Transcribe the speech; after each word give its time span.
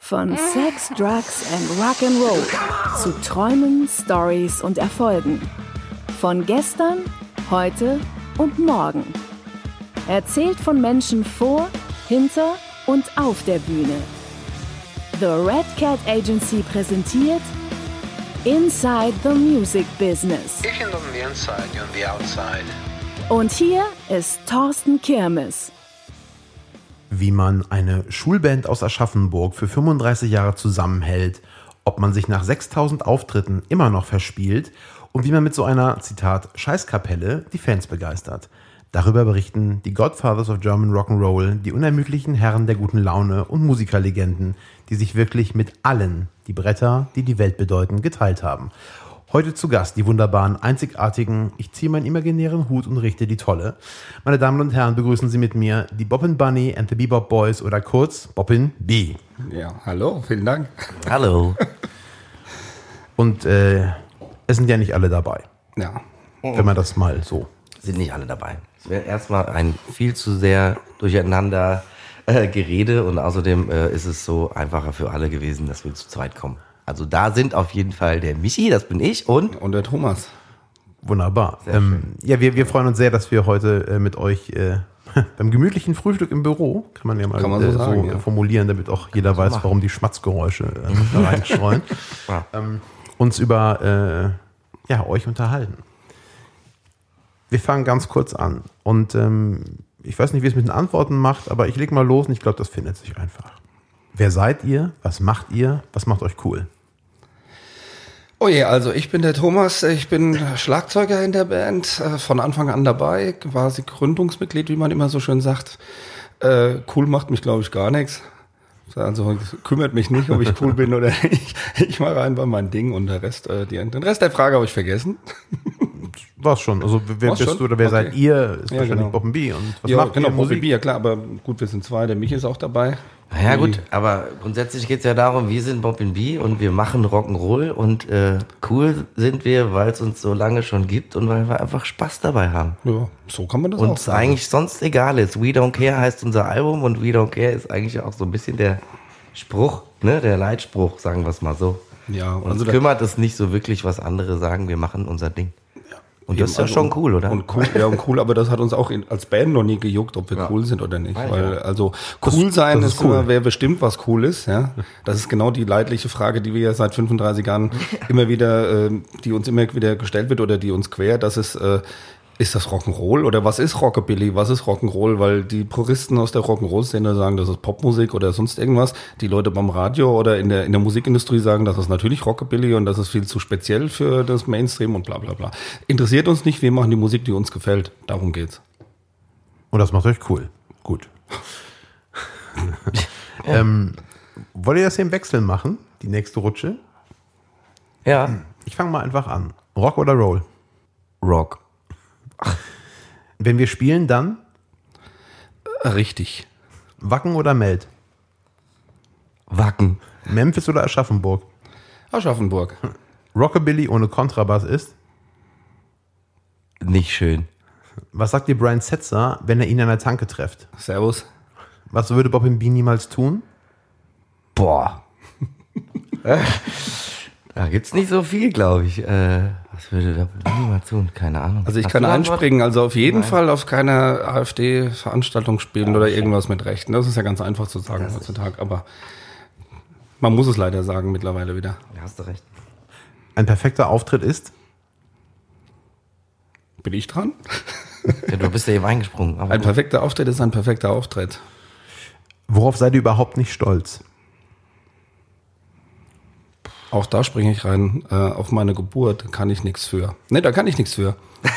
Von 0.00 0.36
Sex, 0.36 0.90
Drugs 0.90 1.50
and 1.50 1.70
Rock'n'Roll 1.80 3.02
zu 3.02 3.10
Träumen, 3.22 3.88
Stories 3.88 4.60
und 4.60 4.76
Erfolgen. 4.76 5.40
Von 6.20 6.44
gestern, 6.44 6.98
heute 7.50 7.98
und 8.36 8.58
morgen. 8.58 9.04
Erzählt 10.06 10.60
von 10.60 10.80
Menschen 10.80 11.24
vor, 11.24 11.70
hinter 12.06 12.56
und 12.86 13.04
auf 13.16 13.42
der 13.44 13.58
Bühne. 13.60 14.02
The 15.20 15.26
Red 15.26 15.64
Cat 15.78 15.98
Agency 16.06 16.62
präsentiert 16.70 17.42
Inside 18.44 19.14
the 19.22 19.30
Music 19.30 19.86
Business. 19.98 20.60
Ich 20.62 20.78
bin 20.78 20.88
on 20.88 21.00
the 21.14 21.20
inside, 21.20 21.64
you're 21.72 21.82
on 21.82 21.94
the 21.94 22.04
outside. 22.04 22.64
Und 23.30 23.52
hier 23.52 23.84
ist 24.10 24.40
Thorsten 24.46 25.00
Kirmes. 25.00 25.72
wie 27.10 27.30
man 27.30 27.64
eine 27.70 28.04
Schulband 28.10 28.68
aus 28.68 28.82
Aschaffenburg 28.82 29.54
für 29.54 29.68
35 29.68 30.30
Jahre 30.30 30.56
zusammenhält, 30.56 31.40
ob 31.84 31.98
man 31.98 32.12
sich 32.12 32.28
nach 32.28 32.44
6000 32.44 33.06
Auftritten 33.06 33.62
immer 33.68 33.88
noch 33.88 34.04
verspielt 34.04 34.72
und 35.12 35.24
wie 35.24 35.32
man 35.32 35.44
mit 35.44 35.54
so 35.54 35.64
einer, 35.64 36.00
Zitat, 36.00 36.48
Scheißkapelle 36.56 37.46
die 37.52 37.58
Fans 37.58 37.86
begeistert. 37.86 38.50
Darüber 38.90 39.24
berichten 39.24 39.80
die 39.84 39.94
Godfathers 39.94 40.50
of 40.50 40.60
German 40.60 40.92
Rock'n'Roll, 40.92 41.62
die 41.62 41.72
unermüdlichen 41.72 42.34
Herren 42.34 42.66
der 42.66 42.76
guten 42.76 42.98
Laune 42.98 43.44
und 43.44 43.64
Musikerlegenden, 43.64 44.54
die 44.88 44.96
sich 44.96 45.14
wirklich 45.14 45.54
mit 45.54 45.72
allen 45.82 46.28
die 46.46 46.52
Bretter, 46.52 47.08
die 47.16 47.22
die 47.22 47.38
Welt 47.38 47.56
bedeuten, 47.56 48.02
geteilt 48.02 48.42
haben. 48.42 48.70
Heute 49.34 49.52
zu 49.52 49.66
Gast 49.66 49.96
die 49.96 50.06
wunderbaren, 50.06 50.62
einzigartigen, 50.62 51.52
ich 51.56 51.72
ziehe 51.72 51.90
meinen 51.90 52.06
imaginären 52.06 52.68
Hut 52.68 52.86
und 52.86 52.98
richte 52.98 53.26
die 53.26 53.36
Tolle. 53.36 53.74
Meine 54.24 54.38
Damen 54.38 54.60
und 54.60 54.70
Herren, 54.70 54.94
begrüßen 54.94 55.28
Sie 55.28 55.38
mit 55.38 55.56
mir 55.56 55.88
die 55.90 56.04
Boppin 56.04 56.36
Bunny 56.36 56.72
and 56.78 56.88
the 56.88 56.94
Bebop 56.94 57.28
Boys 57.28 57.60
oder 57.60 57.80
kurz 57.80 58.28
Boppin 58.28 58.70
B. 58.78 59.16
Ja, 59.50 59.74
hallo, 59.84 60.22
vielen 60.24 60.44
Dank. 60.44 60.68
Hallo. 61.10 61.56
Und 63.16 63.44
äh, 63.44 63.88
es 64.46 64.56
sind 64.56 64.70
ja 64.70 64.76
nicht 64.76 64.94
alle 64.94 65.08
dabei, 65.08 65.42
Ja, 65.76 66.00
wenn 66.42 66.64
man 66.64 66.76
das 66.76 66.94
mal 66.94 67.20
so. 67.24 67.48
Sind 67.80 67.98
nicht 67.98 68.12
alle 68.12 68.26
dabei. 68.26 68.58
Es 68.78 68.88
wäre 68.88 69.02
erstmal 69.02 69.46
ein 69.46 69.74
viel 69.92 70.14
zu 70.14 70.36
sehr 70.36 70.76
durcheinander 70.98 71.82
äh, 72.26 72.46
Gerede 72.46 73.02
und 73.02 73.18
außerdem 73.18 73.68
äh, 73.68 73.90
ist 73.90 74.04
es 74.04 74.24
so 74.24 74.50
einfacher 74.50 74.92
für 74.92 75.10
alle 75.10 75.28
gewesen, 75.28 75.66
dass 75.66 75.84
wir 75.84 75.92
zu 75.92 76.06
zweit 76.06 76.36
kommen. 76.36 76.58
Also 76.86 77.06
da 77.06 77.32
sind 77.32 77.54
auf 77.54 77.70
jeden 77.72 77.92
Fall 77.92 78.20
der 78.20 78.36
Michi, 78.36 78.68
das 78.70 78.88
bin 78.88 79.00
ich 79.00 79.28
und 79.28 79.56
und 79.60 79.72
der 79.72 79.82
Thomas. 79.82 80.28
Wunderbar. 81.02 81.58
Ähm, 81.66 82.14
ja, 82.22 82.40
wir, 82.40 82.56
wir 82.56 82.66
freuen 82.66 82.86
uns 82.86 82.96
sehr, 82.96 83.10
dass 83.10 83.30
wir 83.30 83.46
heute 83.46 83.86
äh, 83.88 83.98
mit 83.98 84.16
euch 84.16 84.50
äh, 84.50 84.78
beim 85.36 85.50
gemütlichen 85.50 85.94
Frühstück 85.94 86.30
im 86.30 86.42
Büro, 86.42 86.86
kann 86.94 87.08
man 87.08 87.20
ja 87.20 87.26
mal 87.26 87.40
Kann 87.40 87.50
man 87.50 87.60
so 87.60 87.68
äh, 87.68 87.72
sagen, 87.72 88.02
so 88.04 88.08
ja. 88.08 88.18
formulieren, 88.18 88.68
damit 88.68 88.88
auch 88.88 89.08
jeder 89.14 89.36
weiß, 89.36 89.52
warum 89.62 89.80
die 89.80 89.88
Schmatzgeräusche 89.88 90.64
äh, 90.64 90.94
da 91.12 91.20
reinstreuen, 91.20 91.82
Ja. 92.28 92.46
ähm, 92.52 92.80
uns 93.18 93.38
über 93.38 94.34
äh, 94.88 94.92
ja, 94.92 95.06
euch 95.06 95.26
unterhalten. 95.26 95.74
Wir 97.50 97.60
fangen 97.60 97.84
ganz 97.84 98.08
kurz 98.08 98.34
an. 98.34 98.62
Und 98.82 99.14
ähm, 99.14 99.62
ich 100.02 100.18
weiß 100.18 100.32
nicht, 100.32 100.42
wie 100.42 100.48
es 100.48 100.56
mit 100.56 100.66
den 100.66 100.70
Antworten 100.70 101.16
macht, 101.16 101.50
aber 101.50 101.68
ich 101.68 101.76
leg 101.76 101.92
mal 101.92 102.04
los 102.06 102.26
und 102.26 102.32
ich 102.32 102.40
glaube, 102.40 102.58
das 102.58 102.68
findet 102.68 102.96
sich 102.96 103.16
einfach. 103.16 103.52
Wer 104.14 104.30
seid 104.30 104.64
ihr? 104.64 104.92
Was 105.02 105.20
macht 105.20 105.46
ihr? 105.50 105.82
Was 105.92 106.06
macht 106.06 106.22
euch 106.22 106.36
cool? 106.44 106.66
Oh 108.38 108.48
je, 108.48 108.64
also 108.64 108.92
ich 108.92 109.10
bin 109.10 109.22
der 109.22 109.32
Thomas, 109.34 109.82
ich 109.82 110.08
bin 110.08 110.38
Schlagzeuger 110.56 111.22
in 111.24 111.32
der 111.32 111.44
Band, 111.44 112.00
äh, 112.00 112.18
von 112.18 112.40
Anfang 112.40 112.68
an 112.68 112.84
dabei, 112.84 113.32
quasi 113.32 113.82
Gründungsmitglied, 113.82 114.68
wie 114.68 114.76
man 114.76 114.90
immer 114.90 115.08
so 115.08 115.18
schön 115.18 115.40
sagt. 115.40 115.78
Äh, 116.40 116.76
cool 116.94 117.06
macht 117.06 117.30
mich, 117.30 117.42
glaube 117.42 117.62
ich, 117.62 117.70
gar 117.70 117.90
nichts. 117.90 118.22
Also 118.96 119.36
kümmert 119.64 119.94
mich 119.94 120.10
nicht, 120.10 120.28
ob 120.30 120.42
ich 120.42 120.60
cool 120.60 120.74
bin 120.74 120.92
oder 120.94 121.08
nicht. 121.22 121.56
Ich 121.88 121.98
mache 122.00 122.20
einfach 122.20 122.44
mein 122.46 122.70
Ding 122.70 122.92
und 122.92 123.06
der 123.06 123.22
Rest, 123.22 123.48
äh, 123.48 123.66
die, 123.66 123.76
den 123.76 124.02
Rest 124.02 124.20
der 124.20 124.30
Frage 124.30 124.56
habe 124.56 124.64
ich 124.66 124.72
vergessen. 124.72 125.16
War's 126.36 126.60
schon. 126.60 126.82
Also 126.82 127.00
wer 127.06 127.30
War's 127.30 127.38
bist 127.38 127.48
schon? 127.50 127.58
du 127.58 127.64
oder 127.64 127.78
wer 127.78 127.86
Okay. 127.88 128.04
seid 128.04 128.14
ihr? 128.14 128.60
Ist 128.62 128.70
Ja, 128.70 128.78
wahrscheinlich 128.78 128.98
genau. 128.98 129.10
Boppen 129.10 129.32
B. 129.32 129.52
Und 129.52 129.74
was 129.80 129.90
ja, 129.90 129.96
macht 129.96 130.12
genau, 130.12 130.28
ihr? 130.28 130.30
Bobby 130.32 130.42
Musik? 130.42 130.60
B, 130.60 130.68
ja 130.68 130.78
klar, 130.78 130.96
aber 130.96 131.16
gut, 131.16 131.60
wir 131.60 131.66
sind 131.66 131.82
zwei, 131.82 132.06
der 132.06 132.14
Michi 132.14 132.34
ist 132.34 132.44
auch 132.44 132.58
dabei. 132.58 132.98
Naja 133.34 133.56
gut, 133.56 133.80
aber 133.90 134.28
grundsätzlich 134.40 134.86
geht 134.86 134.98
es 135.00 135.04
ja 135.04 135.12
darum, 135.14 135.48
wir 135.48 135.62
sind 135.62 135.82
Bob 135.82 135.98
B 135.98 136.38
und 136.38 136.60
wir 136.60 136.70
machen 136.70 137.04
Rock'n'Roll 137.04 137.70
und 137.70 138.08
äh, 138.08 138.38
cool 138.70 139.06
sind 139.16 139.44
wir, 139.44 139.74
weil 139.74 139.90
es 139.90 140.00
uns 140.00 140.20
so 140.22 140.34
lange 140.34 140.62
schon 140.62 140.86
gibt 140.86 141.16
und 141.16 141.28
weil 141.28 141.48
wir 141.48 141.60
einfach 141.60 141.84
Spaß 141.84 142.20
dabei 142.20 142.50
haben. 142.50 142.76
Ja, 142.84 143.08
so 143.26 143.46
kann 143.46 143.62
man 143.62 143.72
das 143.72 143.80
Und 143.80 143.98
sagen. 143.98 144.18
eigentlich 144.18 144.48
sonst 144.48 144.82
egal 144.82 145.18
ist. 145.18 145.40
We 145.40 145.48
Don't 145.48 145.72
Care 145.72 145.98
heißt 145.98 146.22
unser 146.24 146.46
Album 146.46 146.84
und 146.84 147.02
We 147.02 147.08
Don't 147.08 147.30
Care 147.30 147.50
ist 147.50 147.70
eigentlich 147.70 148.00
auch 148.00 148.12
so 148.12 148.24
ein 148.24 148.30
bisschen 148.30 148.56
der 148.56 148.80
Spruch, 149.32 149.82
ne, 150.02 150.20
der 150.20 150.36
Leitspruch, 150.36 150.98
sagen 151.00 151.24
wir 151.24 151.30
es 151.30 151.42
mal 151.42 151.54
so. 151.54 151.78
Ja, 152.08 152.34
Uns 152.34 152.60
also 152.60 152.66
kümmert 152.66 153.02
es 153.02 153.18
nicht 153.18 153.36
so 153.36 153.52
wirklich, 153.52 153.84
was 153.84 153.98
andere 153.98 154.38
sagen, 154.38 154.68
wir 154.68 154.76
machen 154.76 155.06
unser 155.06 155.30
Ding. 155.30 155.52
Und 156.26 156.40
das 156.40 156.52
ist 156.52 156.56
ja 156.56 156.62
Also 156.62 156.74
schon 156.74 156.84
und- 156.86 156.96
cool, 156.96 157.14
oder? 157.16 157.30
Und 157.30 157.44
cool, 157.54 157.64
ja, 157.78 157.84
und 157.86 158.00
cool, 158.08 158.18
aber 158.18 158.32
das 158.32 158.48
hat 158.50 158.58
uns 158.58 158.72
auch 158.72 158.90
in, 158.90 159.04
als 159.10 159.26
Band 159.26 159.52
noch 159.52 159.62
nie 159.62 159.78
gejuckt, 159.78 160.16
ob 160.16 160.30
wir 160.30 160.38
Ja. 160.38 160.48
cool 160.50 160.64
sind 160.64 160.80
oder 160.80 160.98
nicht. 160.98 161.18
Ich 161.22 161.30
Weil, 161.30 161.52
ja. 161.54 161.58
also, 161.58 161.92
cool 162.24 162.50
sein 162.50 162.80
das 162.80 162.92
ist, 162.92 162.98
ist 163.00 163.04
cool. 163.04 163.24
wer 163.26 163.40
bestimmt, 163.40 163.82
was 163.82 163.98
cool 164.06 164.24
ist, 164.24 164.46
ja. 164.46 164.70
Das 165.04 165.16
ist 165.16 165.28
genau 165.28 165.50
die 165.50 165.64
leidliche 165.64 166.08
Frage, 166.08 166.40
die 166.40 166.54
wir 166.54 166.62
ja 166.62 166.72
seit 166.74 166.94
35 166.94 167.46
Jahren 167.46 167.70
immer 168.08 168.28
wieder, 168.28 168.86
äh, 168.86 168.90
die 169.24 169.32
uns 169.32 169.48
immer 169.48 169.72
wieder 169.74 169.96
gestellt 169.96 170.30
wird 170.30 170.40
oder 170.40 170.56
die 170.56 170.70
uns 170.70 170.90
quer, 170.90 171.18
das 171.18 171.36
ist, 171.36 171.56
äh, 171.56 171.80
ist 172.38 172.54
das 172.54 172.68
Rock'n'Roll 172.68 173.24
oder 173.24 173.44
was 173.44 173.58
ist 173.58 173.80
Rockabilly, 173.80 174.34
was 174.34 174.50
ist 174.50 174.62
Rock'n'Roll? 174.62 175.18
Weil 175.18 175.44
die 175.44 175.64
Puristen 175.64 176.18
aus 176.18 176.32
der 176.32 176.42
Rock'n'Roll-Szene 176.42 177.14
sagen, 177.14 177.36
das 177.36 177.48
ist 177.48 177.62
Popmusik 177.62 178.14
oder 178.14 178.32
sonst 178.32 178.58
irgendwas. 178.58 178.92
Die 179.20 179.28
Leute 179.28 179.50
beim 179.50 179.70
Radio 179.70 180.18
oder 180.18 180.38
in 180.38 180.48
der, 180.48 180.64
in 180.64 180.72
der 180.72 180.80
Musikindustrie 180.80 181.38
sagen, 181.38 181.64
das 181.64 181.78
ist 181.78 181.88
natürlich 181.88 182.26
Rockabilly 182.26 182.74
und 182.74 182.86
das 182.86 182.98
ist 182.98 183.08
viel 183.08 183.26
zu 183.26 183.38
speziell 183.38 183.88
für 183.88 184.24
das 184.24 184.46
Mainstream 184.46 184.94
und 184.94 185.06
bla 185.06 185.18
bla 185.18 185.34
bla. 185.34 185.50
Interessiert 185.86 186.26
uns 186.26 186.44
nicht, 186.44 186.60
wir 186.62 186.72
machen 186.72 186.90
die 186.90 186.96
Musik, 186.96 187.24
die 187.24 187.32
uns 187.32 187.52
gefällt. 187.52 187.92
Darum 188.06 188.32
geht's. 188.32 188.60
Und 189.70 189.78
das 189.78 189.92
macht 189.92 190.06
euch 190.06 190.18
cool. 190.28 190.48
Gut. 190.82 191.08
ähm, 193.44 193.94
wollt 194.54 194.78
ihr 194.78 194.84
das 194.84 194.96
hier 194.96 195.04
im 195.04 195.12
Wechsel 195.12 195.40
machen? 195.40 195.78
Die 196.02 196.08
nächste 196.08 196.40
Rutsche? 196.40 196.76
ja, 198.04 198.28
Ich 198.64 198.76
fange 198.76 198.90
mal 198.90 199.02
einfach 199.02 199.26
an. 199.26 199.52
Rock 199.76 199.98
oder 199.98 200.12
Roll? 200.14 200.42
Rock. 201.22 201.63
Wenn 203.38 203.58
wir 203.58 203.66
spielen, 203.66 204.06
dann 204.06 204.38
Richtig. 205.84 206.46
Wacken 206.98 207.36
oder 207.36 207.52
Meld? 207.52 207.86
Wacken. 209.46 210.00
Memphis 210.24 210.68
oder 210.68 210.84
Aschaffenburg? 210.84 211.44
Aschaffenburg. 212.10 212.76
Rockabilly 213.36 213.88
ohne 213.88 214.08
Kontrabass 214.08 214.64
ist? 214.64 214.94
Nicht 216.82 217.10
schön. 217.10 217.46
Was 218.12 218.30
sagt 218.30 218.48
dir 218.48 218.56
Brian 218.56 218.80
Setzer, 218.80 219.40
wenn 219.44 219.60
er 219.60 219.66
ihn 219.66 219.80
an 219.80 219.88
der 219.88 219.98
Tanke 219.98 220.26
trifft? 220.26 220.68
Servus. 220.78 221.26
Was 221.90 222.10
würde 222.10 222.30
Bob 222.30 222.44
B 222.44 222.70
niemals 222.70 223.08
tun? 223.10 223.42
Boah. 224.54 225.04
da 227.54 227.68
gibt's 227.68 227.92
nicht 227.92 228.08
so 228.08 228.22
viel, 228.22 228.50
glaube 228.50 228.86
ich. 228.86 229.06
Äh, 229.06 229.50
was 229.74 229.92
würde 229.92 230.28
da 230.44 230.50
niemand 230.60 230.86
tun? 230.88 231.10
Keine 231.14 231.40
Ahnung. 231.40 231.66
Also 231.66 231.78
ich 231.78 231.86
Hast 231.86 231.92
kann 231.92 232.04
einspringen, 232.04 232.62
also 232.62 232.82
auf 232.82 232.96
jeden 232.96 233.22
Fall 233.22 233.48
auf 233.50 233.66
keiner 233.66 234.20
AfD-Veranstaltung 234.26 235.58
spielen 235.60 235.96
oder 235.96 236.08
irgendwas 236.08 236.48
mit 236.48 236.64
Rechten. 236.64 236.92
Das 236.92 237.06
ist 237.06 237.16
ja 237.16 237.22
ganz 237.22 237.40
einfach 237.40 237.66
zu 237.68 237.78
sagen 237.80 238.12
heutzutage, 238.14 238.60
aber 238.60 238.84
man 240.20 240.34
muss 240.34 240.46
es 240.46 240.56
leider 240.56 240.82
sagen 240.84 241.12
mittlerweile 241.12 241.56
wieder. 241.56 241.76
Ja, 241.96 242.02
hast 242.02 242.18
du 242.18 242.22
recht. 242.24 242.42
Ein 243.34 243.46
perfekter 243.46 243.88
Auftritt 243.88 244.22
ist? 244.22 244.52
Bin 246.82 246.92
ich 246.92 247.06
dran? 247.06 247.32
Ja, 248.28 248.36
du 248.36 248.50
bist 248.50 248.68
ja 248.68 248.74
eben 248.74 248.84
eingesprungen. 248.84 249.40
Aber 249.40 249.50
Ein 249.54 249.60
gut. 249.60 249.64
perfekter 249.64 250.02
Auftritt 250.02 250.28
ist 250.28 250.38
ein 250.38 250.50
perfekter 250.50 250.90
Auftritt. 250.90 251.40
Worauf 252.48 252.76
seid 252.76 252.92
ihr 252.92 252.98
überhaupt 252.98 253.38
nicht 253.38 253.50
stolz? 253.50 254.04
Auch 256.94 257.06
da 257.06 257.24
springe 257.24 257.50
ich 257.50 257.64
rein. 257.64 258.04
Äh, 258.10 258.14
auf 258.14 258.52
meine 258.52 258.72
Geburt 258.74 259.32
kann 259.32 259.50
ich 259.50 259.64
nichts 259.64 259.84
für. 259.86 260.14
Ne, 260.30 260.40
da 260.42 260.52
kann 260.52 260.66
ich 260.66 260.78
nichts 260.78 260.94
für. 260.94 261.16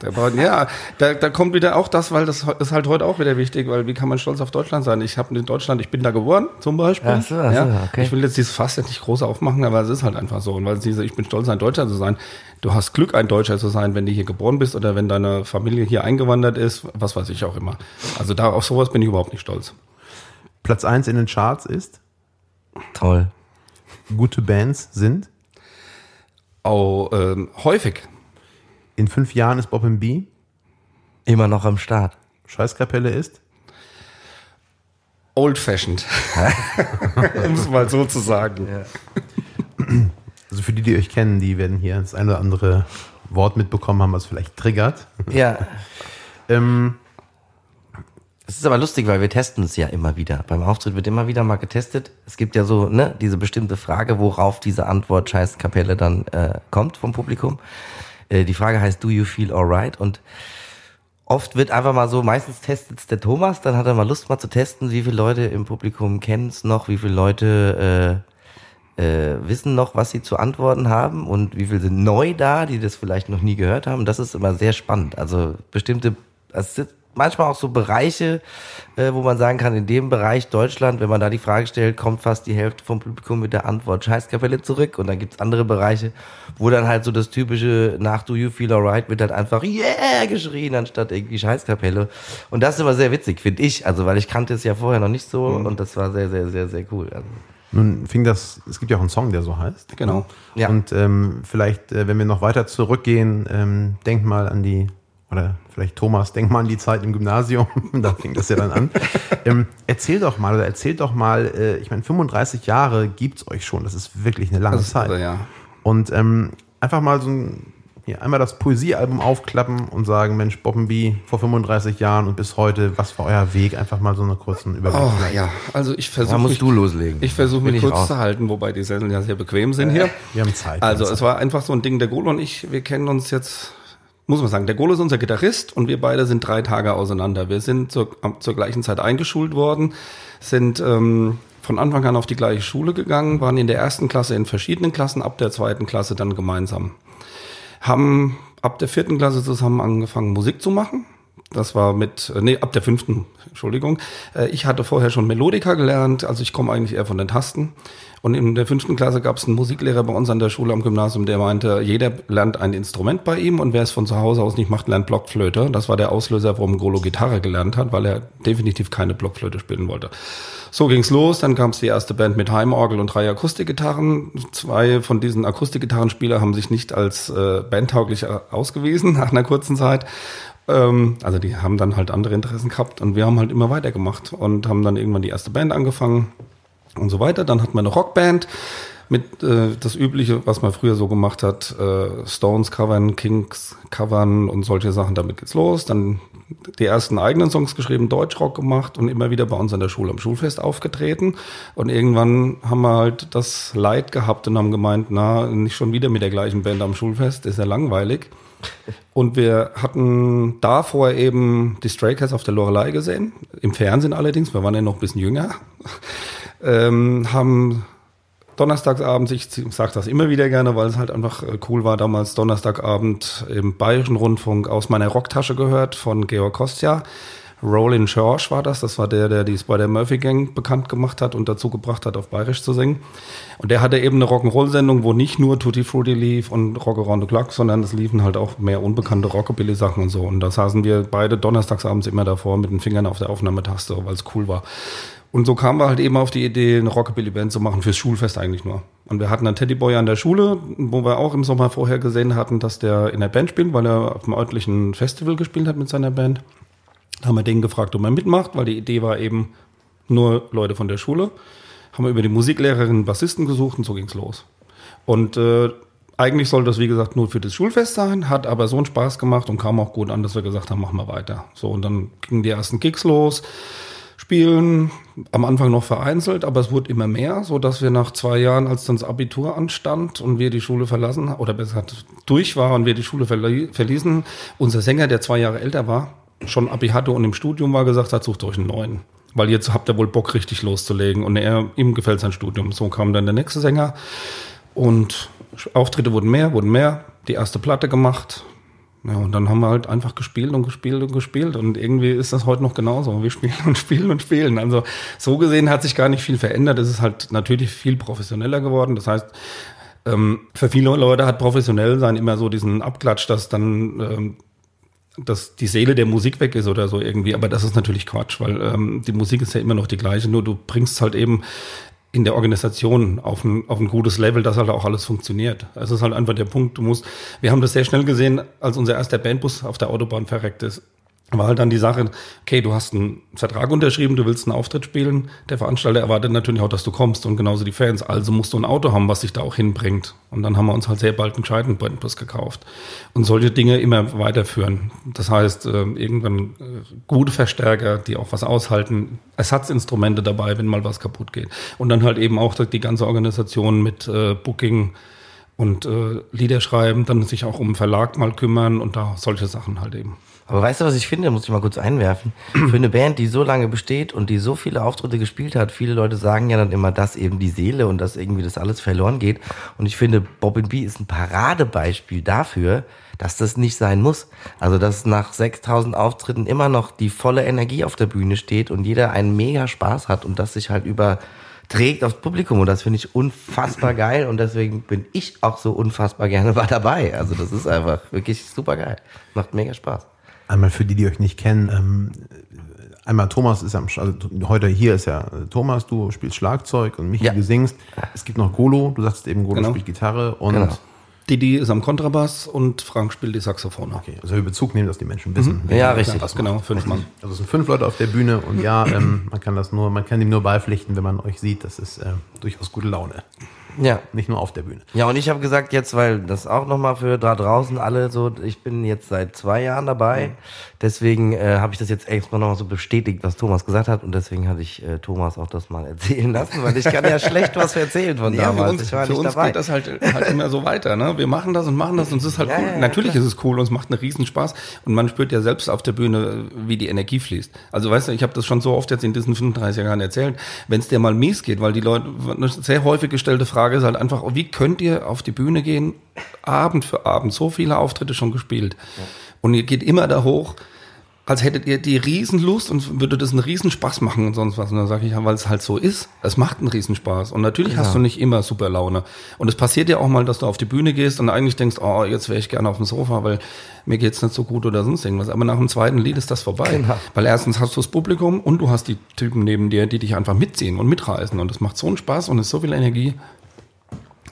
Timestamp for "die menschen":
404.98-405.34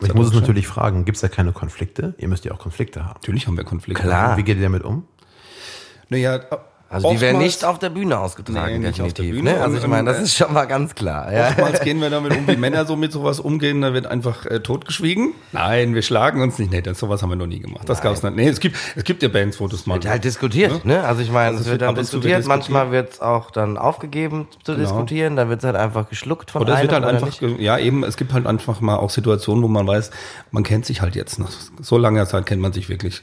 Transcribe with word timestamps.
Ich 0.06 0.14
muss 0.14 0.28
es 0.28 0.34
natürlich 0.34 0.66
fragen, 0.66 1.04
gibt 1.04 1.16
es 1.16 1.22
da 1.22 1.28
keine 1.28 1.52
Konflikte? 1.52 2.14
Ihr 2.18 2.28
müsst 2.28 2.44
ja 2.44 2.52
auch 2.52 2.58
Konflikte 2.58 3.04
haben. 3.04 3.14
Natürlich 3.14 3.46
haben 3.46 3.56
wir 3.56 3.64
Konflikte. 3.64 4.02
Klar. 4.02 4.36
Wie 4.36 4.42
geht 4.42 4.56
ihr 4.56 4.62
damit 4.62 4.82
um? 4.82 5.06
Naja, 6.08 6.40
Also 6.94 7.10
die 7.10 7.20
werden 7.20 7.38
nicht 7.38 7.64
auf 7.64 7.78
der 7.78 7.90
Bühne 7.90 8.18
ausgetragen, 8.18 8.80
Nee, 8.80 8.88
nicht 8.88 9.00
auf 9.00 9.12
der. 9.12 9.22
Bühne. 9.24 9.52
ne? 9.54 9.60
Also 9.60 9.76
ich 9.78 9.86
meine, 9.86 10.10
das 10.10 10.20
äh, 10.20 10.22
ist 10.22 10.36
schon 10.36 10.52
mal 10.52 10.64
ganz 10.66 10.94
klar. 10.94 11.32
Ja. 11.32 11.48
Oftmals 11.48 11.80
gehen 11.80 12.00
wir 12.00 12.10
damit 12.10 12.36
um, 12.36 12.46
wie 12.46 12.56
Männer 12.56 12.86
so 12.86 12.96
mit 12.96 13.12
sowas 13.12 13.40
umgehen, 13.40 13.80
da 13.82 13.92
wird 13.94 14.06
einfach 14.06 14.46
äh, 14.46 14.60
totgeschwiegen. 14.60 15.32
Nein, 15.52 15.94
wir 15.94 16.02
schlagen 16.02 16.40
uns 16.42 16.58
nicht. 16.58 16.70
Nee, 16.70 16.82
das, 16.82 16.98
sowas 16.98 17.22
haben 17.22 17.30
wir 17.30 17.36
noch 17.36 17.46
nie 17.46 17.60
gemacht. 17.60 17.88
Das 17.88 18.00
gab's 18.00 18.22
nicht. 18.22 18.36
Nee, 18.36 18.48
es 18.48 18.60
gibt, 18.60 18.76
es 18.96 19.04
gibt 19.04 19.22
ja 19.22 19.28
Bands, 19.28 19.60
wo 19.60 19.68
das 19.68 19.86
mal. 19.86 19.94
Wird 19.94 20.08
halt 20.08 20.24
diskutiert, 20.24 20.84
ne? 20.84 21.02
Also 21.04 21.22
ich 21.22 21.30
meine, 21.30 21.48
Also 21.48 21.60
es 21.60 21.66
es 21.66 21.72
wird 21.72 21.82
dann 21.82 21.94
zu 21.96 22.00
diskutiert, 22.02 22.38
wird 22.38 22.46
manchmal 22.46 22.90
wird 22.92 23.12
es 23.14 23.20
auch 23.20 23.50
dann 23.50 23.76
aufgegeben 23.76 24.46
zu 24.62 24.72
Genau. 24.72 24.84
diskutieren, 24.84 25.36
dann 25.36 25.48
wird 25.48 25.60
es 25.60 25.64
halt 25.64 25.76
einfach 25.76 26.08
geschluckt 26.08 26.50
von 26.50 26.62
Oder 26.62 26.72
es 26.74 26.78
einem 26.80 26.90
wird 26.90 26.92
halt 27.02 27.04
oder 27.14 27.26
einfach, 27.26 27.40
nicht. 27.40 27.60
ja 27.60 27.78
eben, 27.78 28.04
es 28.04 28.16
gibt 28.16 28.32
halt 28.32 28.46
einfach 28.46 28.80
mal 28.80 28.96
auch 28.96 29.10
Situationen, 29.10 29.62
wo 29.64 29.68
man 29.68 29.86
weiß, 29.86 30.10
man 30.50 30.62
kennt 30.62 30.86
sich 30.86 31.00
halt 31.00 31.14
jetzt. 31.16 31.38
Nach 31.38 31.50
so 31.80 31.98
langer 31.98 32.26
Zeit 32.26 32.46
kennt 32.46 32.60
man 32.62 32.72
sich 32.72 32.88
wirklich. 32.88 33.22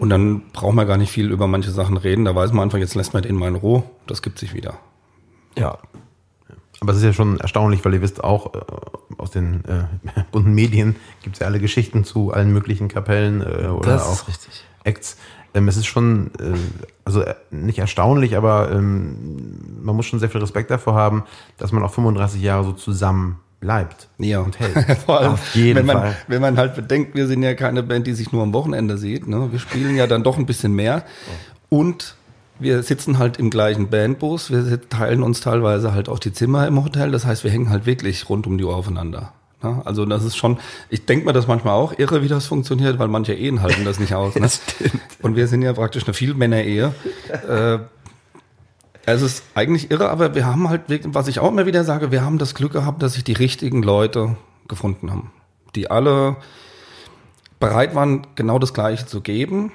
Und 0.00 0.10
dann 0.10 0.42
braucht 0.52 0.74
man 0.74 0.86
gar 0.86 0.96
nicht 0.96 1.10
viel 1.10 1.30
über 1.30 1.46
manche 1.46 1.70
Sachen 1.70 1.96
reden. 1.96 2.24
Da 2.24 2.34
weiß 2.34 2.52
man 2.52 2.64
einfach, 2.64 2.78
jetzt 2.78 2.94
lässt 2.94 3.05
man 3.12 3.22
den 3.22 3.34
mal 3.36 3.48
in 3.48 3.54
Ruhe. 3.56 3.82
Das 4.06 4.22
gibt 4.22 4.38
sich 4.38 4.54
wieder. 4.54 4.78
Ja. 5.56 5.78
Aber 6.80 6.92
es 6.92 6.98
ist 6.98 7.04
ja 7.04 7.12
schon 7.12 7.40
erstaunlich, 7.40 7.84
weil 7.84 7.94
ihr 7.94 8.02
wisst 8.02 8.22
auch, 8.22 8.54
äh, 8.54 8.60
aus 9.18 9.30
den 9.30 9.64
äh, 9.64 9.84
bunten 10.32 10.52
Medien 10.54 10.96
gibt 11.22 11.36
es 11.36 11.40
ja 11.40 11.46
alle 11.46 11.58
Geschichten 11.58 12.04
zu 12.04 12.32
allen 12.32 12.52
möglichen 12.52 12.88
Kapellen 12.88 13.40
äh, 13.40 13.66
oder 13.68 13.92
Das 13.92 14.06
auch 14.06 14.12
ist 14.12 14.28
richtig. 14.28 14.64
Acts. 14.84 15.16
Ähm, 15.54 15.68
es 15.68 15.76
ist 15.78 15.86
schon, 15.86 16.30
äh, 16.38 16.52
also 17.06 17.22
äh, 17.22 17.34
nicht 17.50 17.78
erstaunlich, 17.78 18.36
aber 18.36 18.70
ähm, 18.72 19.58
man 19.82 19.96
muss 19.96 20.04
schon 20.06 20.18
sehr 20.18 20.28
viel 20.28 20.40
Respekt 20.42 20.70
davor 20.70 20.94
haben, 20.94 21.24
dass 21.56 21.72
man 21.72 21.82
auch 21.82 21.92
35 21.94 22.42
Jahre 22.42 22.64
so 22.64 22.72
zusammen 22.72 23.38
bleibt 23.58 24.08
Ja. 24.18 24.40
und 24.40 24.60
hält. 24.60 24.98
Vor 25.06 25.18
allem, 25.18 25.32
Auf 25.32 25.54
jeden 25.54 25.76
wenn 25.78 25.86
man, 25.86 25.96
Fall. 25.96 26.16
Wenn 26.28 26.42
man 26.42 26.58
halt 26.58 26.74
bedenkt, 26.76 27.14
wir 27.14 27.26
sind 27.26 27.42
ja 27.42 27.54
keine 27.54 27.82
Band, 27.82 28.06
die 28.06 28.12
sich 28.12 28.32
nur 28.32 28.42
am 28.42 28.52
Wochenende 28.52 28.98
sieht. 28.98 29.26
Ne? 29.26 29.50
Wir 29.50 29.58
spielen 29.58 29.96
ja 29.96 30.06
dann 30.06 30.22
doch 30.22 30.36
ein 30.36 30.44
bisschen 30.44 30.74
mehr. 30.74 31.04
Und 31.70 32.16
wir 32.58 32.82
sitzen 32.82 33.18
halt 33.18 33.38
im 33.38 33.50
gleichen 33.50 33.88
Bandbus. 33.88 34.50
Wir 34.50 34.88
teilen 34.88 35.22
uns 35.22 35.40
teilweise 35.40 35.92
halt 35.92 36.08
auch 36.08 36.18
die 36.18 36.32
Zimmer 36.32 36.66
im 36.66 36.82
Hotel. 36.82 37.10
Das 37.10 37.26
heißt, 37.26 37.44
wir 37.44 37.50
hängen 37.50 37.70
halt 37.70 37.86
wirklich 37.86 38.28
rund 38.28 38.46
um 38.46 38.58
die 38.58 38.64
Uhr 38.64 38.74
aufeinander. 38.74 39.32
Ne? 39.62 39.82
Also 39.84 40.04
das 40.04 40.24
ist 40.24 40.36
schon, 40.36 40.58
ich 40.88 41.06
denke 41.06 41.26
mir 41.26 41.32
das 41.32 41.46
manchmal 41.46 41.74
auch 41.74 41.98
irre, 41.98 42.22
wie 42.22 42.28
das 42.28 42.46
funktioniert, 42.46 42.98
weil 42.98 43.08
manche 43.08 43.34
Ehen 43.34 43.62
halten 43.62 43.84
das 43.84 43.98
nicht 43.98 44.14
aus. 44.14 44.34
Ne? 44.34 44.48
Und 45.22 45.36
wir 45.36 45.48
sind 45.48 45.62
ja 45.62 45.72
praktisch 45.72 46.04
eine 46.04 46.14
Vielmänner-Ehe. 46.14 46.94
Äh, 47.48 47.78
es 49.06 49.22
ist 49.22 49.44
eigentlich 49.54 49.90
irre, 49.90 50.10
aber 50.10 50.34
wir 50.34 50.46
haben 50.46 50.68
halt, 50.68 50.82
was 51.14 51.28
ich 51.28 51.38
auch 51.38 51.50
immer 51.50 51.66
wieder 51.66 51.84
sage, 51.84 52.10
wir 52.10 52.24
haben 52.24 52.38
das 52.38 52.54
Glück 52.54 52.72
gehabt, 52.72 53.02
dass 53.02 53.14
sich 53.14 53.22
die 53.22 53.34
richtigen 53.34 53.82
Leute 53.82 54.36
gefunden 54.66 55.10
haben, 55.12 55.30
die 55.76 55.90
alle 55.90 56.36
bereit 57.60 57.94
waren, 57.94 58.26
genau 58.34 58.58
das 58.58 58.74
Gleiche 58.74 59.06
zu 59.06 59.20
geben 59.20 59.72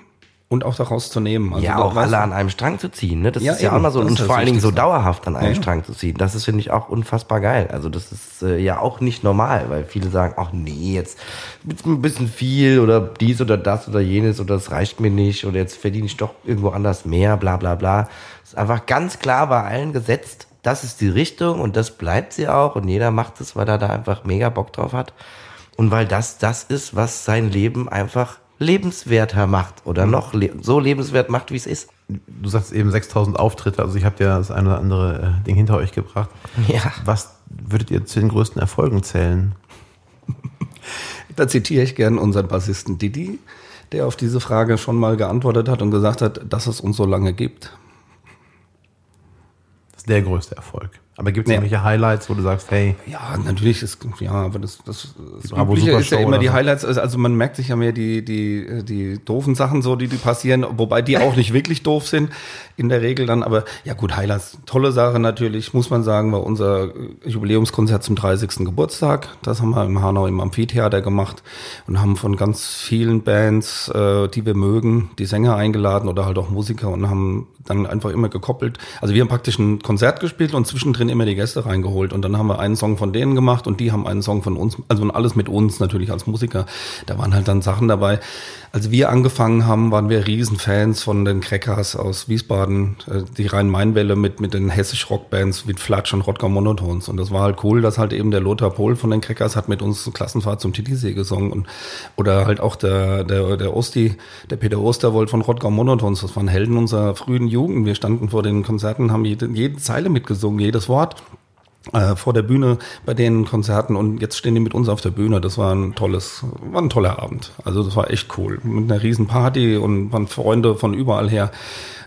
und 0.52 0.66
auch 0.66 0.76
daraus 0.76 1.10
zu 1.10 1.22
nehmen. 1.22 1.54
Also, 1.54 1.66
ja, 1.66 1.78
auch 1.78 1.96
alle 1.96 2.18
an 2.18 2.34
einem 2.34 2.50
Strang 2.50 2.78
zu 2.78 2.92
ziehen, 2.92 3.22
ne? 3.22 3.32
Das 3.32 3.42
Ja, 3.42 3.54
ist 3.54 3.62
ja 3.62 3.70
eben. 3.70 3.78
auch 3.78 3.82
mal 3.84 3.92
so, 3.92 4.02
und 4.02 4.20
vor 4.20 4.36
allen 4.36 4.48
Dingen 4.48 4.60
so 4.60 4.70
dauerhaft 4.70 5.26
an 5.26 5.38
einem 5.38 5.54
Ja. 5.54 5.62
Strang 5.62 5.86
zu 5.86 5.94
ziehen. 5.94 6.18
Das 6.18 6.36
ist, 6.36 6.44
finde 6.44 6.60
ich, 6.60 6.72
auch 6.72 6.90
unfassbar 6.90 7.40
geil. 7.40 7.70
Also 7.72 7.88
das 7.88 8.12
ist 8.12 8.44
äh, 8.44 8.58
ja 8.58 8.78
auch 8.80 9.00
nicht 9.00 9.24
normal, 9.24 9.68
weil 9.70 9.86
viele 9.86 10.10
sagen, 10.10 10.34
ach 10.36 10.50
nee, 10.52 10.94
jetzt 10.96 11.18
ist 11.66 11.86
mir 11.86 11.94
ein 11.94 12.02
bisschen 12.02 12.28
viel 12.28 12.82
oder 12.82 13.00
dies 13.00 13.40
oder 13.40 13.58
das 13.58 13.88
oder 13.88 14.02
jenes 14.02 14.42
oder 14.42 14.56
das 14.56 14.72
reicht 14.72 15.00
mir 15.00 15.10
nicht 15.10 15.46
oder 15.46 15.56
jetzt 15.58 15.78
verdiene 15.78 16.06
ich 16.08 16.18
doch 16.18 16.34
irgendwo 16.44 16.72
anders 16.72 17.06
mehr, 17.06 17.38
bla 17.38 17.56
bla 17.56 17.76
bla. 17.76 18.10
ist 18.44 18.58
einfach 18.58 18.86
ganz 18.86 19.20
klar 19.20 19.48
bei 19.48 19.64
allen 19.64 19.94
gesetzt, 19.94 20.48
das 20.64 20.84
ist 20.84 21.00
die 21.00 21.08
Richtung 21.08 21.62
und 21.62 21.78
das 21.78 21.92
bleibt 21.92 22.34
sie 22.34 22.50
auch 22.50 22.76
und 22.76 22.90
jeder 22.90 23.10
macht 23.10 23.40
es, 23.40 23.56
weil 23.56 23.70
er 23.70 23.78
da 23.78 23.88
einfach 23.88 24.26
mega 24.26 24.50
Bock 24.50 24.74
drauf 24.74 24.92
hat 24.92 25.14
und 25.78 25.92
weil 25.92 26.06
das 26.06 26.40
das 26.40 26.66
ist, 26.66 26.94
was 26.94 27.24
sein 27.24 27.50
Leben 27.50 27.88
einfach 27.88 28.41
lebenswerter 28.62 29.48
macht 29.48 29.86
oder 29.86 30.06
Mhm. 30.06 30.12
noch 30.12 30.34
le 30.34 30.52
so 30.62 30.80
lebenswert 30.80 31.30
macht, 31.30 31.52
wie 31.52 31.56
es 31.58 31.66
ist. 31.66 31.90
Du 32.08 32.50
sagst 32.50 32.72
eben 32.72 32.92
6000 32.92 33.38
Auftritte, 33.40 33.82
also 33.82 33.98
ich 33.98 34.06
habe 34.06 34.24
ja 34.24 34.38
das 34.38 34.52
eine 34.52 34.70
oder 34.70 34.78
andere 34.80 35.36
äh, 35.42 35.44
Ding 35.46 35.56
hinter 35.56 35.78
euch 35.78 35.92
gebracht. 35.92 36.30
Ja. 36.68 36.94
Was 37.04 37.36
würdet 37.50 37.90
ihr 37.92 38.06
zu 38.06 38.20
den 38.20 38.30
größten 38.30 38.62
Erfolgen 38.62 39.04
zählen? 39.04 39.56
Da 41.36 41.48
zitiere 41.48 41.84
ich 41.84 41.96
gern 41.96 42.18
unseren 42.18 42.48
Bassisten 42.50 42.98
Didi, 42.98 43.40
der 43.94 44.06
auf 44.06 44.16
diese 44.18 44.42
Frage 44.42 44.78
schon 44.78 44.98
mal 44.98 45.16
geantwortet 45.16 45.70
hat 45.70 45.82
und 45.82 45.90
gesagt 45.92 46.22
hat, 46.22 46.42
dass 46.52 46.68
es 46.68 46.82
uns 46.82 46.98
so 46.98 47.06
lange 47.06 47.32
gibt. 47.34 47.72
Das 49.94 50.02
ist 50.02 50.10
der 50.10 50.22
größte 50.24 50.56
Erfolg. 50.58 51.00
Aber 51.22 51.32
gibt 51.32 51.48
es 51.48 51.50
Nee. 51.50 51.58
irgendwelche 51.58 51.84
Highlights, 51.84 52.32
wo 52.32 52.34
du 52.34 52.42
sagst, 52.42 52.72
hey, 52.72 52.96
Ja, 53.06 53.38
natürlich 53.46 53.84
ist, 53.84 54.00
ja, 54.22 54.32
aber 54.32 54.58
das, 54.58 54.80
das, 54.84 55.14
das 55.40 55.52
Übliche 55.52 55.92
ist 55.92 56.10
ja 56.10 56.18
immer 56.18 56.40
die. 56.40 56.50
Highlights, 56.50 56.84
also 56.84 57.00
also 57.00 57.20
man 57.20 57.36
merkt 57.36 57.58
sich 57.58 57.68
ja 57.68 57.76
mehr 57.76 57.92
die, 57.92 58.26
die, 58.26 58.84
die 58.84 59.20
doofen 59.24 59.54
Sachen 59.54 59.84
so, 59.84 59.96
die, 59.96 60.08
die 60.08 60.16
passieren, 60.16 60.66
wobei 60.78 61.04
die 61.04 61.20
auch 61.20 61.36
nicht 61.36 61.54
wirklich 61.54 61.84
doof 61.84 62.08
sind, 62.08 62.32
in 62.76 62.90
der 62.90 63.04
Regel 63.04 63.28
dann, 63.28 63.44
aber 63.44 63.66
ja 63.84 63.94
gut, 63.94 64.18
Highlights, 64.18 64.58
tolle 64.66 64.92
Sache 64.92 65.20
natürlich, 65.20 65.76
muss 65.76 65.92
man 65.92 66.02
sagen, 66.02 66.32
war 66.32 66.42
unser 66.44 66.90
Jubiläumskonzert 67.24 68.02
zum 68.02 68.16
30. 68.16 68.66
Geburtstag, 68.66 69.28
das 69.44 69.62
haben 69.62 69.76
wir 69.76 69.86
im 69.86 70.02
Hanau 70.02 70.26
im 70.26 70.40
Amphitheater 70.40 71.02
gemacht 71.04 71.44
und 71.86 72.02
haben 72.02 72.16
von 72.16 72.36
ganz 72.36 72.66
vielen 72.66 73.22
Bands, 73.22 73.90
äh, 73.90 74.28
die 74.30 74.44
wir 74.44 74.56
mögen, 74.56 75.12
die 75.20 75.26
Sänger 75.26 75.56
eingeladen 75.56 76.10
oder 76.10 76.26
halt 76.26 76.40
auch 76.40 76.50
Musiker 76.50 76.90
und 76.90 77.08
haben 77.08 77.48
dann 77.66 77.86
einfach 77.86 78.10
immer 78.10 78.30
gekoppelt. 78.30 78.80
Also 79.02 79.14
wir 79.14 79.22
haben 79.22 79.28
praktisch 79.28 79.60
ein 79.60 79.84
Konzert 79.84 80.20
gespielt 80.20 80.56
und 80.56 80.66
zwischendrin 80.66 81.10
immer 81.12 81.26
die 81.26 81.36
Gäste 81.36 81.66
reingeholt 81.66 82.14
und 82.14 82.24
dann 82.24 82.38
haben 82.38 82.48
wir 82.48 82.60
einen 82.60 82.76
Song 82.76 82.98
von 82.98 83.14
denen 83.14 83.36
gemacht 83.36 83.68
und 83.68 83.80
die 83.80 83.92
haben 83.92 84.08
einen 84.08 84.22
Song 84.22 84.42
von 84.44 84.58
uns, 84.58 84.78
also 84.88 85.04
alles 85.12 85.36
mit 85.36 85.50
uns 85.50 85.80
natürlich 85.80 86.12
als 86.12 86.28
Musiker. 86.28 86.66
Da 87.06 87.18
waren 87.18 87.34
halt 87.34 87.48
dann 87.48 87.62
Sachen 87.62 87.88
dabei. 87.88 88.20
Als 88.74 88.90
wir 88.90 89.10
angefangen 89.10 89.68
haben, 89.68 89.92
waren 89.92 90.08
wir 90.08 90.26
Riesenfans 90.26 91.04
von 91.04 91.26
den 91.26 91.42
Crackers 91.42 91.98
aus 91.98 92.30
Wiesbaden, 92.30 92.96
äh, 93.06 93.24
die 93.38 93.48
Rhein-Main-Welle 93.48 94.16
mit, 94.16 94.40
mit 94.40 94.54
den 94.54 94.70
hessisch-Rock-Bands 94.70 95.68
wie 95.68 95.74
Flatsch 95.74 96.14
und 96.14 96.22
Rodger 96.22 96.48
Monotons. 96.48 97.10
Und 97.10 97.18
das 97.18 97.32
war 97.32 97.42
halt 97.42 97.66
cool, 97.66 97.82
dass 97.82 97.98
halt 97.98 98.14
eben 98.14 98.32
der 98.32 98.40
Lothar 98.40 98.70
Pohl 98.70 98.96
von 98.96 99.10
den 99.10 99.20
Crackers 99.20 99.58
hat 99.58 99.68
mit 99.68 99.82
uns 99.82 100.10
Klassenfahrt 100.14 100.62
zum 100.62 100.72
Titisee 100.72 101.12
gesungen 101.12 101.52
und, 101.52 101.68
oder 102.16 102.46
halt 102.46 102.62
auch 102.62 102.78
der, 102.78 103.26
der, 103.26 103.58
der 103.58 103.76
Osti, 103.76 104.16
der 104.50 104.56
Peter 104.56 104.80
Osterwold 104.80 105.30
von 105.30 105.42
Rodger 105.42 105.70
Monotons. 105.70 106.22
Das 106.22 106.38
waren 106.38 106.48
Helden 106.48 106.78
unserer 106.78 107.14
frühen 107.16 107.48
Jugend. 107.48 107.86
Wir 107.86 107.96
standen 107.96 108.30
vor 108.30 108.42
den 108.42 108.64
Konzerten, 108.64 109.12
haben 109.12 109.26
jede, 109.26 109.48
jede 109.48 109.76
Zeile 109.78 110.08
mitgesungen, 110.08 110.62
jedes 110.62 110.88
Wort 110.92 111.24
äh, 111.94 112.16
vor 112.16 112.34
der 112.34 112.44
Bühne 112.44 112.78
bei 113.06 113.14
den 113.16 113.46
Konzerten 113.46 113.96
und 113.96 114.22
jetzt 114.22 114.38
stehen 114.38 114.54
die 114.54 114.62
mit 114.62 114.76
uns 114.76 114.88
auf 114.88 115.02
der 115.02 115.10
Bühne. 115.10 115.42
Das 115.42 115.58
war 115.58 115.74
ein 115.74 115.96
tolles, 115.96 116.44
war 116.72 116.82
ein 116.82 116.90
toller 116.92 117.20
Abend. 117.20 117.52
Also 117.66 117.82
das 117.84 117.96
war 117.96 118.12
echt 118.12 118.38
cool. 118.38 118.60
Mit 118.64 118.92
einer 118.92 119.02
riesen 119.02 119.26
Party 119.28 119.78
und 119.78 120.12
waren 120.12 120.28
Freunde 120.28 120.76
von 120.76 120.94
überall 120.94 121.30
her. 121.30 121.52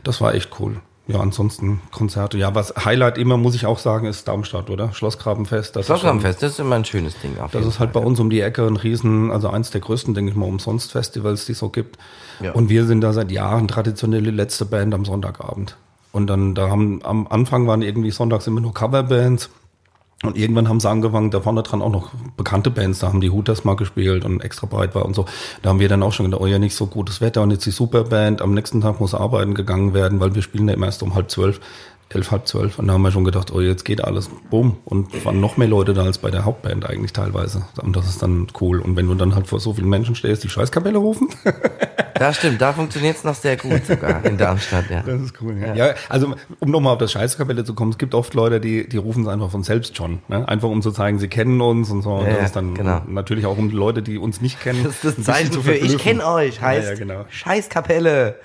Das 0.04 0.20
war 0.20 0.34
echt 0.34 0.50
cool. 0.60 0.76
Ja, 1.06 1.20
ansonsten 1.20 1.82
Konzerte. 1.90 2.38
Ja, 2.38 2.54
was 2.54 2.72
Highlight 2.82 3.18
immer, 3.18 3.36
muss 3.36 3.54
ich 3.54 3.66
auch 3.66 3.78
sagen, 3.78 4.06
ist 4.06 4.26
Darmstadt, 4.26 4.70
oder? 4.70 4.94
Schlossgrabenfest. 4.94 5.76
Das 5.76 5.82
ist 5.82 5.86
schon- 5.88 5.96
Schlossgrabenfest, 5.98 6.42
das 6.42 6.52
ist 6.52 6.60
immer 6.60 6.76
ein 6.76 6.86
schönes 6.86 7.20
Ding. 7.20 7.36
Das 7.52 7.66
ist 7.66 7.78
halt 7.78 7.92
bei 7.92 8.00
uns 8.00 8.20
um 8.20 8.30
die 8.30 8.40
Ecke 8.40 8.66
ein 8.66 8.76
riesen, 8.76 9.30
also 9.30 9.50
eins 9.50 9.70
der 9.70 9.82
größten, 9.82 10.14
denke 10.14 10.30
ich 10.30 10.36
mal, 10.36 10.46
umsonst 10.46 10.92
Festivals, 10.92 11.44
die 11.44 11.52
es 11.52 11.58
so 11.58 11.68
gibt. 11.68 11.98
Ja. 12.40 12.52
Und 12.52 12.70
wir 12.70 12.86
sind 12.86 13.02
da 13.02 13.12
seit 13.12 13.30
Jahren 13.30 13.68
traditionelle 13.68 14.30
letzte 14.30 14.64
Band 14.64 14.94
am 14.94 15.04
Sonntagabend. 15.04 15.76
Und 16.14 16.28
dann, 16.28 16.54
da 16.54 16.71
haben, 16.71 17.00
am 17.02 17.26
Anfang 17.26 17.66
waren 17.66 17.83
irgendwie 17.83 18.12
sonntags 18.12 18.47
immer 18.47 18.61
nur 18.61 18.73
Coverbands. 18.73 19.50
Und 20.23 20.38
irgendwann 20.38 20.68
haben 20.68 20.78
sie 20.78 20.88
angefangen, 20.88 21.33
da 21.33 21.40
vorne 21.40 21.64
dran 21.64 21.83
auch 21.83 21.90
noch 21.90 22.12
bekannte 22.37 22.71
Bands, 22.71 23.00
da 23.00 23.09
haben 23.09 23.21
die 23.21 23.30
Hooters 23.30 23.64
mal 23.64 23.75
gespielt 23.75 24.25
und 24.25 24.40
extra 24.40 24.68
breit 24.68 24.94
war 24.94 25.04
und 25.04 25.14
so. 25.16 25.26
Da 25.62 25.71
haben 25.71 25.80
wir 25.80 25.88
dann 25.88 26.04
auch 26.04 26.12
schon 26.12 26.26
gedacht, 26.26 26.40
oh 26.40 26.47
ja, 26.47 26.61
nicht 26.61 26.76
so 26.76 26.87
gutes 26.87 27.21
Wetter 27.21 27.42
und 27.42 27.50
jetzt 27.50 27.66
die 27.66 27.73
Superband. 27.73 28.42
Am 28.42 28.54
nächsten 28.54 28.80
Tag 28.80 29.00
muss 29.00 29.12
arbeiten 29.12 29.54
gegangen 29.54 29.92
werden, 29.92 30.21
weil 30.21 30.37
wir 30.37 30.42
spielen 30.42 30.68
ja 30.68 30.75
immer 30.75 30.87
erst 30.87 31.02
um 31.02 31.16
halb 31.16 31.33
zwölf, 31.33 31.61
elf, 32.11 32.30
halb 32.30 32.46
zwölf. 32.46 32.78
Und 32.78 32.87
da 32.88 32.94
haben 32.94 33.02
wir 33.02 33.11
schon 33.11 33.25
gedacht, 33.25 33.52
oh, 33.52 33.61
jetzt 33.61 33.84
geht 33.84 34.02
alles, 34.02 34.30
bumm. 34.50 34.78
Und 34.84 35.25
waren 35.25 35.40
noch 35.40 35.56
mehr 35.56 35.68
Leute 35.68 35.94
da 35.94 36.04
als 36.04 36.18
bei 36.18 36.30
der 36.30 36.44
Hauptband 36.44 36.88
eigentlich 36.88 37.12
teilweise. 37.12 37.64
Und 37.82 37.96
das 37.96 38.08
ist 38.08 38.23
dann 38.23 38.46
cool. 38.61 38.80
Und 38.80 38.96
wenn 38.96 39.06
du 39.06 39.14
dann 39.14 39.34
halt 39.34 39.46
vor 39.46 39.61
so 39.61 39.75
vielen 39.75 39.88
Menschen 39.88 40.14
stehst, 40.14 40.44
die 40.44 40.49
Scheißkapelle 40.49 40.99
rufen, 40.99 41.28
Das 42.14 42.37
stimmt, 42.37 42.61
da 42.61 42.73
funktioniert 42.73 43.16
es 43.16 43.25
noch 43.25 43.34
sehr 43.34 43.56
gut 43.56 43.84
sogar 43.87 44.25
in 44.25 44.38
Darmstadt, 44.38 44.88
ja. 44.88 45.02
Das 45.02 45.20
ist 45.20 45.34
cool, 45.42 45.56
ja. 45.58 45.75
ja 45.75 45.94
also 46.08 46.34
um 46.61 46.70
nochmal 46.70 46.92
auf 46.92 46.99
das 46.99 47.11
Scheißkapelle 47.11 47.64
zu 47.64 47.75
kommen, 47.75 47.90
es 47.90 47.99
gibt 47.99 48.14
oft 48.14 48.34
Leute, 48.34 48.61
die, 48.61 48.88
die 48.88 48.96
rufen 48.96 49.25
es 49.25 49.28
einfach 49.28 49.50
von 49.50 49.64
selbst 49.64 49.96
schon. 49.96 50.20
Ne? 50.28 50.49
Einfach 50.49 50.68
um 50.68 50.80
zu 50.80 50.92
zeigen, 50.92 51.18
sie 51.18 51.28
kennen 51.28 51.61
uns 51.61 51.90
und 51.90 52.02
so. 52.02 52.14
Und 52.14 52.26
Ja, 52.26 52.30
das 52.30 52.38
ja, 52.38 52.44
ist 52.44 52.56
dann 52.56 52.75
genau. 52.75 53.02
natürlich 53.08 53.46
auch 53.46 53.58
um 53.58 53.68
die 53.68 53.76
Leute, 53.76 54.02
die 54.02 54.18
uns 54.18 54.40
nicht 54.40 54.61
kennen. 54.61 54.84
Das 54.84 55.04
ist 55.04 55.18
das 55.18 55.25
Zeichen 55.25 55.61
für 55.61 55.75
ich 55.75 55.99
kenne 55.99 56.25
euch, 56.25 56.61
heißt 56.61 56.84
Ja, 56.84 56.92
ja, 56.92 56.99
genau. 56.99 57.25
Scheißkapelle. 57.28 58.37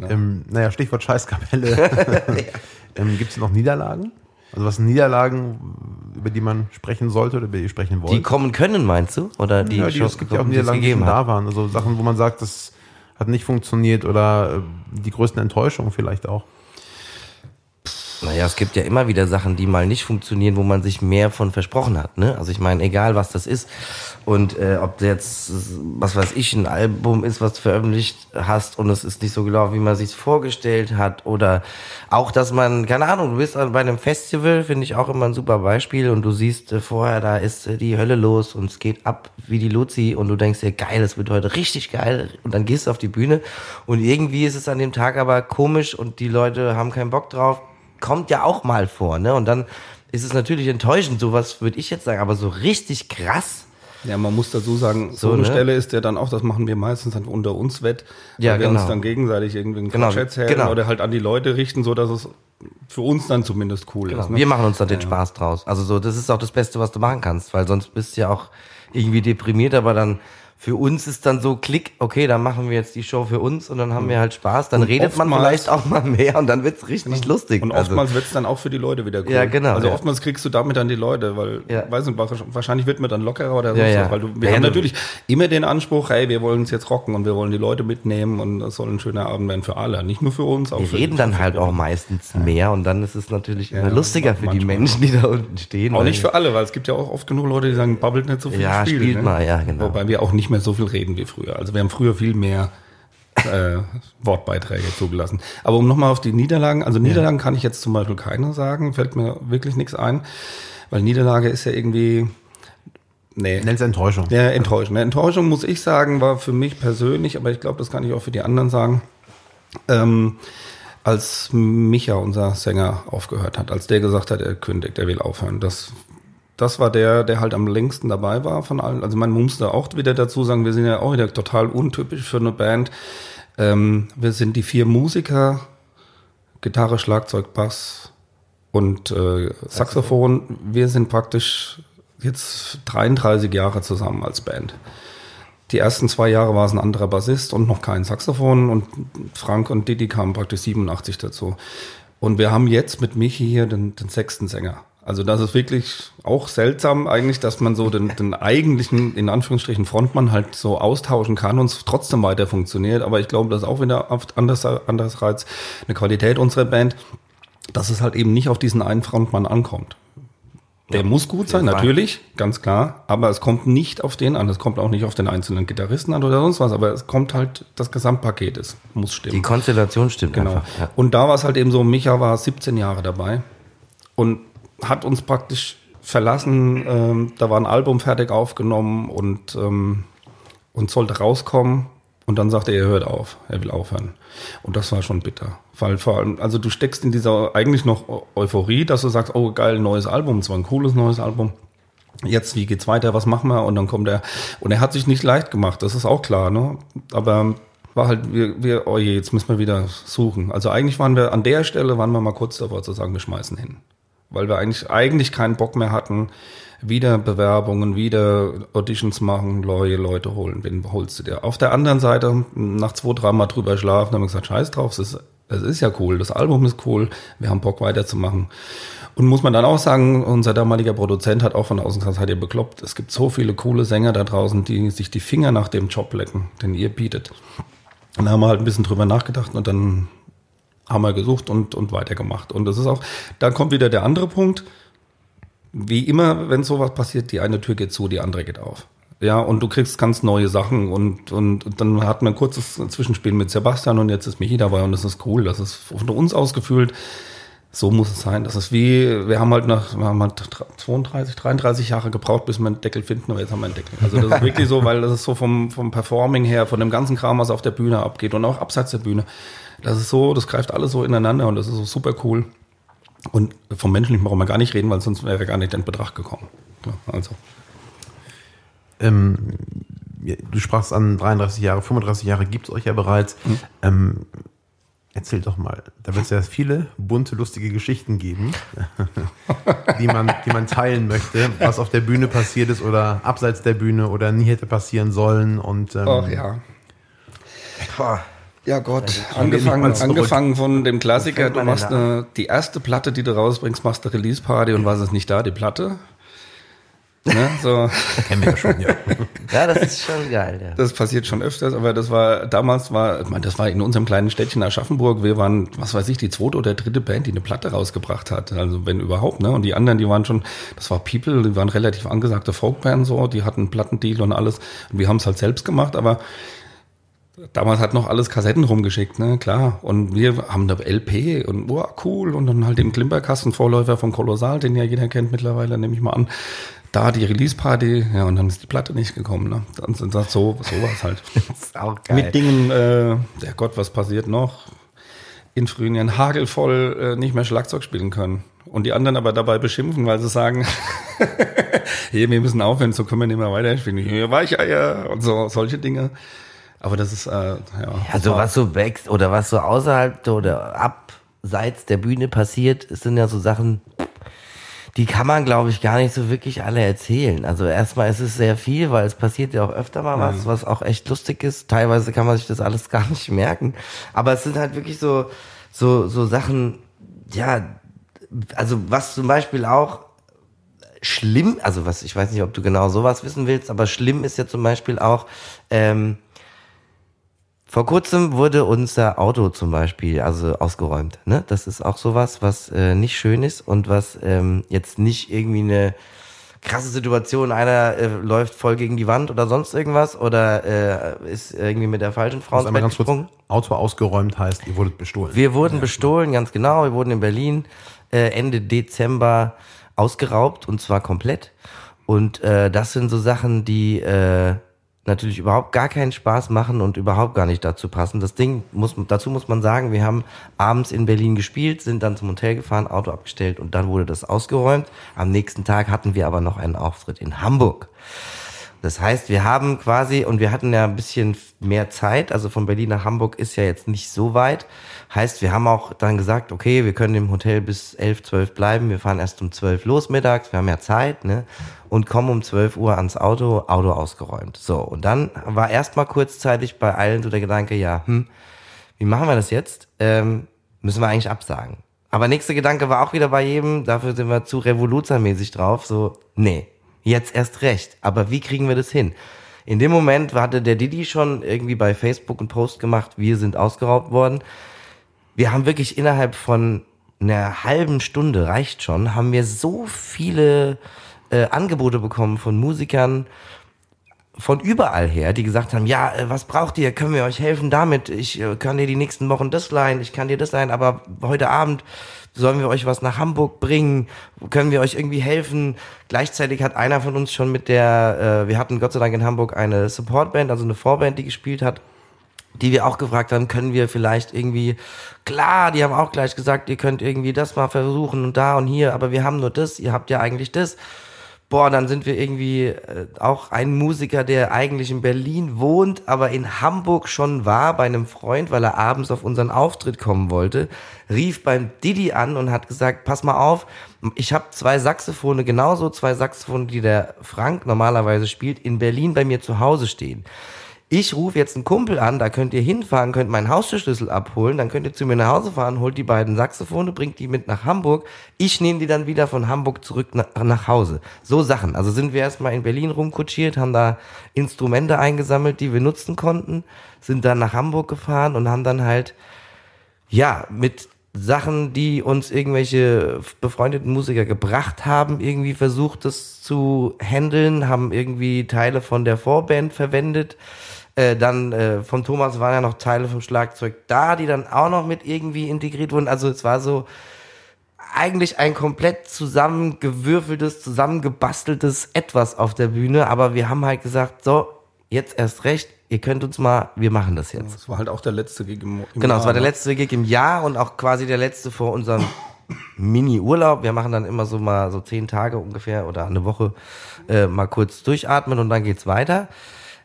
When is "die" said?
6.28-6.42, 7.58-7.68, 8.12-8.20, 9.64-9.76, 9.86-9.98, 10.82-10.90, 15.00-15.10, 19.56-19.66, 37.76-37.98, 39.58-39.68, 42.98-43.08, 46.20-46.28, 61.12-61.20, 72.94-73.02, 78.70-78.76, 80.86-80.94, 87.50-87.58, 94.46-94.64, 95.00-95.10, 97.68-97.74, 106.20-106.32, 118.30-118.42, 134.56-134.62, 145.70-145.78, 179.36-179.42, 234.64-234.90, 235.10-235.20, 247.32-247.40, 248.08-248.20, 290.00-290.06, 290.46-290.50, 302.36-302.46, 303.10-303.24, 305.42-305.50, 316.16-316.30, 317.28-317.30, 319.62-319.74, 319.98-320.08, 321.42-321.54, 323.28-323.44, 337.10-337.24, 338.62-338.66, 348.84-348.92, 364.96-365.06, 398.98-399.06, 413.64-414.00, 475.32-475.42, 478.86-478.96, 491.18-491.24, 492.54-492.72, 495.72-495.82, 516.68-516.80, 525.96-526.02, 527.18-527.28, 528.78-528.86, 535.60-535.72, 541.72-542.02, 554.16-554.26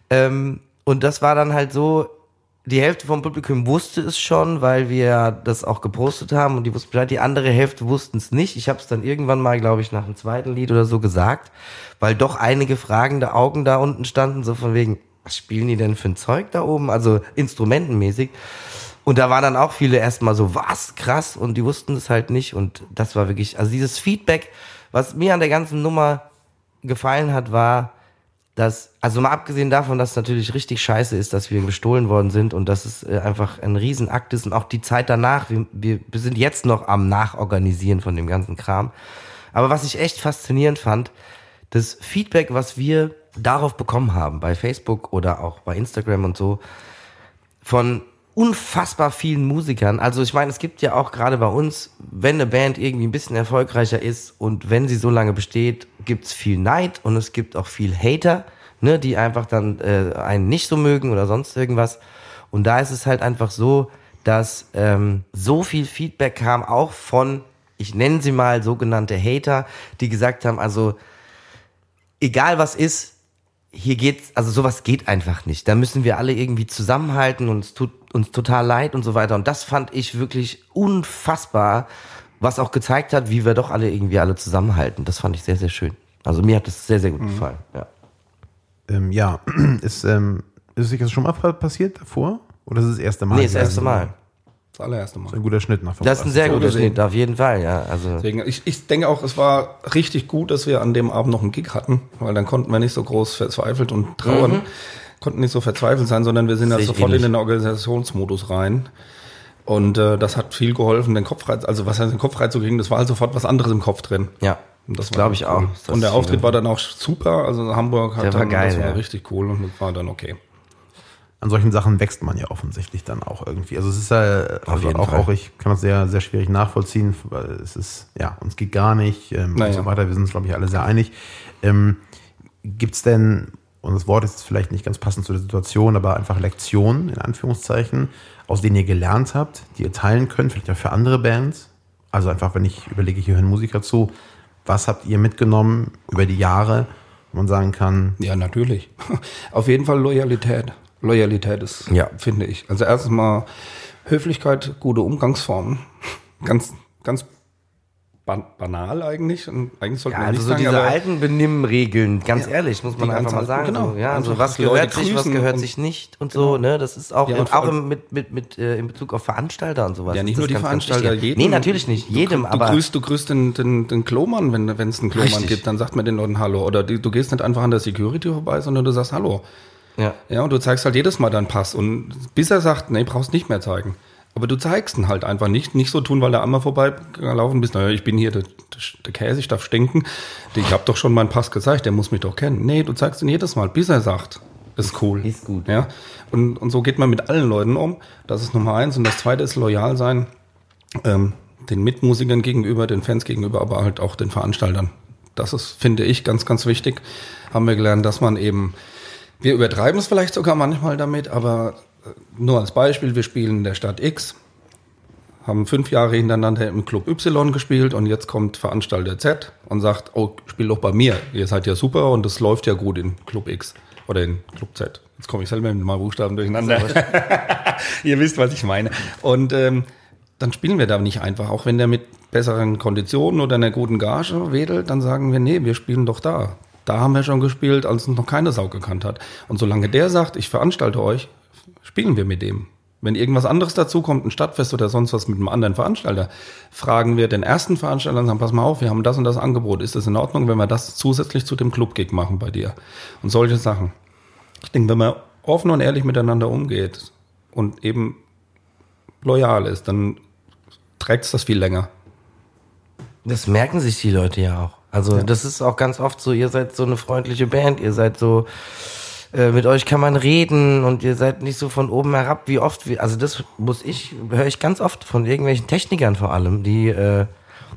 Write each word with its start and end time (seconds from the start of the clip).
Ähm, 0.09 0.61
und 0.87 1.03
das 1.03 1.21
war 1.21 1.35
dann 1.35 1.51
halt 1.51 1.73
so, 1.73 2.09
die 2.65 2.79
Hälfte 2.79 3.07
vom 3.07 3.21
Publikum 3.21 3.67
wusste 3.67 3.99
es 3.99 4.17
schon, 4.17 4.61
weil 4.61 4.87
wir 4.87 5.31
das 5.43 5.65
auch 5.65 5.81
gepostet 5.81 6.31
haben 6.31 6.55
und 6.55 6.63
die 6.63 6.73
wussten 6.73 6.91
Bescheid. 6.91 7.11
Die 7.11 7.19
andere 7.19 7.49
Hälfte 7.49 7.89
wussten 7.89 8.15
es 8.15 8.31
nicht. 8.31 8.55
Ich 8.55 8.69
habe 8.69 8.79
es 8.79 8.87
dann 8.87 9.03
irgendwann 9.03 9.41
mal, 9.41 9.59
glaube 9.59 9.81
ich, 9.81 9.91
nach 9.91 10.05
dem 10.05 10.15
zweiten 10.15 10.55
Lied 10.55 10.71
oder 10.71 10.85
so 10.85 11.01
gesagt, 11.01 11.51
weil 11.99 12.15
doch 12.15 12.37
einige 12.37 12.77
fragende 12.77 13.33
Augen 13.33 13.65
da 13.65 13.75
unten 13.75 14.05
standen, 14.05 14.45
so 14.45 14.55
von 14.55 14.73
wegen, 14.73 14.97
was 15.25 15.35
spielen 15.35 15.67
die 15.67 15.75
denn 15.75 15.97
für 15.97 16.07
ein 16.07 16.15
Zeug 16.15 16.51
da 16.51 16.61
oben? 16.61 16.89
Also 16.89 17.19
instrumentenmäßig. 17.35 18.29
Und 19.03 19.17
da 19.17 19.29
waren 19.29 19.43
dann 19.43 19.57
auch 19.57 19.73
viele 19.73 19.97
erstmal 19.97 20.35
so, 20.35 20.55
was, 20.55 20.95
krass, 20.95 21.35
und 21.35 21.55
die 21.55 21.65
wussten 21.65 21.97
es 21.97 22.09
halt 22.09 22.29
nicht. 22.29 22.53
Und 22.53 22.83
das 22.91 23.13
war 23.13 23.27
wirklich, 23.27 23.59
also 23.59 23.69
dieses 23.69 23.99
Feedback, 23.99 24.51
was 24.93 25.15
mir 25.15 25.33
an 25.33 25.41
der 25.41 25.49
ganzen 25.49 25.81
Nummer 25.81 26.31
gefallen 26.81 27.33
hat, 27.33 27.51
war, 27.51 27.91
dass, 28.57 28.89
also 29.01 29.21
mal 29.21 29.29
abgesehen 29.29 29.69
davon, 29.69 29.99
dass 29.99 30.11
es 30.11 30.15
natürlich 30.15 30.55
richtig 30.55 30.81
scheiße 30.81 31.15
ist, 31.15 31.31
dass 31.31 31.51
wir 31.51 31.61
gestohlen 31.61 32.09
worden 32.09 32.31
sind 32.31 32.55
und 32.55 32.67
dass 32.67 32.85
es 32.85 33.03
äh, 33.03 33.19
einfach 33.19 33.61
ein 33.61 33.75
Riesenakt 33.75 34.33
ist 34.33 34.47
und 34.47 34.53
auch 34.53 34.63
die 34.63 34.81
Zeit 34.81 35.11
danach, 35.11 35.51
wir, 35.51 35.67
wir, 35.71 35.99
wir 36.07 36.19
sind 36.19 36.39
jetzt 36.39 36.65
noch 36.65 36.87
am 36.87 37.07
Nachorganisieren 37.07 38.01
von 38.01 38.15
dem 38.15 38.25
ganzen 38.25 38.55
Kram. 38.55 38.91
Aber 39.53 39.69
was 39.69 39.83
ich 39.83 39.99
echt 39.99 40.19
faszinierend 40.19 40.79
fand, 40.79 41.11
das 41.69 41.99
Feedback, 42.01 42.51
was 42.51 42.79
wir 42.79 43.13
darauf 43.37 43.77
bekommen 43.77 44.15
haben, 44.15 44.39
bei 44.39 44.55
Facebook 44.55 45.13
oder 45.13 45.43
auch 45.43 45.59
bei 45.59 45.75
Instagram 45.75 46.25
und 46.25 46.35
so, 46.35 46.59
von 47.61 48.01
unfassbar 48.37 49.09
vielen 49.09 49.47
Musikern. 49.47 49.99
Also 49.99 50.21
ich 50.21 50.31
meine, 50.31 50.51
es 50.51 50.59
gibt 50.59 50.83
ja 50.83 50.93
auch 50.93 51.11
gerade 51.11 51.39
bei 51.39 51.47
uns, 51.47 51.95
wenn 51.97 52.35
eine 52.35 52.45
Band 52.45 52.77
irgendwie 52.77 53.07
ein 53.07 53.11
bisschen 53.11 53.35
erfolgreicher 53.35 53.99
ist 53.99 54.35
und 54.37 54.69
wenn 54.69 54.87
sie 54.87 54.95
so 54.95 55.09
lange 55.09 55.33
besteht, 55.33 55.87
gibt's 56.05 56.33
viel 56.33 56.59
Neid 56.59 56.99
und 57.01 57.15
es 57.15 57.31
gibt 57.31 57.55
auch 57.55 57.65
viel 57.65 57.97
Hater, 57.97 58.45
ne, 58.79 58.99
die 58.99 59.17
einfach 59.17 59.47
dann 59.47 59.79
äh, 59.79 60.13
einen 60.15 60.49
nicht 60.49 60.67
so 60.67 60.77
mögen 60.77 61.11
oder 61.11 61.25
sonst 61.25 61.57
irgendwas. 61.57 61.97
Und 62.51 62.65
da 62.65 62.79
ist 62.79 62.91
es 62.91 63.07
halt 63.07 63.23
einfach 63.23 63.49
so, 63.49 63.89
dass 64.23 64.69
ähm, 64.75 65.23
so 65.33 65.63
viel 65.63 65.85
Feedback 65.85 66.35
kam, 66.35 66.63
auch 66.63 66.91
von, 66.91 67.43
ich 67.79 67.95
nenne 67.95 68.21
sie 68.21 68.31
mal 68.31 68.61
sogenannte 68.61 69.17
Hater, 69.17 69.65
die 69.99 70.09
gesagt 70.09 70.45
haben, 70.45 70.59
also 70.59 70.93
egal 72.21 72.59
was 72.59 72.75
ist, 72.75 73.15
hier 73.77 73.95
geht's, 73.95 74.31
also 74.33 74.49
sowas 74.49 74.83
geht 74.83 75.07
einfach 75.07 75.45
nicht. 75.45 75.67
Da 75.67 75.75
müssen 75.75 76.03
wir 76.03 76.17
alle 76.17 76.33
irgendwie 76.33 76.65
zusammenhalten 76.65 77.47
und 77.47 77.63
es 77.63 77.73
tut 77.75 77.91
uns 78.11 78.31
total 78.31 78.65
leid 78.65 78.95
und 78.95 79.03
so 79.03 79.13
weiter. 79.13 79.35
Und 79.35 79.47
das 79.47 79.63
fand 79.63 79.93
ich 79.93 80.17
wirklich 80.17 80.63
unfassbar, 80.73 81.87
was 82.39 82.57
auch 82.57 82.71
gezeigt 82.71 83.13
hat, 83.13 83.29
wie 83.29 83.45
wir 83.45 83.53
doch 83.53 83.69
alle 83.69 83.91
irgendwie 83.91 84.17
alle 84.17 84.35
zusammenhalten. 84.35 85.05
Das 85.05 85.19
fand 85.19 85.35
ich 85.35 85.43
sehr, 85.43 85.57
sehr 85.57 85.69
schön. 85.69 85.95
Also 86.23 86.41
mir 86.41 86.55
hat 86.55 86.65
das 86.65 86.87
sehr, 86.87 86.99
sehr 86.99 87.11
gut 87.11 87.21
gefallen. 87.21 87.57
Ja. 87.75 87.87
Ähm, 88.89 89.11
ja, 89.11 89.39
ist, 89.81 90.03
ähm, 90.05 90.43
ist 90.75 90.89
sich 90.89 90.99
das 90.99 91.11
schon 91.11 91.23
mal 91.23 91.33
passiert 91.33 92.01
davor? 92.01 92.39
Oder 92.65 92.81
ist 92.81 92.87
es 92.87 92.95
das 92.97 93.05
erste 93.05 93.25
Mal? 93.27 93.35
Nee, 93.35 93.43
das 93.43 93.55
erste 93.55 93.81
Mal. 93.81 94.13
Das 94.77 94.85
allererste 94.85 95.17
Mal. 95.17 95.33
Ein 95.33 95.41
guter 95.41 95.59
Schnitt 95.59 95.81
nach 95.83 95.95
Das 95.97 96.19
ist 96.19 96.25
ein 96.25 96.31
sehr 96.31 96.47
so 96.47 96.53
guter. 96.53 96.71
Schnitt, 96.71 96.99
auf 96.99 97.13
jeden 97.13 97.37
Fall, 97.37 97.61
ja. 97.63 97.83
Also 97.89 98.09
Deswegen, 98.15 98.43
ich, 98.45 98.61
ich 98.65 98.85
denke 98.85 99.07
auch, 99.07 99.23
es 99.23 99.35
war 99.37 99.79
richtig 99.95 100.27
gut, 100.27 100.51
dass 100.51 100.67
wir 100.67 100.81
an 100.81 100.93
dem 100.93 101.09
Abend 101.09 101.31
noch 101.31 101.41
einen 101.41 101.51
Gig 101.51 101.69
hatten, 101.73 102.01
weil 102.19 102.33
dann 102.35 102.45
konnten 102.45 102.71
wir 102.71 102.77
nicht 102.79 102.93
so 102.93 103.03
groß 103.03 103.33
verzweifelt 103.35 103.91
und 103.91 104.17
trauern, 104.19 104.61
konnten 105.19 105.39
nicht 105.39 105.51
so 105.51 105.61
verzweifelt 105.61 106.07
sein, 106.07 106.23
sondern 106.23 106.47
wir 106.47 106.57
sind 106.57 106.69
da 106.69 106.77
ich 106.77 106.85
sofort 106.85 107.09
ähnlich. 107.09 107.23
in 107.23 107.31
den 107.31 107.35
Organisationsmodus 107.35 108.49
rein. 108.51 108.89
Und 109.65 109.97
äh, 109.97 110.17
das 110.17 110.37
hat 110.37 110.53
viel 110.53 110.73
geholfen, 110.75 111.15
den 111.15 111.23
Kopf 111.23 111.43
frei, 111.43 111.55
also 111.55 111.85
was 111.85 111.99
heißt 111.99 112.11
den 112.11 112.19
Kopf 112.19 112.35
frei 112.35 112.47
zu 112.49 112.59
kriegen, 112.59 112.77
das 112.77 112.89
war 112.91 112.99
halt 112.99 113.07
sofort 113.07 113.33
was 113.35 113.45
anderes 113.45 113.71
im 113.71 113.81
Kopf 113.81 114.01
drin. 114.03 114.27
ja, 114.41 114.59
Und 114.87 114.97
das 114.99 115.11
war 115.11 115.15
glaube 115.15 115.33
ich 115.33 115.41
cool. 115.41 115.47
auch. 115.49 115.63
Das 115.85 115.89
und 115.93 116.01
der 116.01 116.09
ist, 116.11 116.15
Auftritt 116.15 116.43
war 116.43 116.51
dann 116.51 116.67
auch 116.67 116.77
super, 116.79 117.45
also 117.45 117.75
Hamburg 117.75 118.15
hat 118.15 118.23
Der 118.25 118.33
war 118.33 118.41
dann, 118.41 118.49
geil, 118.49 118.69
das 118.69 118.77
war 118.79 118.85
ja. 118.89 118.93
richtig 118.93 119.29
cool 119.31 119.49
und 119.49 119.63
das 119.63 119.81
war 119.81 119.91
dann 119.91 120.07
okay. 120.07 120.35
An 121.39 121.51
solchen 121.51 121.71
Sachen 121.71 121.99
wächst 121.99 122.23
man 122.23 122.35
ja 122.37 122.49
offensichtlich 122.49 123.03
dann 123.03 123.21
auch 123.21 123.45
irgendwie. 123.45 123.77
Also 123.77 123.89
es 123.89 123.97
ist 123.97 124.09
ja 124.09 124.17
also 124.65 124.89
auch, 124.95 125.09
Fall. 125.11 125.19
auch, 125.19 125.29
ich 125.29 125.55
kann 125.59 125.71
das 125.71 125.81
sehr, 125.81 126.07
sehr 126.07 126.19
schwierig 126.21 126.49
nachvollziehen, 126.49 127.15
weil 127.25 127.51
es 127.61 127.75
ist, 127.75 128.07
ja, 128.17 128.37
uns 128.39 128.55
geht 128.55 128.71
gar 128.71 128.95
nicht 128.95 129.31
ähm, 129.33 129.51
und 129.51 129.59
Naja. 129.59 129.73
so 129.73 129.85
weiter. 129.85 130.07
Wir 130.07 130.13
sind 130.13 130.23
uns, 130.23 130.31
glaube 130.31 130.47
ich, 130.47 130.55
alle 130.55 130.67
sehr 130.67 130.83
einig. 130.83 131.11
Ähm, 131.61 131.97
Gibt 132.63 132.95
es 132.95 133.03
denn, 133.03 133.49
und 133.81 133.93
das 133.93 134.07
Wort 134.07 134.23
ist 134.23 134.41
vielleicht 134.41 134.71
nicht 134.71 134.83
ganz 134.83 134.97
passend 134.97 135.25
zu 135.27 135.33
der 135.33 135.41
Situation, 135.41 135.95
aber 135.95 136.17
einfach 136.17 136.39
Lektionen, 136.39 137.09
in 137.09 137.19
Anführungszeichen, 137.19 138.09
aus 138.47 138.61
denen 138.61 138.75
ihr 138.75 138.83
gelernt 138.85 139.35
habt, 139.35 139.61
die 139.77 139.83
ihr 139.83 139.91
teilen 139.91 140.29
könnt, 140.29 140.51
vielleicht 140.53 140.69
auch 140.71 140.75
für 140.75 140.91
andere 140.91 141.19
Bands? 141.19 141.69
Also 142.09 142.29
einfach, 142.29 142.55
wenn 142.55 142.65
ich 142.65 142.87
überlege, 142.87 143.21
hier 143.21 143.35
hören 143.35 143.45
Musiker 143.45 143.83
zu, 143.83 144.11
was 144.65 144.87
habt 144.87 145.05
ihr 145.05 145.19
mitgenommen 145.19 145.91
über 146.11 146.25
die 146.25 146.37
Jahre, 146.37 146.87
wo 147.31 147.37
man 147.37 147.47
sagen 147.47 147.71
kann, 147.71 148.15
Ja, 148.17 148.35
natürlich. 148.35 148.89
Auf 149.51 149.67
jeden 149.67 149.85
Fall 149.85 149.99
Loyalität. 149.99 150.73
Loyalität 151.01 151.61
ist, 151.63 151.89
Ja. 151.91 152.09
finde 152.17 152.45
ich. 152.45 152.65
Also 152.69 152.85
erstens 152.85 153.11
mal 153.11 153.45
Höflichkeit, 154.05 154.75
gute 154.79 155.01
Umgangsformen. 155.01 155.79
Ganz, 156.45 156.73
ganz 157.03 157.25
ban 158.25 158.43
banal 158.57 159.01
eigentlich. 159.03 159.47
Und 159.47 159.71
eigentlich 159.79 160.01
sollte 160.01 160.15
Ja, 160.17 160.19
man 160.19 160.27
also 160.29 160.41
so 160.41 160.47
sagen, 160.49 160.59
diese 160.59 160.81
alten 160.81 161.19
Benimmregeln, 161.21 162.19
ganz 162.19 162.45
Ja, 162.45 162.51
ehrlich, 162.53 162.83
muss 162.83 162.97
man 162.97 163.07
die 163.09 163.15
einfach 163.15 163.31
mal 163.31 163.45
sagen. 163.45 163.67
genau. 163.67 163.91
So, 163.93 163.97
ja, 163.97 164.11
also 164.13 164.37
was 164.37 164.57
gehört 164.57 164.91
sich, 164.93 165.15
was 165.15 165.23
gehört 165.23 165.59
sich 165.59 165.77
nicht 165.77 166.19
und 166.19 166.33
so, 166.33 166.57
ne? 166.57 166.77
Das 166.77 166.97
ist 166.97 167.13
auch, 167.13 167.29
Ja, 167.29 167.35
in, 167.35 167.41
und 167.41 167.53
auch 167.53 167.71
mit, 167.71 168.11
mit, 168.11 168.33
mit, 168.33 168.57
äh, 168.57 168.77
in 168.77 168.87
Bezug 168.87 169.13
auf 169.13 169.23
Veranstalter 169.23 169.85
und 169.85 169.95
sowas. 169.95 170.15
ja, 170.17 170.23
nicht 170.23 170.37
nur 170.37 170.47
die 170.47 170.55
Veranstalter, 170.55 171.13
jeden. 171.13 171.39
Nee, 171.39 171.47
natürlich 171.47 171.87
nicht, 171.87 172.09
jedem, 172.09 172.41
du, 172.41 172.47
aber. 172.49 172.65
Du 172.67 172.71
grüßt, 172.73 172.93
du 172.95 172.99
grüßt 173.01 173.29
den, 173.29 173.53
den, 173.53 173.87
den 173.87 174.03
Klomann, 174.03 174.51
wenn 174.51 174.77
wenn 174.77 174.89
es 174.89 174.99
einen 174.99 175.09
Klomann 175.09 175.29
Richtig. 175.29 175.47
gibt, 175.47 175.67
dann 175.67 175.77
sagt 175.77 175.95
man 175.95 176.03
den 176.03 176.17
Leuten 176.17 176.37
Hallo. 176.39 176.65
Oder 176.65 176.83
du, 176.83 176.99
du 176.99 177.11
gehst 177.11 177.31
nicht 177.31 177.41
einfach 177.41 177.61
an 177.63 177.71
der 177.71 177.79
Security 177.79 178.27
vorbei, 178.29 178.59
sondern 178.61 178.83
du 178.83 178.91
sagst 178.91 179.13
Hallo. 179.13 179.41
Ja. 179.97 180.13
Ja, 180.29 180.41
und 180.43 180.51
du 180.51 180.57
zeigst 180.59 180.85
halt 180.85 180.95
jedes 180.95 181.19
Mal 181.19 181.29
deinen 181.29 181.47
Pass. 181.47 181.75
Und 181.75 182.13
bis 182.35 182.51
er 182.51 182.61
sagt, 182.61 182.89
nee, 182.89 183.03
brauchst 183.03 183.33
nicht 183.33 183.49
mehr 183.49 183.61
zeigen. 183.61 183.95
Aber 184.35 184.45
du 184.45 184.55
zeigst 184.55 184.97
ihn 184.97 185.07
halt 185.07 185.23
einfach 185.23 185.47
nicht. 185.47 185.73
Nicht 185.75 185.89
so 185.89 186.01
tun, 186.01 186.21
weil 186.21 186.31
du 186.31 186.41
einmal 186.41 186.61
vorbeigelaufen 186.61 187.59
bist. 187.59 187.73
Naja, 187.73 187.89
ich 187.89 188.03
bin 188.03 188.17
hier 188.17 188.31
der, 188.31 188.43
der 189.05 189.13
Käse, 189.13 189.39
ich 189.39 189.47
darf 189.47 189.63
stinken. 189.63 190.03
Ich 190.55 190.71
habe 190.71 190.83
doch 190.85 190.95
schon 190.95 191.13
meinen 191.13 191.29
Pass 191.29 191.49
gezeigt, 191.49 191.85
der 191.85 191.91
muss 191.91 192.11
mich 192.11 192.21
doch 192.21 192.35
kennen. 192.35 192.65
Nee, 192.65 192.83
du 192.83 192.93
zeigst 192.93 193.21
ihn 193.21 193.29
jedes 193.29 193.55
Mal, 193.55 193.69
bis 193.69 193.89
er 193.89 194.01
sagt, 194.01 194.39
ist 194.75 195.01
cool. 195.01 195.25
Ist 195.25 195.45
gut. 195.45 195.67
Ja. 195.67 195.87
Und, 196.31 196.57
und 196.57 196.69
so 196.69 196.83
geht 196.83 196.99
man 196.99 197.09
mit 197.09 197.29
allen 197.29 197.49
Leuten 197.49 197.75
um. 197.75 197.97
Das 198.27 198.43
ist 198.43 198.53
Nummer 198.53 198.75
eins. 198.75 198.95
Und 198.95 199.05
das 199.05 199.17
zweite 199.17 199.43
ist 199.43 199.55
loyal 199.55 199.97
sein. 199.97 200.27
Ähm, 201.03 201.33
den 201.69 201.83
Mitmusikern 201.83 202.43
gegenüber, 202.43 202.85
den 202.85 203.01
Fans 203.01 203.25
gegenüber, 203.25 203.61
aber 203.61 203.83
halt 203.83 203.99
auch 203.99 204.15
den 204.15 204.29
Veranstaltern. 204.29 204.91
Das 205.33 205.53
ist, 205.53 205.71
finde 205.79 206.03
ich, 206.03 206.23
ganz, 206.23 206.45
ganz 206.45 206.65
wichtig. 206.65 207.01
Haben 207.53 207.67
wir 207.67 207.75
gelernt, 207.75 208.05
dass 208.05 208.21
man 208.21 208.37
eben, 208.37 208.73
wir 209.39 209.53
übertreiben 209.53 209.99
es 209.99 210.07
vielleicht 210.07 210.33
sogar 210.33 210.55
manchmal 210.55 210.97
damit, 210.97 211.27
aber 211.27 211.75
äh, 212.05 212.09
nur 212.37 212.59
als 212.59 212.71
Beispiel, 212.71 213.15
wir 213.15 213.23
spielen 213.23 213.57
in 213.57 213.63
der 213.63 213.75
Stadt 213.75 213.99
X, 213.99 214.35
haben 215.45 215.65
fünf 215.65 215.91
Jahre 215.91 216.17
hintereinander 216.17 216.67
im 216.67 216.83
Club 216.83 217.07
Y 217.07 217.53
gespielt 217.53 217.93
und 217.93 218.05
jetzt 218.05 218.27
kommt 218.27 218.57
Veranstalter 218.57 219.17
Z 219.17 219.53
und 219.65 219.79
sagt, 219.79 220.11
oh, 220.13 220.35
spiel 220.45 220.67
doch 220.67 220.79
bei 220.79 220.91
mir. 220.91 221.17
Ihr 221.31 221.47
seid 221.47 221.65
ja 221.65 221.75
super 221.75 222.11
und 222.11 222.25
es 222.25 222.41
läuft 222.41 222.67
ja 222.67 222.73
gut 222.73 222.97
in 222.97 223.15
Club 223.25 223.47
X 223.47 223.73
oder 224.07 224.23
in 224.23 224.39
Club 224.57 224.69
Z. 224.73 225.01
Jetzt 225.17 225.27
komme 225.27 225.43
ich 225.43 225.49
selber 225.49 225.73
mit 225.73 225.83
meinen 225.83 225.99
Buchstaben 225.99 226.35
durcheinander. 226.35 226.81
Ihr 228.03 228.19
wisst, 228.19 228.37
was 228.37 228.53
ich 228.53 228.63
meine. 228.63 228.91
Und 229.21 229.53
ähm, 229.53 229.85
dann 230.37 230.53
spielen 230.53 230.77
wir 230.77 230.85
da 230.85 230.97
nicht 230.97 231.21
einfach. 231.21 231.49
Auch 231.49 231.65
wenn 231.65 231.77
der 231.77 231.87
mit 231.87 232.01
besseren 232.29 232.77
Konditionen 232.77 233.39
oder 233.39 233.55
einer 233.55 233.71
guten 233.71 233.99
Gage 233.99 234.51
wedelt, 234.51 234.89
dann 234.89 235.01
sagen 235.01 235.31
wir, 235.31 235.39
nee, 235.39 235.63
wir 235.63 235.73
spielen 235.73 236.05
doch 236.05 236.19
da. 236.19 236.57
Da 236.87 237.01
haben 237.01 237.13
wir 237.13 237.23
schon 237.23 237.41
gespielt, 237.41 237.85
als 237.85 238.07
uns 238.07 238.17
noch 238.17 238.25
keine 238.25 238.53
Sau 238.53 238.69
gekannt 238.69 239.03
hat. 239.03 239.19
Und 239.49 239.59
solange 239.59 239.89
der 239.89 240.09
sagt, 240.09 240.37
ich 240.37 240.47
veranstalte 240.47 241.03
euch, 241.03 241.27
spielen 241.81 242.15
wir 242.15 242.23
mit 242.23 242.41
dem. 242.41 242.67
Wenn 243.01 243.15
irgendwas 243.15 243.45
anderes 243.45 243.73
dazu 243.73 244.01
kommt, 244.01 244.25
ein 244.25 244.31
Stadtfest 244.31 244.73
oder 244.73 244.87
sonst 244.87 245.11
was 245.11 245.27
mit 245.27 245.37
einem 245.37 245.49
anderen 245.49 245.75
Veranstalter, 245.75 246.29
fragen 246.71 247.17
wir 247.17 247.27
den 247.27 247.43
ersten 247.43 247.75
Veranstalter 247.75 248.19
und 248.19 248.27
sagen, 248.27 248.39
pass 248.39 248.53
mal 248.53 248.63
auf, 248.63 248.79
wir 248.79 248.89
haben 248.89 249.03
das 249.03 249.17
und 249.17 249.25
das 249.25 249.35
Angebot. 249.35 249.81
Ist 249.81 249.97
das 249.97 250.07
in 250.07 250.15
Ordnung, 250.15 250.47
wenn 250.47 250.57
wir 250.57 250.65
das 250.65 250.95
zusätzlich 250.95 251.45
zu 251.45 251.57
dem 251.57 251.71
Club-Gig 251.71 252.13
machen 252.13 252.39
bei 252.39 252.51
dir? 252.51 252.73
Und 253.21 253.31
solche 253.31 253.57
Sachen. 253.57 253.91
Ich 254.63 254.71
denke, 254.71 254.89
wenn 254.89 254.97
man 254.97 255.15
offen 255.43 255.71
und 255.71 255.81
ehrlich 255.81 256.05
miteinander 256.05 256.47
umgeht 256.47 257.11
und 257.51 257.83
eben 257.83 258.15
loyal 259.23 259.65
ist, 259.65 259.89
dann 259.89 260.21
trägt 260.99 261.25
es 261.25 261.31
das 261.31 261.43
viel 261.43 261.59
länger. 261.59 261.89
Das 263.25 263.45
merken 263.45 263.81
sich 263.81 263.99
die 263.99 264.11
Leute 264.11 264.39
ja 264.39 264.63
auch. 264.63 264.76
Also 264.91 265.21
das 265.21 265.45
ist 265.45 265.61
auch 265.61 265.75
ganz 265.75 265.99
oft 265.99 266.21
so, 266.21 266.31
ihr 266.31 266.49
seid 266.49 266.75
so 266.75 266.83
eine 266.83 266.97
freundliche 266.97 267.47
Band, 267.47 267.79
ihr 267.79 267.93
seid 267.93 268.17
so, 268.17 268.45
äh, 269.33 269.51
mit 269.51 269.65
euch 269.65 269.85
kann 269.85 269.99
man 269.99 270.15
reden 270.15 270.83
und 270.83 271.03
ihr 271.03 271.15
seid 271.15 271.41
nicht 271.41 271.57
so 271.57 271.69
von 271.69 271.89
oben 271.89 272.15
herab, 272.15 272.43
wie 272.45 272.59
oft, 272.59 272.87
wie, 272.87 272.99
also 272.99 273.17
das 273.17 273.43
muss 273.57 273.83
ich, 273.83 274.15
höre 274.29 274.45
ich 274.45 274.59
ganz 274.59 274.79
oft 274.79 275.03
von 275.03 275.25
irgendwelchen 275.25 275.67
Technikern 275.67 276.15
vor 276.15 276.33
allem, 276.33 276.63
die 276.63 276.89
äh, 276.89 277.25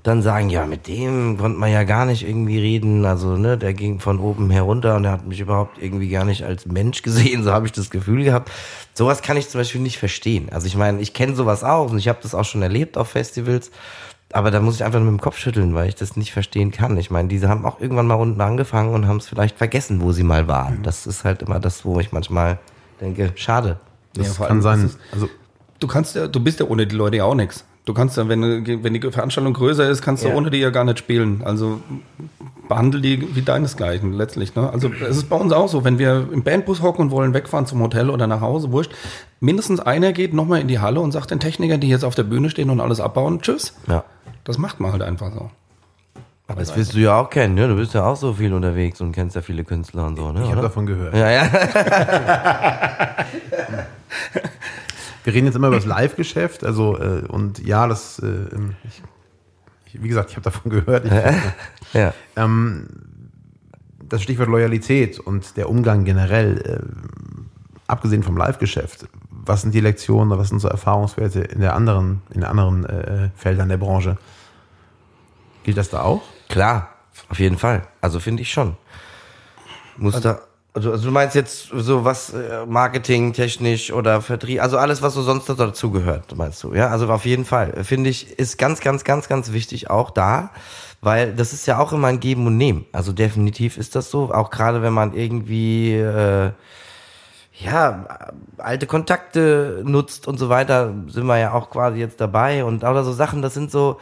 dann 0.03 0.23
sagen, 0.23 0.49
ja, 0.49 0.65
mit 0.65 0.87
dem 0.87 1.37
konnte 1.37 1.59
man 1.59 1.71
ja 1.71 1.85
gar 1.85 2.07
nicht 2.07 2.27
irgendwie 2.27 2.59
reden, 2.59 3.05
also 3.05 3.37
ne, 3.37 3.59
der 3.59 3.75
ging 3.75 4.01
von 4.01 4.19
oben 4.19 4.49
herunter 4.51 4.97
und 4.97 5.03
der 5.03 5.13
hat 5.13 5.27
mich 5.27 5.41
überhaupt 5.41 5.83
irgendwie 5.83 6.09
gar 6.09 6.25
nicht 6.25 6.45
als 6.45 6.67
Mensch 6.67 7.03
gesehen, 7.03 7.43
so 7.43 7.53
habe 7.53 7.67
ich 7.67 7.73
das 7.73 7.91
Gefühl 7.91 8.25
gehabt. 8.25 8.51
Sowas 8.95 9.21
kann 9.21 9.37
ich 9.37 9.49
zum 9.49 9.61
Beispiel 9.61 9.81
nicht 9.81 9.99
verstehen. 9.99 10.49
Also 10.51 10.67
ich 10.67 10.77
meine, 10.77 11.01
ich 11.01 11.13
kenne 11.13 11.35
sowas 11.35 11.65
auch 11.65 11.91
und 11.91 11.99
ich 11.99 12.09
habe 12.09 12.21
das 12.23 12.35
auch 12.35 12.45
schon 12.45 12.63
erlebt 12.63 12.97
auf 12.97 13.09
Festivals, 13.09 13.71
aber 14.33 14.51
da 14.51 14.61
muss 14.61 14.77
ich 14.77 14.85
einfach 14.85 14.99
nur 15.01 15.11
mit 15.11 15.21
dem 15.21 15.23
Kopf 15.23 15.39
schütteln, 15.39 15.75
weil 15.75 15.89
ich 15.89 15.95
das 15.97 16.17
nicht 16.17 16.33
verstehen 16.33 16.71
kann. 16.71 16.97
Ich 16.97 17.11
meine, 17.11 17.29
diese 17.29 17.49
haben 17.49 17.65
auch 17.65 17.81
irgendwann 17.81 18.07
mal 18.07 18.15
unten 18.15 18.41
angefangen 18.41 18.95
und 18.95 19.07
haben 19.09 19.17
es 19.17 19.29
vielleicht 19.29 19.59
vergessen, 19.59 20.01
wo 20.03 20.13
sie 20.13 20.23
mal 20.23 20.47
waren. 20.49 20.83
Das 20.83 21.07
ist 21.07 21.25
halt 21.25 21.43
immer 21.43 21.59
das, 21.61 21.85
wo 21.85 21.99
ich 22.01 22.13
manchmal 22.13 22.59
denke, 23.01 23.33
schade. 23.35 23.79
Das 24.15 24.27
Ja, 24.29 24.33
vor 24.35 24.47
kann 24.47 24.57
allem 24.57 24.63
sein. 24.63 24.85
ist 24.87 24.99
Also, 25.13 25.29
Du 25.81 25.87
kannst 25.87 26.15
ja, 26.15 26.29
du 26.29 26.41
bist 26.41 26.61
ja 26.61 26.67
ohne 26.67 26.87
die 26.87 26.95
Leute 26.95 27.17
ja 27.17 27.25
auch 27.25 27.35
nichts. 27.35 27.65
Du 27.87 27.95
kannst 27.95 28.19
ja, 28.19 28.29
wenn, 28.29 28.43
wenn 28.85 28.93
die 28.93 29.01
Veranstaltung 29.01 29.55
größer 29.55 29.89
ist, 29.89 30.03
kannst 30.03 30.23
du 30.23 30.29
Ja. 30.29 30.35
ohne 30.35 30.51
die 30.51 30.59
ja 30.59 30.69
gar 30.69 30.85
nicht 30.85 30.99
spielen. 30.99 31.41
Also 31.43 31.81
behandle 32.69 33.01
die 33.01 33.35
wie 33.35 33.43
deinesgleichen 33.43 34.13
letztlich. 34.13 34.55
Ne? 34.55 34.71
Also 34.71 34.91
es 35.09 35.17
ist 35.17 35.29
bei 35.31 35.37
uns 35.37 35.53
auch 35.53 35.69
so, 35.69 35.83
wenn 35.83 35.99
wir 35.99 36.29
im 36.33 36.43
Bandbus 36.43 36.83
hocken 36.83 37.07
und 37.07 37.11
wollen 37.11 37.33
wegfahren 37.35 37.65
zum 37.67 37.81
Hotel 37.81 38.11
oder 38.11 38.27
nach 38.27 38.43
Hause, 38.43 38.71
wurscht, 38.73 38.93
mindestens 39.41 39.81
einer 39.81 40.13
geht 40.13 40.35
nochmal 40.35 40.61
in 40.61 40.69
die 40.69 40.79
Halle 40.79 41.01
und 41.01 41.13
sagt 41.13 41.31
den 41.31 41.41
Technikern, 41.41 41.81
die 41.81 41.89
jetzt 41.89 42.05
auf 42.05 42.15
der 42.15 42.23
Bühne 42.25 42.51
stehen 42.51 42.69
und 42.71 42.81
alles 42.81 43.01
abbauen, 43.01 43.41
tschüss. 43.41 43.75
Ja. 43.89 44.05
Das 44.45 44.59
macht 44.59 44.81
man 44.81 44.93
halt 44.93 45.03
einfach 45.03 45.33
so. 45.33 45.51
Aber 46.51 46.61
das 46.61 46.75
wirst 46.77 46.95
du 46.95 46.99
ja 46.99 47.17
auch 47.17 47.31
kennen, 47.31 47.55
ne? 47.55 47.69
Du 47.69 47.77
bist 47.77 47.95
ja 47.95 48.05
auch 48.05 48.17
so 48.17 48.33
viel 48.35 48.53
unterwegs 48.53 49.01
und 49.01 49.13
kennst 49.13 49.37
ja 49.37 49.43
viele 49.43 49.63
Künstler 49.63 50.07
und 50.07 50.17
so, 50.17 50.33
ne? 50.33 50.43
ich 50.43 50.51
habe 50.51 50.63
davon 50.63 50.85
gehört. 50.85 51.15
Ja, 51.15 51.31
ja. 51.31 51.49
Wir 55.23 55.35
reden 55.35 55.47
jetzt 55.47 55.55
immer 55.55 55.69
über 55.69 55.77
das 55.77 55.85
Live-Geschäft, 55.87 56.65
also 56.65 56.99
äh, 56.99 57.23
und 57.29 57.65
ja, 57.65 57.87
das, 57.87 58.19
äh, 58.21 58.47
ich, 58.85 59.03
ich, 59.87 60.03
wie 60.03 60.09
gesagt, 60.09 60.31
ich 60.31 60.37
habe 60.37 60.43
davon 60.45 60.73
gehört. 60.73 61.05
Ich, 61.05 61.13
ja. 61.93 62.13
ähm, 62.37 62.89
das 64.09 64.23
Stichwort 64.23 64.49
Loyalität 64.49 65.21
und 65.21 65.57
der 65.57 65.69
Umgang 65.69 66.05
generell, 66.05 66.59
äh, 66.59 66.81
abgesehen 67.87 68.25
vom 68.25 68.37
Live-Geschäft, 68.37 69.07
was 69.51 69.63
sind 69.63 69.75
die 69.75 69.81
Lektionen, 69.81 70.39
was 70.39 70.49
sind 70.49 70.61
so 70.61 70.69
Erfahrungswerte 70.69 71.41
in 71.41 71.61
der 71.61 71.75
anderen, 71.75 72.23
in 72.33 72.45
anderen 72.45 72.85
äh, 72.87 73.31
Feldern 73.37 73.69
der 73.69 73.79
Branche? 73.79 74.17
Gilt 75.65 75.77
das 75.77 75.91
da 75.91 76.03
auch? 76.03 76.23
Klar, 76.49 76.89
auf 77.29 77.41
jeden 77.41 77.59
Fall. 77.59 77.83
Also 78.01 78.21
finde 78.21 78.43
ich 78.43 78.53
schon. 78.53 78.77
Muss 79.97 80.21
da. 80.21 80.41
Also, 80.73 80.93
also 80.93 81.07
du 81.07 81.11
meinst 81.11 81.35
jetzt 81.35 81.69
so 81.75 82.05
was 82.05 82.33
äh, 82.33 82.65
Marketing, 82.65 83.33
technisch 83.33 83.93
oder 83.93 84.23
Vertrieb, 84.23 84.63
also 84.63 84.79
alles, 84.79 85.03
was 85.03 85.15
so 85.15 85.23
sonst 85.23 85.49
dazu 85.49 85.91
gehört, 85.91 86.37
meinst 86.37 86.63
du? 86.63 86.73
Ja, 86.73 86.87
also 86.91 87.09
auf 87.09 87.25
jeden 87.25 87.45
Fall. 87.45 87.83
Finde 87.83 88.09
ich, 88.09 88.39
ist 88.39 88.57
ganz, 88.57 88.81
ganz, 88.81 89.03
ganz, 89.03 89.29
ganz 89.29 89.51
wichtig 89.51 89.91
auch 89.91 90.11
da, 90.11 90.51
weil 91.01 91.35
das 91.35 91.53
ist 91.53 91.67
ja 91.67 91.81
auch 91.81 91.93
immer 91.93 92.07
ein 92.07 92.21
Geben 92.21 92.47
und 92.47 92.57
Nehmen. 92.57 92.87
Also 92.93 93.13
definitiv 93.13 93.79
ist 93.79 93.97
das 93.97 94.13
so. 94.13 94.33
Auch 94.33 94.51
gerade 94.51 94.81
wenn 94.81 94.93
man 94.93 95.13
irgendwie 95.13 95.95
äh, 95.97 96.53
ja, 97.63 98.07
alte 98.59 98.87
Kontakte 98.87 99.83
nutzt 99.85 100.27
und 100.27 100.39
so 100.39 100.49
weiter, 100.49 100.95
sind 101.09 101.27
wir 101.27 101.39
ja 101.39 101.53
auch 101.53 101.71
quasi 101.71 101.99
jetzt 101.99 102.21
dabei 102.21 102.65
und 102.65 102.85
oder 102.85 103.05
so 103.05 103.13
Sachen, 103.13 103.43
das 103.43 103.55
sind 103.55 103.71
so, 103.71 103.99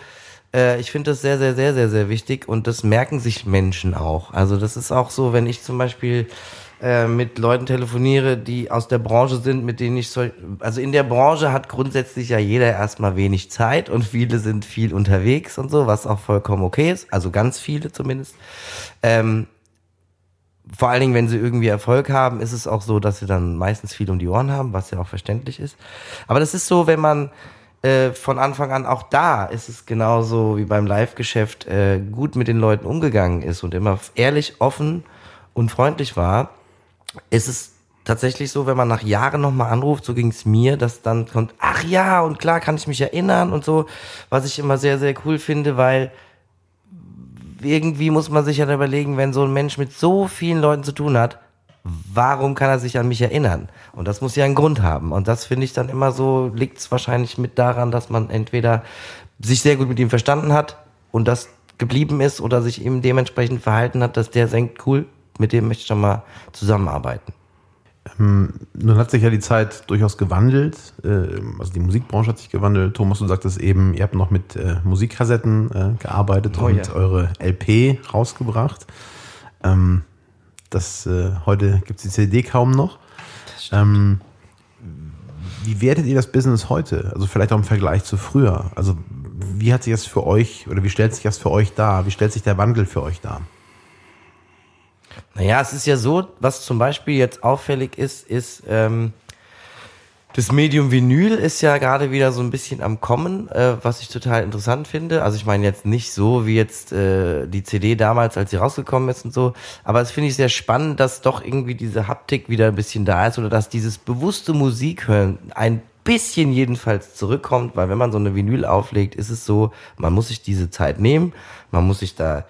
äh, 0.55 0.81
ich 0.81 0.91
finde 0.91 1.11
das 1.11 1.23
sehr, 1.23 1.39
sehr, 1.39 1.55
sehr, 1.55 1.75
sehr, 1.75 1.89
sehr 1.89 2.09
wichtig 2.09 2.49
und 2.49 2.67
das 2.67 2.85
merken 2.85 3.21
sich 3.21 3.47
Menschen 3.47 3.95
auch. 3.95 4.33
Also 4.33 4.57
das 4.57 4.77
ist 4.77 4.93
auch 4.93 5.11
so, 5.11 5.33
wenn 5.33 5.47
ich 5.47 5.63
zum 5.63 5.79
Beispiel 5.79 6.27
äh, 6.81 7.09
mit 7.09 7.39
Leuten 7.39 7.67
telefoniere, 7.67 8.37
die 8.37 8.71
aus 8.71 8.87
der 8.87 8.99
Branche 8.99 9.39
sind, 9.39 9.65
mit 9.65 9.81
denen 9.81 9.97
ich 9.97 10.11
so, 10.11 10.29
also 10.61 10.81
in 10.81 10.93
der 10.93 11.03
Branche 11.03 11.53
hat 11.53 11.69
grundsätzlich 11.69 12.29
ja 12.29 12.39
jeder 12.39 12.71
erstmal 12.71 13.17
wenig 13.17 13.51
Zeit 13.51 13.91
und 13.91 14.05
viele 14.05 14.39
sind 14.39 14.65
viel 14.65 14.95
unterwegs 14.95 15.59
und 15.59 15.71
so, 15.71 15.89
was 15.89 16.07
auch 16.07 16.21
vollkommen 16.21 16.63
okay 16.63 16.93
ist, 16.93 17.13
also 17.13 17.31
ganz 17.31 17.59
viele 17.59 17.91
zumindest. 17.91 18.37
Ähm, 19.03 19.49
vor 20.77 20.91
allen 20.91 21.01
Dingen, 21.01 21.15
wenn 21.15 21.29
sie 21.29 21.39
irgendwie 21.39 21.69
Erfolg 21.69 22.11
haben, 22.11 22.41
ist 22.41 22.53
es 22.53 22.67
auch 22.67 22.83
so, 22.83 23.01
dass 23.01 23.21
sie 23.21 23.27
dann 23.27 23.57
meistens 23.57 23.95
viel 23.95 24.11
um 24.11 24.19
die 24.19 24.29
Ohren 24.29 24.51
haben, 24.51 24.73
was 24.73 24.91
ja 24.91 24.99
auch 24.99 25.07
verständlich 25.07 25.61
ist. 25.61 25.77
Aber 26.27 26.41
das 26.41 26.55
ist 26.55 26.67
so, 26.67 26.87
wenn 26.87 27.01
man 27.01 27.31
äh, 27.83 28.11
von 28.11 28.39
Anfang 28.39 28.73
an 28.73 28.87
auch 28.87 29.05
da 29.05 29.45
ist 29.45 29.69
es 29.69 29.87
genauso 29.87 30.57
wie 30.57 30.65
beim 30.65 30.87
Live-Geschäft 30.87 31.67
äh, 31.67 32.01
gut 32.01 32.35
mit 32.35 32.49
den 32.49 32.59
Leuten 32.59 32.87
umgegangen 32.87 33.43
ist 33.43 33.63
und 33.63 33.73
immer 33.73 33.99
ehrlich, 34.15 34.57
offen 34.59 35.05
und 35.55 35.71
freundlich 35.71 36.17
war, 36.17 36.51
ist 37.31 37.49
es 37.49 37.73
tatsächlich 38.05 38.51
so, 38.51 38.67
wenn 38.67 38.77
man 38.77 38.89
nach 38.89 39.03
Jahren 39.03 39.41
nochmal 39.41 39.71
anruft, 39.71 40.05
so 40.05 40.15
ging 40.15 40.29
es 40.29 40.45
mir, 40.45 40.77
dass 40.77 41.03
dann 41.03 41.29
kommt, 41.29 41.55
ach 41.59 41.85
ja, 41.85 42.21
und 42.23 42.39
klar 42.39 42.59
kann 42.59 42.77
ich 42.77 42.87
mich 42.87 43.01
erinnern 43.01 43.53
und 43.53 43.65
so, 43.65 43.87
was 44.31 44.45
ich 44.45 44.59
immer 44.59 44.79
sehr, 44.79 44.99
sehr 44.99 45.15
cool 45.25 45.39
finde, 45.39 45.77
weil 45.77 46.11
irgendwie 47.61 48.11
muss 48.11 48.31
man 48.31 48.45
sich 48.45 48.59
ja 48.59 48.73
überlegen, 48.73 49.17
wenn 49.17 49.33
so 49.33 49.45
ein 49.45 49.53
Mensch 49.53 49.79
mit 49.79 49.93
so 49.93 50.27
vielen 50.27 50.61
Leuten 50.61 50.85
zu 50.85 50.93
tun 50.93 51.17
hat, 51.17 51.39
warum 51.85 52.55
kann 52.55 52.69
er 52.69 52.79
sich 52.79 52.99
an 52.99 53.09
mich 53.09 53.23
erinnern? 53.23 53.69
Und 53.93 54.09
das 54.09 54.21
muss 54.21 54.37
ja 54.37 54.45
einen 54.45 54.55
Grund 54.55 54.83
haben. 54.83 55.13
Und 55.13 55.29
das 55.29 55.45
finde 55.45 55.65
ich 55.65 55.73
dann 55.73 55.89
immer 55.89 56.13
so, 56.13 56.51
liegt 56.55 56.79
es 56.79 56.91
wahrscheinlich 56.91 57.39
mit 57.39 57.59
daran, 57.59 57.91
dass 57.91 58.11
man 58.11 58.31
entweder 58.31 58.83
sich 59.41 59.61
sehr 59.63 59.77
gut 59.77 59.89
mit 59.89 59.99
ihm 59.99 60.11
verstanden 60.11 60.53
hat 60.53 60.79
und 61.13 61.29
das 61.29 61.49
geblieben 61.79 62.21
ist 62.21 62.41
oder 62.41 62.61
sich 62.61 62.85
ihm 62.85 63.03
dementsprechend 63.03 63.63
verhalten 63.63 64.03
hat, 64.03 64.17
dass 64.17 64.31
der 64.31 64.47
denkt, 64.47 64.87
cool, 64.87 65.07
mit 65.39 65.53
dem 65.53 65.69
möchte 65.69 65.83
ich 65.83 65.87
schon 65.87 66.01
mal 66.01 66.23
zusammenarbeiten. 66.53 67.33
Nun 68.19 68.97
hat 68.97 69.11
sich 69.11 69.23
ja 69.23 69.31
die 69.31 69.39
Zeit 69.39 69.89
durchaus 69.89 70.19
gewandelt. 70.19 70.77
äh, 71.05 71.41
Also 71.59 71.73
die 71.73 71.81
Musikbranche 71.81 72.31
hat 72.31 72.39
sich 72.39 72.51
gewandelt. 72.51 72.95
Thomas, 72.95 73.21
du 73.21 73.27
sagtest 73.29 73.59
eben, 73.59 73.95
ihr 73.95 74.03
habt 74.03 74.15
noch 74.15 74.31
mit 74.31 74.57
äh, 74.57 74.77
Musikkassetten 74.85 75.71
äh, 75.71 76.03
gearbeitet 76.03 76.57
Oh 76.61 76.67
und 76.67 76.87
ja. 76.87 76.93
eure 76.93 77.31
LP 77.39 77.99
rausgebracht. 78.13 78.87
Ähm, 79.63 80.03
das, 80.71 81.09
heute 81.47 81.81
gibt 81.87 81.99
es 81.99 82.03
die 82.03 82.11
CD 82.11 82.43
kaum 82.43 82.73
noch. 82.73 82.99
Ähm, 83.73 84.21
wie 85.65 85.81
wertet 85.81 86.05
ihr 86.07 86.15
das 86.15 86.31
Business 86.31 86.69
heute? 86.69 87.11
Also 87.15 87.27
vielleicht 87.27 87.53
auch 87.53 87.57
im 87.57 87.65
Vergleich 87.65 88.05
zu 88.05 88.17
früher. 88.17 88.71
Also 88.75 88.99
wie 89.55 89.73
hat 89.73 89.83
sich 89.85 89.93
das 89.95 90.05
für 90.05 90.27
euch 90.27 90.67
oder 90.69 90.83
wie 90.83 90.91
stellt 90.91 91.15
sich 91.15 91.23
das 91.23 91.39
für 91.39 91.51
euch 91.51 91.75
dar? 91.75 92.05
Wie 92.07 92.11
stellt 92.11 92.33
sich 92.33 92.43
der 92.43 92.59
Wandel 92.59 92.85
für 92.85 93.03
euch 93.03 93.21
dar? 93.21 93.41
Naja, 95.39 95.61
es 95.61 95.73
ist 95.73 95.87
ja 95.87 95.97
so, 95.97 96.27
was 96.41 96.65
zum 96.65 96.81
Beispiel 96.81 97.15
jetzt 97.17 97.45
auffällig 97.45 97.97
ist, 97.97 98.29
ist, 98.29 98.65
ähm, 98.69 99.13
Das 100.35 100.53
Medium 100.53 100.91
Vinyl 100.91 101.35
ist 101.35 101.63
ja 101.63 101.79
gerade 101.79 102.11
wieder 102.11 102.33
so 102.33 102.41
ein 102.43 102.51
bisschen 102.51 102.83
am 102.83 103.01
Kommen, 103.01 103.49
äh, 103.51 103.77
was 103.83 104.01
ich 104.03 104.09
total 104.09 104.43
interessant 104.43 104.87
finde. 104.89 105.23
Also 105.23 105.37
ich 105.37 105.47
meine 105.47 105.65
jetzt 105.65 105.87
nicht 105.87 106.13
so 106.13 106.45
wie 106.47 106.55
jetzt 106.57 106.93
äh, 106.93 107.47
die 107.47 107.63
CD 107.63 107.95
damals, 107.97 108.37
als 108.37 108.51
sie 108.51 108.57
rausgekommen 108.57 109.09
ist 109.09 109.25
und 109.25 109.33
so, 109.33 109.55
aber 109.85 110.01
es 110.01 110.11
finde 110.11 110.29
ich 110.29 110.37
sehr 110.37 110.49
spannend, 110.49 111.01
dass 111.01 111.23
doch 111.23 111.43
irgendwie 111.43 111.75
diese 111.77 112.09
Haptik 112.09 112.49
wieder 112.49 112.67
ein 112.69 112.75
bisschen 112.75 113.05
da 113.05 113.27
ist 113.29 113.39
oder 113.39 113.49
dass 113.49 113.69
dieses 113.69 113.97
bewusste 113.99 114.53
Musik 114.53 115.09
hören 115.09 115.39
ein 115.55 115.83
bisschen 116.05 116.53
jedenfalls 116.53 117.15
zurückkommt, 117.15 117.77
weil 117.77 117.89
wenn 117.89 117.99
man 117.99 118.13
so 118.13 118.19
eine 118.19 118.35
Vinyl 118.35 118.65
auflegt, 118.65 119.15
ist 119.15 119.31
es 119.31 119.47
so, 119.47 119.73
man 119.97 120.13
muss 120.13 120.29
sich 120.29 120.43
diese 120.43 120.69
Zeit 120.71 121.01
nehmen, 121.01 121.33
man 121.71 121.87
muss 121.87 122.01
sich 122.01 122.15
da 122.17 122.45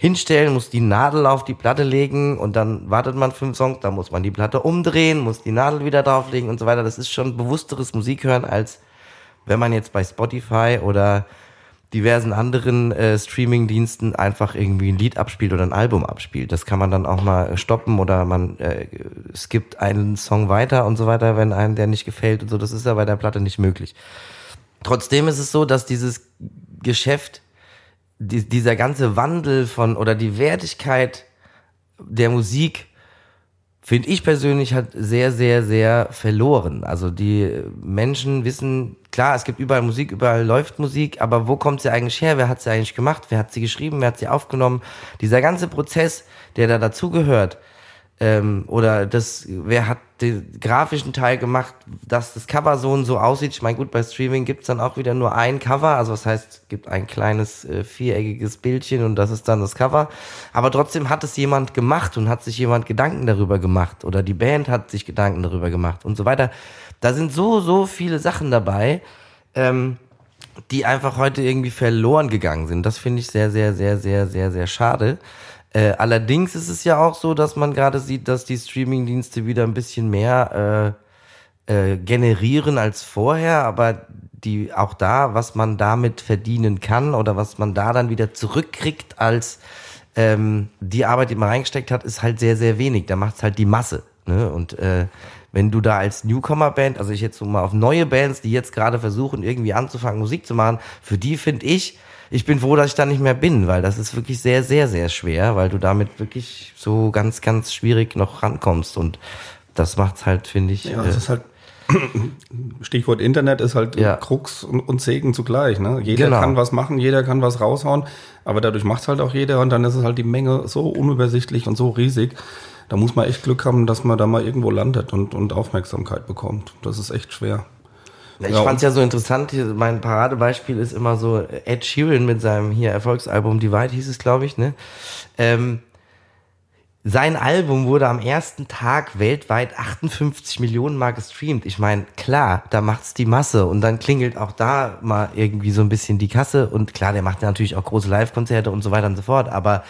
hinstellen, 0.00 0.54
muss 0.54 0.70
die 0.70 0.80
Nadel 0.80 1.26
auf 1.26 1.44
die 1.44 1.52
Platte 1.52 1.82
legen 1.82 2.38
und 2.38 2.56
dann 2.56 2.88
wartet 2.88 3.16
man 3.16 3.32
fünf 3.32 3.58
Songs, 3.58 3.80
dann 3.82 3.92
muss 3.92 4.10
man 4.10 4.22
die 4.22 4.30
Platte 4.30 4.60
umdrehen, 4.60 5.18
muss 5.18 5.42
die 5.42 5.52
Nadel 5.52 5.84
wieder 5.84 6.02
drauflegen 6.02 6.48
und 6.48 6.58
so 6.58 6.64
weiter. 6.64 6.82
Das 6.82 6.96
ist 6.96 7.10
schon 7.10 7.36
bewussteres 7.36 7.92
Musik 7.92 8.24
hören, 8.24 8.46
als 8.46 8.80
wenn 9.44 9.58
man 9.58 9.74
jetzt 9.74 9.92
bei 9.92 10.02
Spotify 10.02 10.78
oder 10.82 11.26
diversen 11.92 12.32
anderen 12.32 12.92
äh, 12.92 13.18
Streaming-Diensten 13.18 14.14
einfach 14.14 14.54
irgendwie 14.54 14.90
ein 14.90 14.96
Lied 14.96 15.18
abspielt 15.18 15.52
oder 15.52 15.64
ein 15.64 15.74
Album 15.74 16.06
abspielt. 16.06 16.50
Das 16.50 16.64
kann 16.64 16.78
man 16.78 16.90
dann 16.90 17.04
auch 17.04 17.22
mal 17.22 17.58
stoppen 17.58 17.98
oder 17.98 18.24
man 18.24 18.58
äh, 18.58 18.86
skippt 19.36 19.80
einen 19.80 20.16
Song 20.16 20.48
weiter 20.48 20.86
und 20.86 20.96
so 20.96 21.06
weiter, 21.06 21.36
wenn 21.36 21.52
einem 21.52 21.74
der 21.74 21.86
nicht 21.86 22.06
gefällt 22.06 22.40
und 22.40 22.48
so. 22.48 22.56
Das 22.56 22.72
ist 22.72 22.86
ja 22.86 22.94
bei 22.94 23.04
der 23.04 23.16
Platte 23.16 23.42
nicht 23.42 23.58
möglich. 23.58 23.94
Trotzdem 24.82 25.28
ist 25.28 25.38
es 25.38 25.52
so, 25.52 25.66
dass 25.66 25.84
dieses 25.84 26.26
Geschäft 26.82 27.42
die, 28.20 28.46
dieser 28.48 28.76
ganze 28.76 29.16
Wandel 29.16 29.66
von 29.66 29.96
oder 29.96 30.14
die 30.14 30.38
Wertigkeit 30.38 31.24
der 31.98 32.30
Musik 32.30 32.86
finde 33.80 34.08
ich 34.08 34.22
persönlich 34.22 34.74
hat 34.74 34.88
sehr, 34.92 35.32
sehr, 35.32 35.62
sehr 35.62 36.08
verloren. 36.10 36.84
Also 36.84 37.10
die 37.10 37.62
Menschen 37.82 38.44
wissen, 38.44 38.96
klar, 39.10 39.34
es 39.34 39.44
gibt 39.44 39.58
überall 39.58 39.82
Musik, 39.82 40.12
überall 40.12 40.44
läuft 40.44 40.78
Musik, 40.78 41.20
aber 41.20 41.48
wo 41.48 41.56
kommt 41.56 41.80
sie 41.80 41.90
eigentlich 41.90 42.20
her? 42.20 42.36
Wer 42.36 42.48
hat 42.48 42.60
sie 42.60 42.70
eigentlich 42.70 42.94
gemacht? 42.94 43.24
Wer 43.30 43.38
hat 43.38 43.52
sie 43.52 43.62
geschrieben? 43.62 44.00
Wer 44.00 44.08
hat 44.08 44.18
sie 44.18 44.28
aufgenommen? 44.28 44.82
Dieser 45.22 45.40
ganze 45.40 45.66
Prozess, 45.66 46.24
der 46.56 46.68
da 46.68 46.78
dazugehört, 46.78 47.56
ähm, 48.22 48.64
oder 48.66 49.06
das, 49.06 49.46
wer 49.48 49.88
hat 49.88 49.98
den 50.20 50.60
grafischen 50.60 51.14
Teil 51.14 51.38
gemacht, 51.38 51.74
dass 52.06 52.34
das 52.34 52.46
Cover 52.46 52.76
so 52.76 52.92
und 52.92 53.06
so 53.06 53.18
aussieht. 53.18 53.52
Ich 53.52 53.62
meine, 53.62 53.78
gut, 53.78 53.90
bei 53.90 54.02
Streaming 54.02 54.44
gibt's 54.44 54.66
dann 54.66 54.78
auch 54.78 54.98
wieder 54.98 55.14
nur 55.14 55.34
ein 55.34 55.58
Cover, 55.58 55.96
also 55.96 56.12
das 56.12 56.26
heißt, 56.26 56.48
es 56.50 56.68
gibt 56.68 56.88
ein 56.88 57.06
kleines 57.06 57.64
äh, 57.64 57.82
viereckiges 57.82 58.58
Bildchen 58.58 59.04
und 59.04 59.16
das 59.16 59.30
ist 59.30 59.48
dann 59.48 59.60
das 59.60 59.74
Cover. 59.74 60.10
Aber 60.52 60.70
trotzdem 60.70 61.08
hat 61.08 61.24
es 61.24 61.36
jemand 61.38 61.72
gemacht 61.72 62.18
und 62.18 62.28
hat 62.28 62.44
sich 62.44 62.58
jemand 62.58 62.84
Gedanken 62.84 63.26
darüber 63.26 63.58
gemacht 63.58 64.04
oder 64.04 64.22
die 64.22 64.34
Band 64.34 64.68
hat 64.68 64.90
sich 64.90 65.06
Gedanken 65.06 65.42
darüber 65.42 65.70
gemacht 65.70 66.04
und 66.04 66.16
so 66.16 66.26
weiter. 66.26 66.50
Da 67.00 67.14
sind 67.14 67.32
so, 67.32 67.60
so 67.60 67.86
viele 67.86 68.18
Sachen 68.18 68.50
dabei, 68.50 69.00
ähm, 69.54 69.96
die 70.70 70.84
einfach 70.84 71.16
heute 71.16 71.40
irgendwie 71.40 71.70
verloren 71.70 72.28
gegangen 72.28 72.66
sind. 72.66 72.84
Das 72.84 72.98
finde 72.98 73.20
ich 73.20 73.28
sehr, 73.28 73.50
sehr, 73.50 73.72
sehr, 73.72 73.96
sehr, 73.96 74.26
sehr, 74.26 74.50
sehr 74.50 74.66
schade. 74.66 75.18
Äh, 75.72 75.92
allerdings 75.92 76.54
ist 76.54 76.68
es 76.68 76.84
ja 76.84 76.98
auch 76.98 77.14
so, 77.14 77.34
dass 77.34 77.54
man 77.56 77.74
gerade 77.74 78.00
sieht, 78.00 78.26
dass 78.26 78.44
die 78.44 78.58
Streaming-Dienste 78.58 79.46
wieder 79.46 79.62
ein 79.62 79.74
bisschen 79.74 80.10
mehr 80.10 80.96
äh, 81.68 81.92
äh, 81.92 81.96
generieren 81.96 82.78
als 82.78 83.02
vorher, 83.02 83.64
aber 83.64 84.06
die 84.32 84.72
auch 84.72 84.94
da, 84.94 85.34
was 85.34 85.54
man 85.54 85.76
damit 85.76 86.20
verdienen 86.20 86.80
kann 86.80 87.14
oder 87.14 87.36
was 87.36 87.58
man 87.58 87.74
da 87.74 87.92
dann 87.92 88.08
wieder 88.08 88.34
zurückkriegt 88.34 89.18
als 89.18 89.60
ähm, 90.16 90.70
die 90.80 91.04
Arbeit, 91.04 91.30
die 91.30 91.34
man 91.36 91.48
reingesteckt 91.50 91.90
hat, 91.90 92.04
ist 92.04 92.22
halt 92.22 92.40
sehr, 92.40 92.56
sehr 92.56 92.78
wenig. 92.78 93.06
Da 93.06 93.16
macht's 93.16 93.42
halt 93.42 93.58
die 93.58 93.66
Masse. 93.66 94.02
Ne? 94.26 94.50
Und 94.50 94.78
äh, 94.78 95.06
wenn 95.52 95.70
du 95.70 95.80
da 95.80 95.98
als 95.98 96.24
Newcomer-Band, 96.24 96.98
also 96.98 97.12
ich 97.12 97.20
jetzt 97.20 97.38
so 97.38 97.44
mal 97.44 97.62
auf 97.62 97.72
neue 97.72 98.06
Bands, 98.06 98.40
die 98.40 98.50
jetzt 98.50 98.72
gerade 98.72 98.98
versuchen, 98.98 99.42
irgendwie 99.42 99.72
anzufangen, 99.72 100.20
Musik 100.20 100.46
zu 100.46 100.54
machen, 100.54 100.78
für 101.02 101.18
die 101.18 101.36
finde 101.36 101.66
ich, 101.66 101.98
ich 102.30 102.44
bin 102.44 102.60
froh, 102.60 102.76
dass 102.76 102.86
ich 102.86 102.94
da 102.94 103.06
nicht 103.06 103.20
mehr 103.20 103.34
bin, 103.34 103.66
weil 103.66 103.82
das 103.82 103.98
ist 103.98 104.14
wirklich 104.14 104.40
sehr, 104.40 104.62
sehr, 104.62 104.86
sehr 104.86 105.08
schwer, 105.08 105.56
weil 105.56 105.68
du 105.68 105.78
damit 105.78 106.20
wirklich 106.20 106.72
so 106.76 107.10
ganz, 107.10 107.40
ganz 107.40 107.74
schwierig 107.74 108.14
noch 108.14 108.44
rankommst. 108.44 108.96
Und 108.96 109.18
das 109.74 109.96
macht's 109.96 110.26
halt, 110.26 110.46
finde 110.46 110.74
ich. 110.74 110.84
Ja, 110.84 111.02
es 111.04 111.14
äh, 111.14 111.18
ist 111.18 111.28
halt 111.28 111.42
Stichwort 112.82 113.20
Internet 113.20 113.60
ist 113.60 113.74
halt 113.74 113.98
ja. 113.98 114.16
Krux 114.16 114.62
und, 114.62 114.80
und, 114.80 115.00
Segen 115.00 115.34
zugleich. 115.34 115.80
Ne? 115.80 116.00
Jeder 116.02 116.26
genau. 116.26 116.40
kann 116.40 116.56
was 116.56 116.70
machen, 116.70 116.98
jeder 116.98 117.24
kann 117.24 117.42
was 117.42 117.60
raushauen, 117.60 118.04
aber 118.44 118.60
dadurch 118.60 118.84
macht's 118.84 119.08
halt 119.08 119.20
auch 119.20 119.34
jeder 119.34 119.60
und 119.60 119.70
dann 119.70 119.84
ist 119.84 119.96
es 119.96 120.04
halt 120.04 120.16
die 120.16 120.22
Menge 120.22 120.68
so 120.68 120.88
unübersichtlich 120.88 121.66
und 121.66 121.76
so 121.76 121.90
riesig. 121.90 122.36
Da 122.90 122.96
muss 122.96 123.14
man 123.14 123.28
echt 123.28 123.44
Glück 123.44 123.64
haben, 123.64 123.86
dass 123.86 124.02
man 124.02 124.18
da 124.18 124.26
mal 124.26 124.44
irgendwo 124.44 124.68
landet 124.70 125.12
und, 125.12 125.32
und 125.32 125.52
Aufmerksamkeit 125.52 126.26
bekommt. 126.26 126.74
Das 126.82 126.98
ist 126.98 127.10
echt 127.10 127.32
schwer. 127.32 127.64
Ich 128.40 128.48
ja, 128.48 128.64
fand 128.64 128.78
es 128.78 128.82
ja 128.82 128.90
so 128.90 129.00
interessant, 129.00 129.52
mein 129.76 130.00
Paradebeispiel 130.00 130.76
ist 130.76 130.92
immer 130.92 131.16
so 131.16 131.40
Ed 131.66 131.84
Sheeran 131.84 132.26
mit 132.26 132.40
seinem 132.40 132.72
hier 132.72 132.90
Erfolgsalbum 132.90 133.60
Divide 133.60 133.94
hieß 133.94 134.08
es, 134.08 134.18
glaube 134.18 134.44
ich, 134.44 134.58
ne? 134.58 134.74
Ähm, 135.38 135.80
sein 137.04 137.36
Album 137.36 137.86
wurde 137.86 138.08
am 138.08 138.18
ersten 138.18 138.66
Tag 138.66 139.20
weltweit 139.20 139.78
58 139.78 140.58
Millionen 140.58 140.96
Mal 140.96 141.12
gestreamt. 141.12 141.66
Ich 141.66 141.78
meine, 141.78 142.06
klar, 142.16 142.64
da 142.70 142.80
macht's 142.80 143.14
die 143.14 143.24
Masse 143.24 143.66
und 143.66 143.82
dann 143.82 144.00
klingelt 144.00 144.36
auch 144.36 144.52
da 144.52 144.98
mal 145.00 145.28
irgendwie 145.34 145.70
so 145.70 145.80
ein 145.80 145.88
bisschen 145.88 146.18
die 146.18 146.28
Kasse 146.28 146.68
und 146.68 146.92
klar, 146.92 147.12
der 147.12 147.22
macht 147.22 147.40
natürlich 147.42 147.76
auch 147.76 147.84
große 147.84 148.08
Live-Konzerte 148.08 148.72
und 148.72 148.82
so 148.82 148.90
weiter 148.90 149.06
und 149.06 149.16
so 149.16 149.22
fort, 149.22 149.48
aber 149.48 149.84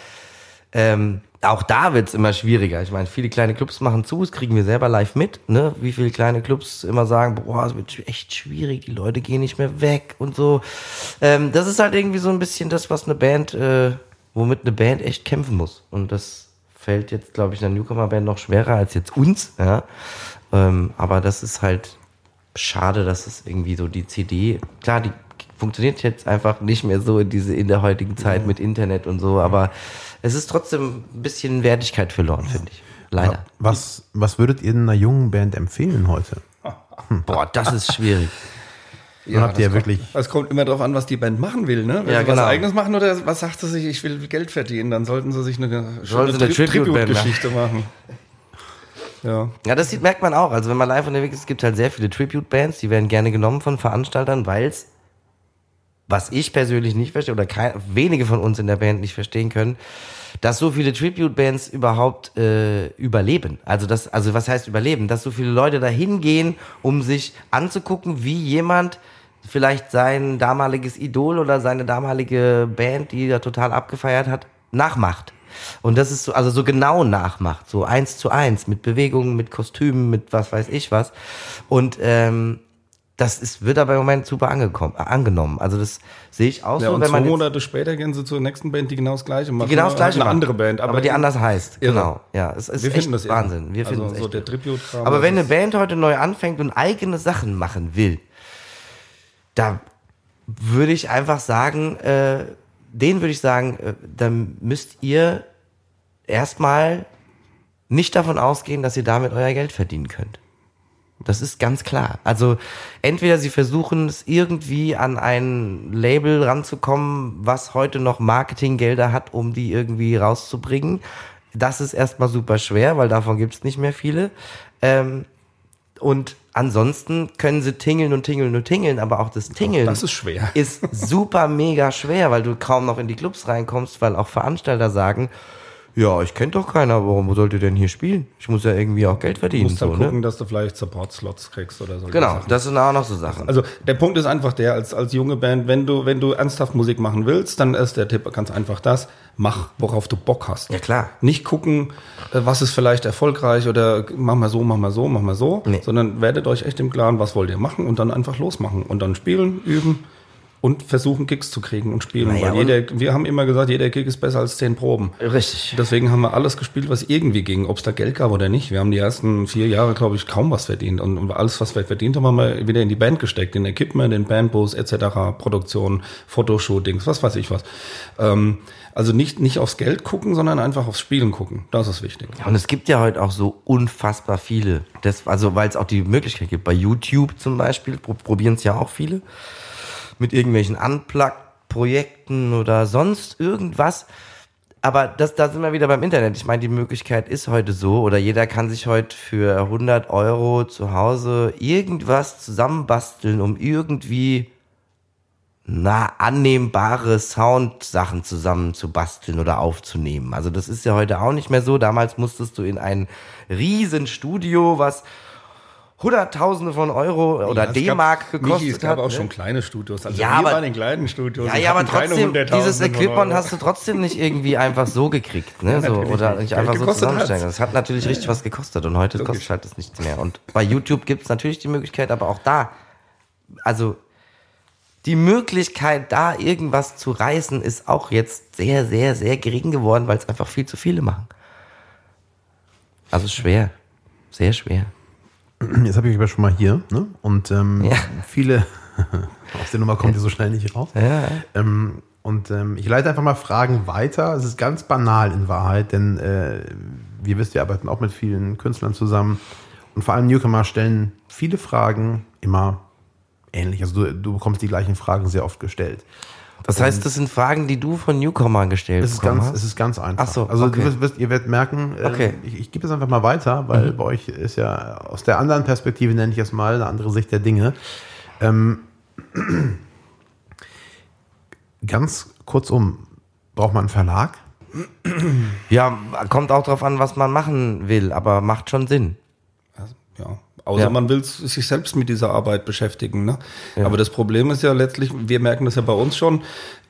ähm, 0.73 1.21
auch 1.41 1.63
da 1.63 1.93
wird's 1.93 2.13
immer 2.13 2.33
schwieriger. 2.33 2.81
Ich 2.83 2.91
meine, 2.91 3.07
viele 3.07 3.29
kleine 3.29 3.55
Clubs 3.55 3.81
machen 3.81 4.05
zu, 4.05 4.21
das 4.21 4.31
kriegen 4.31 4.55
wir 4.55 4.63
selber 4.63 4.87
live 4.89 5.15
mit, 5.15 5.39
ne? 5.49 5.73
Wie 5.81 5.91
viele 5.91 6.11
kleine 6.11 6.41
Clubs 6.41 6.83
immer 6.83 7.07
sagen, 7.07 7.35
boah, 7.35 7.65
es 7.65 7.75
wird 7.75 8.07
echt 8.07 8.33
schwierig, 8.33 8.85
die 8.85 8.91
Leute 8.91 9.21
gehen 9.21 9.41
nicht 9.41 9.57
mehr 9.57 9.81
weg 9.81 10.15
und 10.19 10.35
so. 10.35 10.61
Ähm, 11.19 11.51
das 11.51 11.67
ist 11.67 11.79
halt 11.79 11.95
irgendwie 11.95 12.19
so 12.19 12.29
ein 12.29 12.37
bisschen 12.37 12.69
das, 12.69 12.89
was 12.91 13.05
eine 13.05 13.15
Band, 13.15 13.55
äh, 13.55 13.93
womit 14.35 14.61
eine 14.61 14.71
Band 14.71 15.01
echt 15.01 15.25
kämpfen 15.25 15.57
muss. 15.57 15.83
Und 15.89 16.11
das 16.11 16.49
fällt 16.77 17.11
jetzt, 17.11 17.33
glaube 17.33 17.55
ich, 17.55 17.65
einer 17.65 17.73
Newcomer-Band 17.73 18.25
noch 18.25 18.37
schwerer 18.37 18.75
als 18.75 18.93
jetzt 18.93 19.17
uns, 19.17 19.53
ja. 19.57 19.83
Ähm, 20.53 20.93
aber 20.97 21.21
das 21.21 21.41
ist 21.41 21.61
halt 21.63 21.97
schade, 22.55 23.03
dass 23.03 23.25
es 23.25 23.43
irgendwie 23.45 23.75
so 23.75 23.87
die 23.87 24.05
CD, 24.05 24.59
klar, 24.81 25.01
die 25.01 25.11
funktioniert 25.61 26.01
jetzt 26.01 26.27
einfach 26.27 26.59
nicht 26.59 26.83
mehr 26.83 26.99
so 26.99 27.19
in 27.19 27.29
diese, 27.29 27.53
in 27.53 27.67
der 27.67 27.83
heutigen 27.83 28.17
Zeit 28.17 28.47
mit 28.47 28.59
Internet 28.59 29.05
und 29.05 29.19
so, 29.19 29.39
aber 29.39 29.69
es 30.23 30.33
ist 30.33 30.47
trotzdem 30.49 31.03
ein 31.13 31.21
bisschen 31.21 31.61
Wertigkeit 31.61 32.11
verloren, 32.11 32.47
finde 32.47 32.71
ich. 32.71 32.81
Leider. 33.11 33.45
Was, 33.59 34.05
was 34.13 34.39
würdet 34.39 34.63
ihr 34.63 34.73
einer 34.73 34.93
jungen 34.93 35.29
Band 35.29 35.55
empfehlen 35.55 36.07
heute? 36.07 36.37
Hm. 37.07 37.23
Boah, 37.25 37.49
das 37.51 37.71
ist 37.73 37.93
schwierig. 37.93 38.29
Ja, 39.27 39.41
habt 39.41 39.59
ihr 39.59 39.67
kommt, 39.67 39.75
wirklich. 39.75 39.99
Es 40.15 40.29
kommt 40.29 40.49
immer 40.49 40.65
darauf 40.65 40.81
an, 40.81 40.95
was 40.95 41.05
die 41.05 41.15
Band 41.15 41.39
machen 41.39 41.67
will, 41.67 41.85
ne? 41.85 42.01
Wenn 42.05 42.13
ja, 42.13 42.21
sie 42.21 42.25
genau. 42.25 42.41
was 42.41 42.47
eigenes 42.47 42.73
machen 42.73 42.95
oder 42.95 43.23
was 43.23 43.39
sagt 43.39 43.59
sie 43.59 43.67
sich, 43.67 43.85
ich 43.85 44.03
will 44.03 44.17
Geld 44.27 44.49
verdienen, 44.49 44.89
dann 44.89 45.05
sollten 45.05 45.31
sie 45.31 45.43
sich 45.43 45.57
eine 45.57 45.99
schöne 46.03 46.35
Tri 46.39 46.65
Tribute-Geschichte 46.65 47.51
machen. 47.51 47.83
Ja. 49.21 49.49
ja, 49.63 49.75
das 49.75 49.91
sieht, 49.91 50.01
merkt 50.01 50.23
man 50.23 50.33
auch. 50.33 50.51
Also 50.51 50.71
wenn 50.71 50.77
man 50.77 50.89
live 50.89 51.05
unterwegs 51.05 51.35
ist, 51.35 51.41
es 51.41 51.45
gibt 51.45 51.61
halt 51.61 51.75
sehr 51.75 51.91
viele 51.91 52.09
Tribute-Bands, 52.09 52.79
die 52.79 52.89
werden 52.89 53.07
gerne 53.07 53.31
genommen 53.31 53.61
von 53.61 53.77
Veranstaltern, 53.77 54.47
weil 54.47 54.65
es 54.65 54.87
was 56.11 56.31
ich 56.31 56.53
persönlich 56.53 56.95
nicht 56.95 57.11
verstehe 57.11 57.33
oder 57.33 57.45
kein, 57.45 57.73
wenige 57.93 58.25
von 58.25 58.39
uns 58.39 58.59
in 58.59 58.67
der 58.67 58.75
Band 58.75 59.01
nicht 59.01 59.13
verstehen 59.13 59.49
können, 59.49 59.77
dass 60.39 60.59
so 60.59 60.71
viele 60.71 60.93
Tribute-Bands 60.93 61.69
überhaupt 61.69 62.37
äh, 62.37 62.87
überleben. 62.97 63.59
Also 63.65 63.87
das, 63.87 64.07
also 64.07 64.33
was 64.33 64.47
heißt 64.47 64.67
überleben? 64.67 65.07
Dass 65.07 65.23
so 65.23 65.31
viele 65.31 65.51
Leute 65.51 65.79
da 65.79 65.87
hingehen, 65.87 66.55
um 66.81 67.01
sich 67.01 67.33
anzugucken, 67.51 68.23
wie 68.23 68.37
jemand 68.37 68.99
vielleicht 69.47 69.91
sein 69.91 70.37
damaliges 70.37 70.97
Idol 70.97 71.39
oder 71.39 71.59
seine 71.59 71.85
damalige 71.85 72.69
Band, 72.73 73.11
die 73.11 73.27
er 73.27 73.41
total 73.41 73.73
abgefeiert 73.73 74.27
hat, 74.27 74.47
nachmacht. 74.71 75.33
Und 75.81 75.97
das 75.97 76.11
ist 76.11 76.23
so, 76.23 76.33
also 76.33 76.49
so 76.49 76.63
genau 76.63 77.03
nachmacht, 77.03 77.69
so 77.69 77.83
eins 77.83 78.17
zu 78.17 78.29
eins, 78.29 78.67
mit 78.67 78.81
Bewegungen, 78.81 79.35
mit 79.35 79.51
Kostümen, 79.51 80.09
mit 80.09 80.31
was 80.31 80.51
weiß 80.51 80.69
ich 80.69 80.91
was. 80.91 81.11
Und 81.67 81.97
ähm, 82.01 82.59
das 83.17 83.39
ist, 83.39 83.63
wird 83.63 83.77
aber 83.77 83.93
im 83.93 83.99
Moment 83.99 84.25
super 84.25 84.49
angekommen, 84.49 84.95
äh, 84.97 85.03
angenommen. 85.03 85.59
Also 85.59 85.77
das 85.77 85.99
sehe 86.31 86.49
ich 86.49 86.63
auch 86.63 86.81
ja, 86.81 86.87
so. 86.87 86.95
Und 86.95 87.01
wenn 87.01 87.11
man 87.11 87.23
zwei 87.23 87.29
Monate 87.29 87.61
später 87.61 87.95
gehen 87.95 88.13
sie 88.13 88.23
zur 88.23 88.39
nächsten 88.39 88.71
Band, 88.71 88.89
die 88.89 88.95
genau 88.95 89.11
das 89.11 89.25
gleiche 89.25 89.51
macht. 89.51 89.69
Die 89.69 89.75
genau 89.75 89.85
das 89.85 89.95
gleiche 89.95 90.21
eine 90.21 90.29
andere 90.29 90.53
Band. 90.53 90.81
Aber, 90.81 90.93
aber 90.93 91.01
die 91.01 91.11
anders 91.11 91.37
heißt. 91.37 91.77
Irre. 91.81 91.93
Genau. 91.93 92.21
Ja, 92.33 92.53
es 92.57 92.69
ist 92.69 92.83
Wir 92.83 92.89
echt 92.89 93.01
finden 93.01 93.11
das 93.11 93.27
Wahnsinn. 93.27 93.73
Wir 93.73 93.85
also 93.85 94.01
finden 94.01 94.15
so 94.15 94.23
echt 94.23 94.33
der 94.33 94.45
Tribute 94.45 94.79
Aber 95.03 95.21
wenn 95.21 95.37
eine 95.37 95.47
Band 95.47 95.75
heute 95.75 95.95
neu 95.95 96.17
anfängt 96.17 96.59
und 96.59 96.71
eigene 96.71 97.17
Sachen 97.17 97.55
machen 97.55 97.95
will, 97.95 98.19
da 99.55 99.81
würde 100.47 100.91
ich 100.91 101.09
einfach 101.09 101.39
sagen, 101.39 101.97
äh, 101.97 102.45
denen 102.91 103.21
würde 103.21 103.31
ich 103.31 103.39
sagen, 103.39 103.77
äh, 103.77 103.93
dann 104.17 104.57
müsst 104.61 104.97
ihr 105.01 105.43
erstmal 106.25 107.05
nicht 107.87 108.15
davon 108.15 108.37
ausgehen, 108.37 108.81
dass 108.81 108.97
ihr 108.97 109.03
damit 109.03 109.33
euer 109.33 109.53
Geld 109.53 109.71
verdienen 109.71 110.07
könnt. 110.07 110.39
Das 111.25 111.41
ist 111.41 111.59
ganz 111.59 111.83
klar. 111.83 112.19
Also 112.23 112.57
entweder 113.01 113.37
sie 113.37 113.49
versuchen 113.49 114.07
es 114.07 114.23
irgendwie 114.25 114.95
an 114.95 115.17
ein 115.17 115.93
Label 115.93 116.43
ranzukommen, 116.43 117.35
was 117.39 117.73
heute 117.73 117.99
noch 117.99 118.19
Marketinggelder 118.19 119.11
hat, 119.11 119.33
um 119.33 119.53
die 119.53 119.71
irgendwie 119.71 120.15
rauszubringen. 120.15 121.01
Das 121.53 121.81
ist 121.81 121.93
erstmal 121.93 122.29
super 122.29 122.57
schwer, 122.57 122.97
weil 122.97 123.09
davon 123.09 123.37
gibt 123.37 123.53
es 123.53 123.63
nicht 123.63 123.77
mehr 123.77 123.93
viele. 123.93 124.31
Ähm, 124.81 125.25
und 125.99 126.35
ansonsten 126.53 127.29
können 127.37 127.61
sie 127.61 127.73
tingeln 127.73 128.13
und 128.13 128.23
tingeln 128.23 128.55
und 128.55 128.65
tingeln, 128.65 128.99
aber 128.99 129.19
auch 129.19 129.29
das 129.29 129.49
Tingeln 129.49 129.85
das 129.85 130.03
ist 130.03 130.11
schwer. 130.11 130.49
ist 130.55 130.81
super 130.91 131.47
mega 131.47 131.91
schwer, 131.91 132.31
weil 132.31 132.43
du 132.43 132.55
kaum 132.55 132.85
noch 132.85 132.97
in 132.97 133.07
die 133.07 133.15
Clubs 133.15 133.47
reinkommst, 133.47 134.01
weil 134.01 134.15
auch 134.15 134.27
Veranstalter 134.27 134.89
sagen, 134.89 135.29
ja, 135.95 136.21
ich 136.21 136.33
kenne 136.33 136.51
doch 136.51 136.71
keiner, 136.71 136.95
warum 137.05 137.33
sollt 137.35 137.53
ihr 137.53 137.59
denn 137.59 137.75
hier 137.75 137.87
spielen? 137.89 138.27
Ich 138.39 138.47
muss 138.49 138.63
ja 138.63 138.73
irgendwie 138.73 139.05
auch 139.07 139.19
Geld 139.19 139.37
Du 139.37 139.39
verdienen. 139.41 139.63
musst 139.63 139.81
dann 139.81 139.89
So, 139.91 139.97
gucken, 139.97 140.15
ne? 140.17 140.21
dass 140.21 140.37
du 140.37 140.45
vielleicht 140.45 140.77
Support-Slots 140.77 141.51
kriegst 141.51 141.81
oder 141.81 141.99
so. 141.99 142.07
Genau, 142.07 142.39
das 142.47 142.63
sind 142.63 142.77
auch 142.77 142.93
noch 142.93 143.03
so 143.03 143.15
Sachen. 143.15 143.47
Also 143.47 143.63
der 143.85 143.93
Punkt 143.95 144.17
ist 144.17 144.25
einfach 144.25 144.53
der, 144.53 144.73
als, 144.73 144.93
als 144.93 145.13
junge 145.13 145.35
Band, 145.35 145.67
wenn 145.67 145.85
du, 145.85 146.05
wenn 146.05 146.19
du 146.19 146.31
ernsthaft 146.31 146.75
Musik 146.75 146.99
machen 146.99 147.25
willst, 147.25 147.59
dann 147.59 147.73
ist 147.73 147.97
der 147.97 148.07
Tipp 148.07 148.31
ganz 148.31 148.51
einfach 148.51 148.79
das, 148.79 149.07
mach, 149.37 149.69
worauf 149.77 150.07
du 150.07 150.15
Bock 150.15 150.47
hast. 150.47 150.69
Ja, 150.71 150.79
klar. 150.79 151.09
Nicht 151.21 151.43
gucken, 151.43 151.91
äh, 152.33 152.39
was 152.43 152.61
ist 152.61 152.71
vielleicht 152.71 153.05
erfolgreich 153.05 153.67
oder 153.67 154.05
mach 154.15 154.35
mal 154.35 154.49
so, 154.49 154.63
mach 154.63 154.77
mal 154.77 154.91
so, 154.91 155.07
mach 155.07 155.21
mal 155.21 155.35
so, 155.35 155.61
Nee. 155.65 155.81
sondern 155.83 156.21
werdet 156.21 156.47
euch 156.47 156.63
echt 156.63 156.79
im 156.79 156.89
Klaren, 156.89 157.19
was 157.19 157.35
wollt 157.35 157.49
ihr 157.49 157.57
machen 157.57 157.87
und 157.87 157.99
dann 157.99 158.11
einfach 158.11 158.37
losmachen 158.39 158.83
und 158.83 159.01
dann 159.01 159.15
spielen, 159.15 159.61
üben 159.65 160.03
und 160.61 160.83
versuchen 160.83 161.25
Gigs 161.25 161.49
zu 161.49 161.59
kriegen 161.59 161.91
und 161.91 162.03
spielen. 162.03 162.27
Naja, 162.27 162.53
Weil 162.53 162.69
jeder, 162.69 162.99
wir 162.99 163.13
haben 163.13 163.25
immer 163.25 163.47
gesagt, 163.47 163.71
jeder 163.71 163.89
Gig 163.89 164.05
ist 164.05 164.17
besser 164.17 164.39
als 164.39 164.57
zehn 164.57 164.75
Proben. 164.75 165.11
Richtig. 165.19 165.73
Deswegen 165.75 166.11
haben 166.11 166.21
wir 166.21 166.35
alles 166.35 166.55
gespielt, 166.55 166.87
was 166.87 167.01
irgendwie 167.01 167.41
ging, 167.41 167.65
ob 167.65 167.77
es 167.77 167.83
da 167.83 167.91
Geld 167.91 168.15
gab 168.15 168.31
oder 168.31 168.47
nicht. 168.47 168.69
Wir 168.69 168.79
haben 168.79 168.91
die 168.91 168.99
ersten 168.99 169.47
vier 169.47 169.67
Jahre, 169.67 169.95
glaube 169.95 170.15
ich, 170.15 170.27
kaum 170.27 170.51
was 170.51 170.65
verdient. 170.65 171.01
Und, 171.01 171.31
alles, 171.31 171.59
was 171.61 171.75
wir 171.75 171.83
verdient 171.83 172.15
haben, 172.15 172.27
haben 172.27 172.37
wir 172.37 172.67
wieder 172.67 172.81
in 172.81 172.89
die 172.89 172.95
Band 172.95 173.19
gesteckt, 173.19 173.55
in 173.55 173.65
Equipment, 173.65 174.13
in 174.13 174.25
Bandbus 174.25 174.75
etc., 174.75 175.35
Produktion, 175.37 176.03
Fotoshootings, 176.27 177.07
was 177.07 177.23
weiß 177.23 177.37
ich 177.37 177.49
was. 177.49 177.63
Ähm, 178.19 178.59
also 178.93 179.13
nicht, 179.13 179.39
nicht 179.39 179.57
aufs 179.57 179.77
Geld 179.77 180.03
gucken, 180.03 180.35
sondern 180.35 180.59
einfach 180.59 180.87
aufs 180.87 180.99
Spielen 180.99 181.31
gucken. 181.31 181.65
Das 181.71 181.87
ist 181.87 182.03
wichtig. 182.03 182.29
Ja, 182.37 182.45
und 182.45 182.55
es 182.55 182.67
gibt 182.67 182.87
ja 182.87 182.99
heute 182.99 183.21
auch 183.21 183.31
so 183.31 183.61
unfassbar 183.63 184.37
viele. 184.37 184.83
Das, 185.01 185.25
also, 185.25 185.55
weil 185.55 185.69
es 185.69 185.75
auch 185.75 185.85
die 185.85 186.03
Möglichkeit 186.03 186.49
gibt. 186.49 186.63
Bei 186.65 186.73
YouTube 186.73 187.39
zum 187.39 187.57
Beispiel 187.57 187.97
pro 187.97 188.13
probieren 188.13 188.55
es 188.55 188.63
ja 188.63 188.75
auch 188.75 188.89
viele. 188.89 189.21
Mit 190.21 190.33
irgendwelchen 190.33 190.75
Unplugged-Projekten 190.75 192.53
oder 192.53 192.85
sonst 192.85 193.39
irgendwas. 193.39 194.05
Aber 194.83 195.07
das, 195.07 195.33
da 195.33 195.49
sind 195.49 195.63
wir 195.63 195.73
wieder 195.73 195.87
beim 195.87 196.03
Internet. 196.03 196.37
Ich 196.37 196.45
meine, 196.45 196.59
die 196.59 196.67
Möglichkeit 196.67 197.27
ist 197.27 197.47
heute 197.47 197.73
so, 197.73 198.01
oder 198.03 198.19
jeder 198.19 198.45
kann 198.45 198.69
sich 198.69 198.85
heute 198.85 199.15
für 199.15 199.57
100 199.57 200.11
Euro 200.11 200.63
zu 200.65 200.93
Hause 200.93 201.55
irgendwas 201.57 202.39
zusammenbasteln, 202.45 203.41
um 203.41 203.57
irgendwie 203.57 204.51
na, 205.65 206.13
annehmbare 206.19 207.17
Soundsachen 207.17 208.23
zusammen 208.23 208.75
zu 208.75 208.91
basteln 208.91 209.39
oder 209.39 209.57
aufzunehmen. 209.57 210.35
Also 210.35 210.51
das 210.51 210.69
ist 210.69 210.85
ja 210.85 210.93
heute 210.93 211.19
auch 211.19 211.31
nicht 211.31 211.49
mehr 211.49 211.63
so. 211.63 211.79
Damals 211.79 212.19
musstest 212.19 212.59
du 212.59 212.63
in 212.63 212.77
ein 212.77 213.07
riesen 213.49 214.05
Studio, 214.05 214.77
was 214.77 215.03
Hunderttausende 216.03 216.73
von 216.73 216.89
Euro 216.89 217.47
oder 217.47 217.63
Ja, 217.65 217.69
es 217.69 217.73
D-Mark 217.73 218.31
gekostet 218.31 218.59
Michi, 218.61 218.69
es 218.71 218.79
gab 218.79 218.91
hat. 218.91 218.99
auch 218.99 219.09
ne? 219.09 219.11
schon 219.11 219.29
kleine 219.29 219.61
Studios. 219.61 220.05
Also 220.05 220.19
Ja, 220.19 220.29
wir 220.29 220.37
aber- 220.37 220.51
waren 220.53 220.63
in 220.63 220.73
kleinen 220.73 221.07
Studios. 221.07 221.47
Ja, 221.47 221.57
ja, 221.57 221.71
aber 221.71 221.85
trotzdem, 221.85 222.31
100.000 222.33 222.55
dieses 222.57 222.81
Equipment 222.81 223.33
hast 223.33 223.51
du 223.51 223.57
trotzdem 223.57 224.01
nicht 224.01 224.17
irgendwie 224.19 224.57
einfach 224.57 224.87
so 224.87 225.09
gekriegt, 225.09 225.61
ne? 225.61 225.79
so, 225.81 225.89
natürlich 225.89 226.09
oder 226.11 226.35
nicht. 226.35 226.53
einfach 226.55 226.75
so 226.75 226.85
zusammenstellen. 226.87 227.43
Das 227.43 227.59
hat 227.59 227.73
natürlich 227.73 228.07
richtig 228.07 228.27
was 228.27 228.41
gekostet 228.43 228.85
und 228.85 228.97
heute 228.97 229.19
Logisch. 229.19 229.33
kostet 229.35 229.49
halt 229.51 229.65
das 229.65 229.77
nichts 229.77 229.99
mehr. 229.99 230.17
Und 230.17 230.39
bei 230.53 230.63
YouTube 230.63 231.05
gibt's 231.05 231.29
natürlich 231.29 231.59
die 231.59 231.67
Möglichkeit, 231.67 232.09
aber 232.11 232.29
auch 232.29 232.39
da, 232.39 232.71
also 233.63 233.95
die 235.05 235.15
Möglichkeit, 235.15 236.11
da 236.11 236.35
irgendwas 236.37 236.95
zu 236.97 237.11
reißen, 237.11 237.61
ist 237.61 237.87
auch 237.87 238.11
jetzt 238.11 238.55
sehr, 238.55 238.85
sehr, 238.85 239.15
sehr 239.15 239.37
gering 239.37 239.71
geworden, 239.71 240.07
weil 240.07 240.17
es 240.17 240.27
einfach 240.29 240.47
viel 240.47 240.65
zu 240.65 240.77
viele 240.77 241.01
machen. 241.01 241.27
Also 243.11 243.27
schwer. 243.27 243.69
Sehr 244.31 244.53
schwer. 244.53 244.85
Jetzt 245.83 245.97
habe 245.97 246.09
ich 246.09 246.15
aber 246.15 246.27
schon 246.27 246.41
mal 246.41 246.51
hier, 246.51 246.81
ne? 246.91 247.07
Und 247.21 247.51
ähm, 247.51 247.83
Ja. 247.83 247.95
viele 248.27 248.65
aus 249.61 249.71
der 249.71 249.79
Nummer 249.79 249.95
kommt 249.95 250.15
ihr 250.15 250.21
so 250.21 250.29
schnell 250.29 250.49
nicht 250.49 250.75
raus. 250.75 250.89
Ja. 250.95 251.27
Ähm, 251.55 252.01
und 252.23 252.51
ähm, 252.51 252.77
ich 252.77 252.87
leite 252.87 253.09
einfach 253.09 253.23
mal 253.23 253.35
Fragen 253.35 253.87
weiter. 253.87 254.33
Es 254.35 254.45
ist 254.45 254.57
ganz 254.57 254.83
banal 254.83 255.31
in 255.31 255.47
Wahrheit, 255.47 255.91
denn 255.91 256.19
äh, 256.19 256.65
wie 257.23 257.31
ihr 257.31 257.37
wisst, 257.37 257.53
wir 257.55 257.61
arbeiten 257.61 257.89
auch 257.89 257.99
mit 257.99 258.11
vielen 258.11 258.57
Künstlern 258.57 258.93
zusammen. 258.93 259.39
Und 259.95 260.03
vor 260.03 260.13
allem 260.13 260.27
Newcomer 260.27 260.63
stellen 260.63 261.13
viele 261.27 261.57
Fragen 261.57 262.25
immer 262.39 262.81
ähnlich. 263.53 263.81
Also 263.81 264.05
du, 264.05 264.13
du 264.13 264.33
bekommst 264.33 264.61
die 264.61 264.67
gleichen 264.67 264.95
Fragen 264.95 265.27
sehr 265.27 265.43
oft 265.43 265.59
gestellt. 265.59 266.05
Das 266.63 266.79
heißt, 266.79 267.05
das 267.05 267.15
sind 267.15 267.29
Fragen, 267.29 267.67
die 267.67 267.79
du 267.79 267.97
von 267.97 268.19
Newcomer 268.19 268.67
gestellt 268.67 269.03
Es 269.03 269.13
ist 269.13 269.21
ganz, 269.21 269.45
hast? 269.45 269.55
es 269.55 269.63
ist 269.63 269.75
ganz 269.75 269.97
einfach. 269.99 270.25
Ach 270.27 270.31
so, 270.31 270.47
also 270.47 270.65
okay. 270.65 270.79
du 270.79 270.85
wirst, 270.85 271.01
wirst, 271.01 271.17
ihr 271.17 271.29
werdet 271.29 271.47
merken, 271.47 271.95
äh, 271.97 272.05
Okay. 272.05 272.33
ich, 272.43 272.59
ich 272.59 272.71
gebe 272.71 272.85
es 272.85 272.91
einfach 272.91 273.07
mal 273.07 273.23
weiter, 273.23 273.67
weil 273.67 273.91
bei 273.93 274.03
euch 274.03 274.27
ist 274.27 274.57
ja 274.57 274.97
aus 274.97 275.23
der 275.23 275.39
anderen 275.39 275.63
Perspektive, 275.63 276.13
nenne 276.13 276.31
ich 276.31 276.37
es 276.37 276.51
mal, 276.51 276.75
eine 276.75 276.85
andere 276.85 277.09
Sicht 277.11 277.31
der 277.31 277.39
Dinge. 277.39 277.73
Ähm, 278.39 278.79
ganz 281.85 282.29
kurzum, 282.45 283.07
braucht 283.55 283.73
man 283.73 283.81
einen 283.81 283.89
Verlag? 283.89 284.37
Ja, 285.69 285.97
kommt 286.29 286.51
auch 286.51 286.63
drauf 286.63 286.83
an, 286.83 286.99
was 286.99 287.15
man 287.15 287.31
machen 287.31 287.87
will, 287.87 288.13
aber 288.13 288.41
macht 288.41 288.69
schon 288.69 288.87
Sinn. 288.87 289.17
Ja. 290.17 290.37
Außer 290.65 290.83
Ja. 290.83 290.89
man 290.89 291.09
will 291.09 291.23
sich 291.23 291.67
selbst 291.67 291.95
mit 291.95 292.09
dieser 292.09 292.29
Arbeit 292.31 292.65
beschäftigen. 292.65 293.25
Ne? 293.25 293.37
Aber 293.83 293.97
das 293.97 294.09
Problem 294.09 294.51
ist 294.51 294.63
ja 294.63 294.73
letztlich, 294.73 295.11
wir 295.15 295.39
merken 295.39 295.65
das 295.65 295.75
ja 295.75 295.81
bei 295.81 295.93
uns 295.93 296.15
schon, 296.15 296.41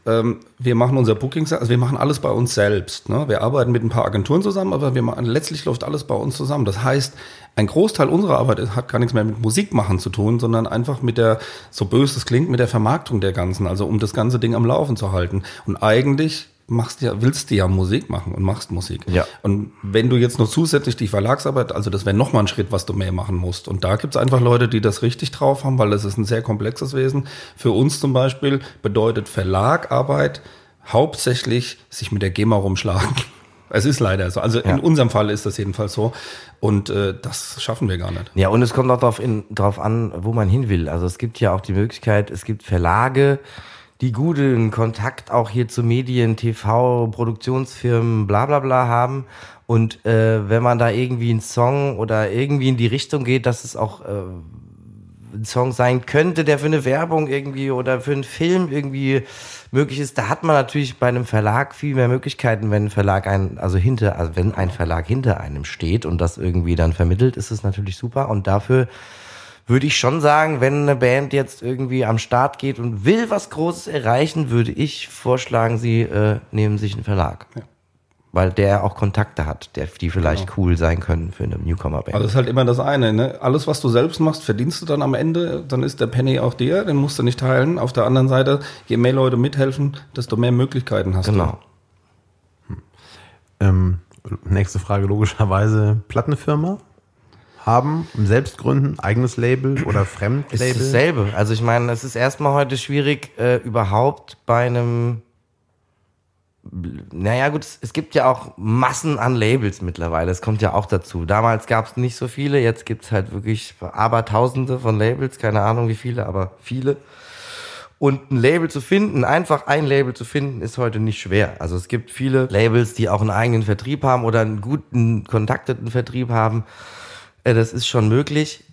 ähm, 0.06 0.40
wir 0.58 0.74
machen 0.74 0.98
unser 0.98 1.14
Booking, 1.14 1.44
also 1.52 1.70
wir 1.70 1.78
machen 1.78 1.96
alles 1.98 2.20
bei 2.20 2.30
uns 2.30 2.56
selbst. 2.56 3.08
Ne? 3.08 3.28
Wir 3.28 3.42
arbeiten 3.44 3.72
mit 3.72 3.84
ein 3.84 3.90
paar 3.90 4.06
Agenturen 4.06 4.42
zusammen, 4.42 4.74
aber 4.74 4.96
wir 4.96 5.02
machen, 5.04 5.26
letztlich 5.26 5.64
läuft 5.66 5.84
alles 5.84 6.06
bei 6.06 6.16
uns 6.16 6.36
zusammen. 6.36 6.66
Das 6.66 6.84
heißt, 6.84 7.14
ein 7.56 7.68
Großteil 7.68 8.10
unserer 8.10 8.40
Arbeit 8.40 8.76
hat 8.76 8.88
gar 8.88 9.00
nichts 9.00 9.14
mehr 9.14 9.24
mit 9.24 9.40
Musik 9.40 9.74
machen 9.74 10.00
zu 10.00 10.10
tun, 10.10 10.40
sondern 10.40 10.66
einfach 10.66 11.02
mit 11.02 11.18
der, 11.18 11.40
so 11.70 11.86
böse 11.86 12.18
es 12.18 12.26
klingt, 12.26 12.50
mit 12.50 12.60
der 12.60 12.68
Vermarktung 12.68 13.22
der 13.22 13.32
Ganzen, 13.32 13.68
also 13.68 13.86
um 13.86 14.00
das 14.00 14.14
ganze 14.14 14.40
Ding 14.40 14.56
am 14.56 14.66
Laufen 14.66 14.96
zu 14.98 15.12
halten. 15.12 15.44
Und 15.66 15.78
eigentlich 15.78 16.48
machst 16.68 17.02
ja, 17.02 17.22
willst 17.22 17.52
du 17.52 17.56
ja 17.56 17.68
Musik 17.68 18.10
machen 18.10 18.34
und 18.34 18.44
machst 18.44 18.72
Musik. 18.72 19.02
Ja. 19.08 19.26
Und 19.42 19.72
wenn 19.84 20.10
du 20.10 20.16
jetzt 20.16 20.40
noch 20.40 20.48
zusätzlich 20.50 20.96
die 20.96 21.08
Verlagsarbeit, 21.08 21.72
also 21.74 21.90
das 21.90 22.06
wäre 22.06 22.16
nochmal 22.16 22.44
ein 22.44 22.48
Schritt, 22.48 22.72
was 22.72 22.86
du 22.86 22.94
mehr 22.94 23.12
machen 23.12 23.36
musst. 23.36 23.68
Und 23.68 23.84
da 23.84 23.96
gibt's 23.98 24.16
einfach 24.18 24.40
Leute, 24.40 24.68
die 24.70 24.80
das 24.82 25.02
richtig 25.02 25.32
drauf 25.32 25.64
haben, 25.64 25.78
weil 25.78 25.90
das 25.90 26.06
ist 26.06 26.18
ein 26.18 26.26
sehr 26.26 26.42
komplexes 26.42 26.94
Wesen. 26.94 27.28
Für 27.58 27.72
uns 27.72 28.00
zum 28.00 28.14
Beispiel 28.14 28.62
bedeutet 28.82 29.28
Verlagarbeit 29.28 30.42
hauptsächlich 30.88 31.78
sich 31.90 32.12
mit 32.12 32.22
der 32.22 32.30
GEMA 32.32 32.56
rumschlagen. 32.56 33.10
Es 33.74 33.86
ist 33.86 34.02
leider 34.02 34.30
so. 34.32 34.42
Also 34.42 34.60
Ja. 34.60 34.72
in 34.72 34.82
unserem 34.82 35.10
Fall 35.10 35.30
ist 35.30 35.46
das 35.46 35.56
jedenfalls 35.56 35.94
so. 35.94 36.12
Und 36.60 36.90
äh, 36.90 37.14
das 37.20 37.62
schaffen 37.64 37.88
wir 37.88 37.98
gar 37.98 38.12
nicht. 38.12 38.30
Ja, 38.36 38.50
und 38.50 38.62
es 38.62 38.74
kommt 38.74 38.92
auch 38.92 39.00
darauf, 39.00 39.22
drauf 39.50 39.80
an, 39.80 40.12
wo 40.18 40.34
man 40.34 40.50
hin 40.50 40.68
will. 40.68 40.90
Also 40.90 41.06
es 41.06 41.18
gibt 41.18 41.40
ja 41.40 41.54
auch 41.54 41.62
die 41.62 41.72
Möglichkeit, 41.72 42.32
es 42.32 42.44
gibt 42.44 42.64
Verlage, 42.64 43.40
die 44.02 44.12
guten 44.12 44.72
Kontakt 44.72 45.30
auch 45.30 45.50
hier 45.50 45.68
zu 45.68 45.84
Medien, 45.84 46.36
TV, 46.36 47.08
Produktionsfirmen, 47.08 48.26
bla 48.26 48.48
bla 48.48 48.60
bla 48.60 48.88
haben. 48.88 49.26
Und 49.68 50.06
äh, 50.06 50.50
wenn 50.50 50.64
man 50.64 50.80
da 50.80 50.90
irgendwie 50.90 51.30
einen 51.30 51.40
Song 51.40 51.98
oder 51.98 52.32
irgendwie 52.32 52.68
in 52.68 52.78
die 52.78 52.88
Richtung 52.88 53.24
geht, 53.24 53.46
dass 53.46 53.64
es 53.64 53.76
auch 53.76 54.02
äh, 54.02 54.24
ein 55.34 55.46
Song 55.46 55.72
sein 55.72 56.06
könnte, 56.06 56.44
der 56.44 56.58
für 56.60 56.66
eine 56.66 56.84
Werbung 56.84 57.28
irgendwie 57.28 57.70
oder 57.72 58.02
für 58.02 58.12
einen 58.12 58.24
Film 58.24 58.70
irgendwie 58.72 59.22
möglich 59.72 60.00
ist, 60.00 60.18
da 60.18 60.28
hat 60.28 60.44
man 60.44 60.56
natürlich 60.56 60.98
bei 60.98 61.08
einem 61.08 61.26
Verlag 61.26 61.74
viel 61.76 61.96
mehr 61.96 62.08
Möglichkeiten, 62.08 62.72
wenn 62.72 62.86
ein 62.86 62.90
Verlag 62.90 63.28
ein, 63.28 63.60
also 63.60 63.78
hinter, 63.78 64.18
also 64.18 64.36
wenn 64.36 64.54
ein 64.56 64.72
Verlag 64.72 65.08
hinter 65.08 65.40
einem 65.40 65.64
steht 65.64 66.06
und 66.06 66.20
das 66.20 66.38
irgendwie 66.38 66.76
dann 66.76 66.92
vermittelt, 66.92 67.38
ist 67.38 67.52
es 67.52 67.64
natürlich 67.64 67.98
super. 67.98 68.30
Und 68.30 68.48
dafür 68.48 68.88
würde 69.68 69.88
ich 69.88 69.98
schon 69.98 70.22
sagen, 70.22 70.62
wenn 70.62 70.84
eine 70.84 70.96
Band 70.96 71.34
jetzt 71.34 71.62
irgendwie 71.62 72.06
am 72.06 72.18
Start 72.18 72.60
geht 72.60 72.80
und 72.80 73.06
will 73.06 73.30
was 73.30 73.50
Großes 73.50 73.88
erreichen, 73.88 74.50
würde 74.50 74.72
ich 74.72 75.08
vorschlagen, 75.08 75.78
sie 75.78 76.02
äh, 76.02 76.40
nehmen 76.52 76.78
sich 76.78 76.94
einen 76.94 77.04
Verlag. 77.04 77.48
Weil 78.34 78.52
der 78.52 78.86
auch 78.86 78.96
Kontakte 78.96 79.46
hat, 79.46 79.76
der, 79.76 79.88
die 79.88 80.10
vielleicht 80.10 80.58
cool 80.58 80.78
sein 80.78 81.02
können 81.02 81.34
für 81.34 81.44
eine 81.44 81.58
Newcomer-Band. 81.58 82.14
Also 82.14 82.24
das 82.24 82.32
ist 82.32 82.36
halt 82.38 82.48
immer 82.48 82.64
das 82.64 82.80
eine. 82.80 83.12
Ne? 83.12 83.38
Alles, 83.42 83.68
was 83.68 83.82
du 83.82 83.90
selbst 83.90 84.20
machst, 84.22 84.44
verdienst 84.44 84.82
du 84.82 84.86
dann 84.86 85.02
am 85.02 85.14
Ende. 85.14 85.66
Dann 85.68 85.84
ist 85.84 86.00
der 86.00 86.08
Penny 86.08 86.40
auch 86.40 86.54
dir, 86.54 86.86
den 86.86 86.96
musst 86.96 87.20
du 87.20 87.24
nicht 87.24 87.40
teilen. 87.40 87.78
Auf 87.78 87.92
der 87.92 88.06
anderen 88.06 88.30
Seite, 88.30 88.62
je 88.88 88.96
mehr 88.96 89.12
Leute 89.12 89.36
mithelfen, 89.36 89.98
desto 90.16 90.38
mehr 90.38 90.54
Möglichkeiten 90.54 91.16
hast 91.18 91.26
genau. 91.26 91.60
Ähm, 93.60 94.00
nächste 94.44 94.80
Frage 94.80 95.08
logischerweise, 95.08 96.02
Plattenfirma? 96.08 96.80
Haben, 97.66 98.08
selbst 98.16 98.58
gründen, 98.58 99.00
eigenes 99.00 99.38
Label 99.38 99.84
oder 99.84 100.02
Ist 100.02 100.12
Fremdlabel? 100.12 100.74
dasselbe. 100.74 101.30
Also 101.36 101.54
ich 101.54 101.62
meine, 101.62 101.92
es 101.92 102.04
ist 102.04 102.16
erstmal 102.16 102.54
heute 102.54 102.78
schwierig, 102.78 103.38
äh, 103.38 103.58
überhaupt 103.58 104.38
bei 104.46 104.66
einem 104.66 105.22
naja 107.12 107.50
gut, 107.50 107.64
es, 107.64 107.80
es 107.82 107.94
gibt 107.94 108.14
ja 108.14 108.30
auch 108.30 108.54
Massen 108.58 109.18
an 109.18 109.36
Labels 109.36 109.82
mittlerweile. 109.82 110.32
Es 110.32 110.42
kommt 110.42 110.62
ja 110.62 110.74
auch 110.74 110.86
dazu. 110.86 111.26
Damals 111.26 111.66
gab 111.66 111.88
es 111.88 111.98
nicht 111.98 112.16
so 112.16 112.28
viele, 112.28 112.60
jetzt 112.60 112.86
gibt 112.86 113.06
es 113.06 113.12
halt 113.12 113.32
wirklich 113.32 113.74
abertausende 113.80 114.80
von 114.80 114.98
Labels, 115.00 115.40
keine 115.40 115.62
Ahnung 115.62 115.88
wie 115.88 115.96
viele, 115.96 116.28
aber 116.28 116.52
viele. 116.62 116.98
Und 117.98 118.32
ein 118.32 118.38
Label 118.38 118.70
zu 118.70 118.82
finden, 118.82 119.24
einfach 119.24 119.68
ein 119.68 119.86
Label 119.86 120.14
zu 120.14 120.26
finden, 120.26 120.62
ist 120.62 120.78
heute 120.80 121.00
nicht 121.00 121.20
schwer. 121.22 121.56
Also 121.60 121.76
es 121.76 121.88
gibt 121.88 122.10
viele 122.10 122.48
Labels, 122.50 122.94
die 122.96 123.10
auch 123.10 123.22
einen 123.22 123.30
eigenen 123.30 123.64
Vertrieb 123.64 124.04
haben 124.04 124.24
oder 124.24 124.42
einen 124.42 124.62
guten 124.62 125.24
kontakteten 125.24 125.92
Vertrieb 125.92 126.30
haben. 126.30 126.64
Äh, 127.44 127.54
Das 127.54 127.74
ist 127.74 127.88
schon 127.88 128.10
möglich. 128.10 128.64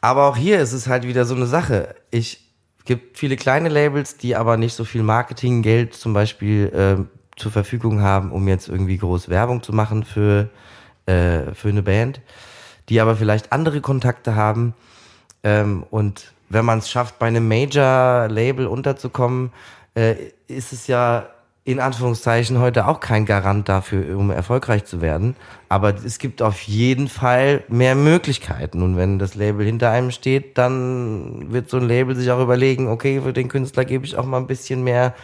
Aber 0.00 0.26
auch 0.28 0.36
hier 0.36 0.60
ist 0.60 0.72
es 0.72 0.86
halt 0.86 1.06
wieder 1.06 1.24
so 1.24 1.34
eine 1.34 1.46
Sache. 1.46 1.94
Ich 2.10 2.50
gibt 2.84 3.18
viele 3.18 3.36
kleine 3.36 3.68
Labels, 3.68 4.16
die 4.16 4.34
aber 4.34 4.56
nicht 4.56 4.74
so 4.74 4.84
viel 4.84 5.02
Marketinggeld 5.02 5.94
zum 5.94 6.14
Beispiel 6.14 6.66
äh, 6.74 7.38
zur 7.38 7.52
Verfügung 7.52 8.00
haben, 8.00 8.32
um 8.32 8.48
jetzt 8.48 8.68
irgendwie 8.68 8.96
groß 8.96 9.28
Werbung 9.28 9.62
zu 9.62 9.72
machen 9.72 10.04
für, 10.04 10.48
äh, 11.06 11.54
für 11.54 11.68
eine 11.68 11.82
Band, 11.82 12.20
die 12.88 13.00
aber 13.00 13.16
vielleicht 13.16 13.52
andere 13.52 13.80
Kontakte 13.80 14.34
haben. 14.34 14.74
Ähm, 15.42 15.84
und 15.90 16.32
wenn 16.48 16.64
man 16.64 16.78
es 16.78 16.90
schafft, 16.90 17.18
bei 17.18 17.26
einem 17.26 17.46
Major-Label 17.46 18.66
unterzukommen, 18.66 19.52
äh, 19.94 20.16
ist 20.48 20.72
es 20.72 20.86
ja 20.86 21.28
in 21.70 21.80
Anführungszeichen 21.80 22.58
heute 22.58 22.86
auch 22.86 23.00
kein 23.00 23.26
Garant 23.26 23.68
dafür, 23.68 24.16
um 24.16 24.30
erfolgreich 24.30 24.84
zu 24.84 25.00
werden. 25.00 25.36
Aber 25.68 25.94
es 25.94 26.18
gibt 26.18 26.42
auf 26.42 26.62
jeden 26.62 27.08
Fall 27.08 27.64
mehr 27.68 27.94
Möglichkeiten. 27.94 28.82
Und 28.82 28.96
wenn 28.96 29.18
das 29.18 29.34
Label 29.34 29.64
hinter 29.64 29.90
einem 29.90 30.10
steht, 30.10 30.58
dann 30.58 31.52
wird 31.52 31.70
so 31.70 31.76
ein 31.76 31.88
Label 31.88 32.14
sich 32.16 32.30
auch 32.30 32.40
überlegen, 32.40 32.88
okay, 32.88 33.20
für 33.20 33.32
den 33.32 33.48
Künstler 33.48 33.84
gebe 33.84 34.04
ich 34.04 34.16
auch 34.16 34.26
mal 34.26 34.38
ein 34.38 34.46
bisschen 34.46 34.84
mehr 34.84 35.14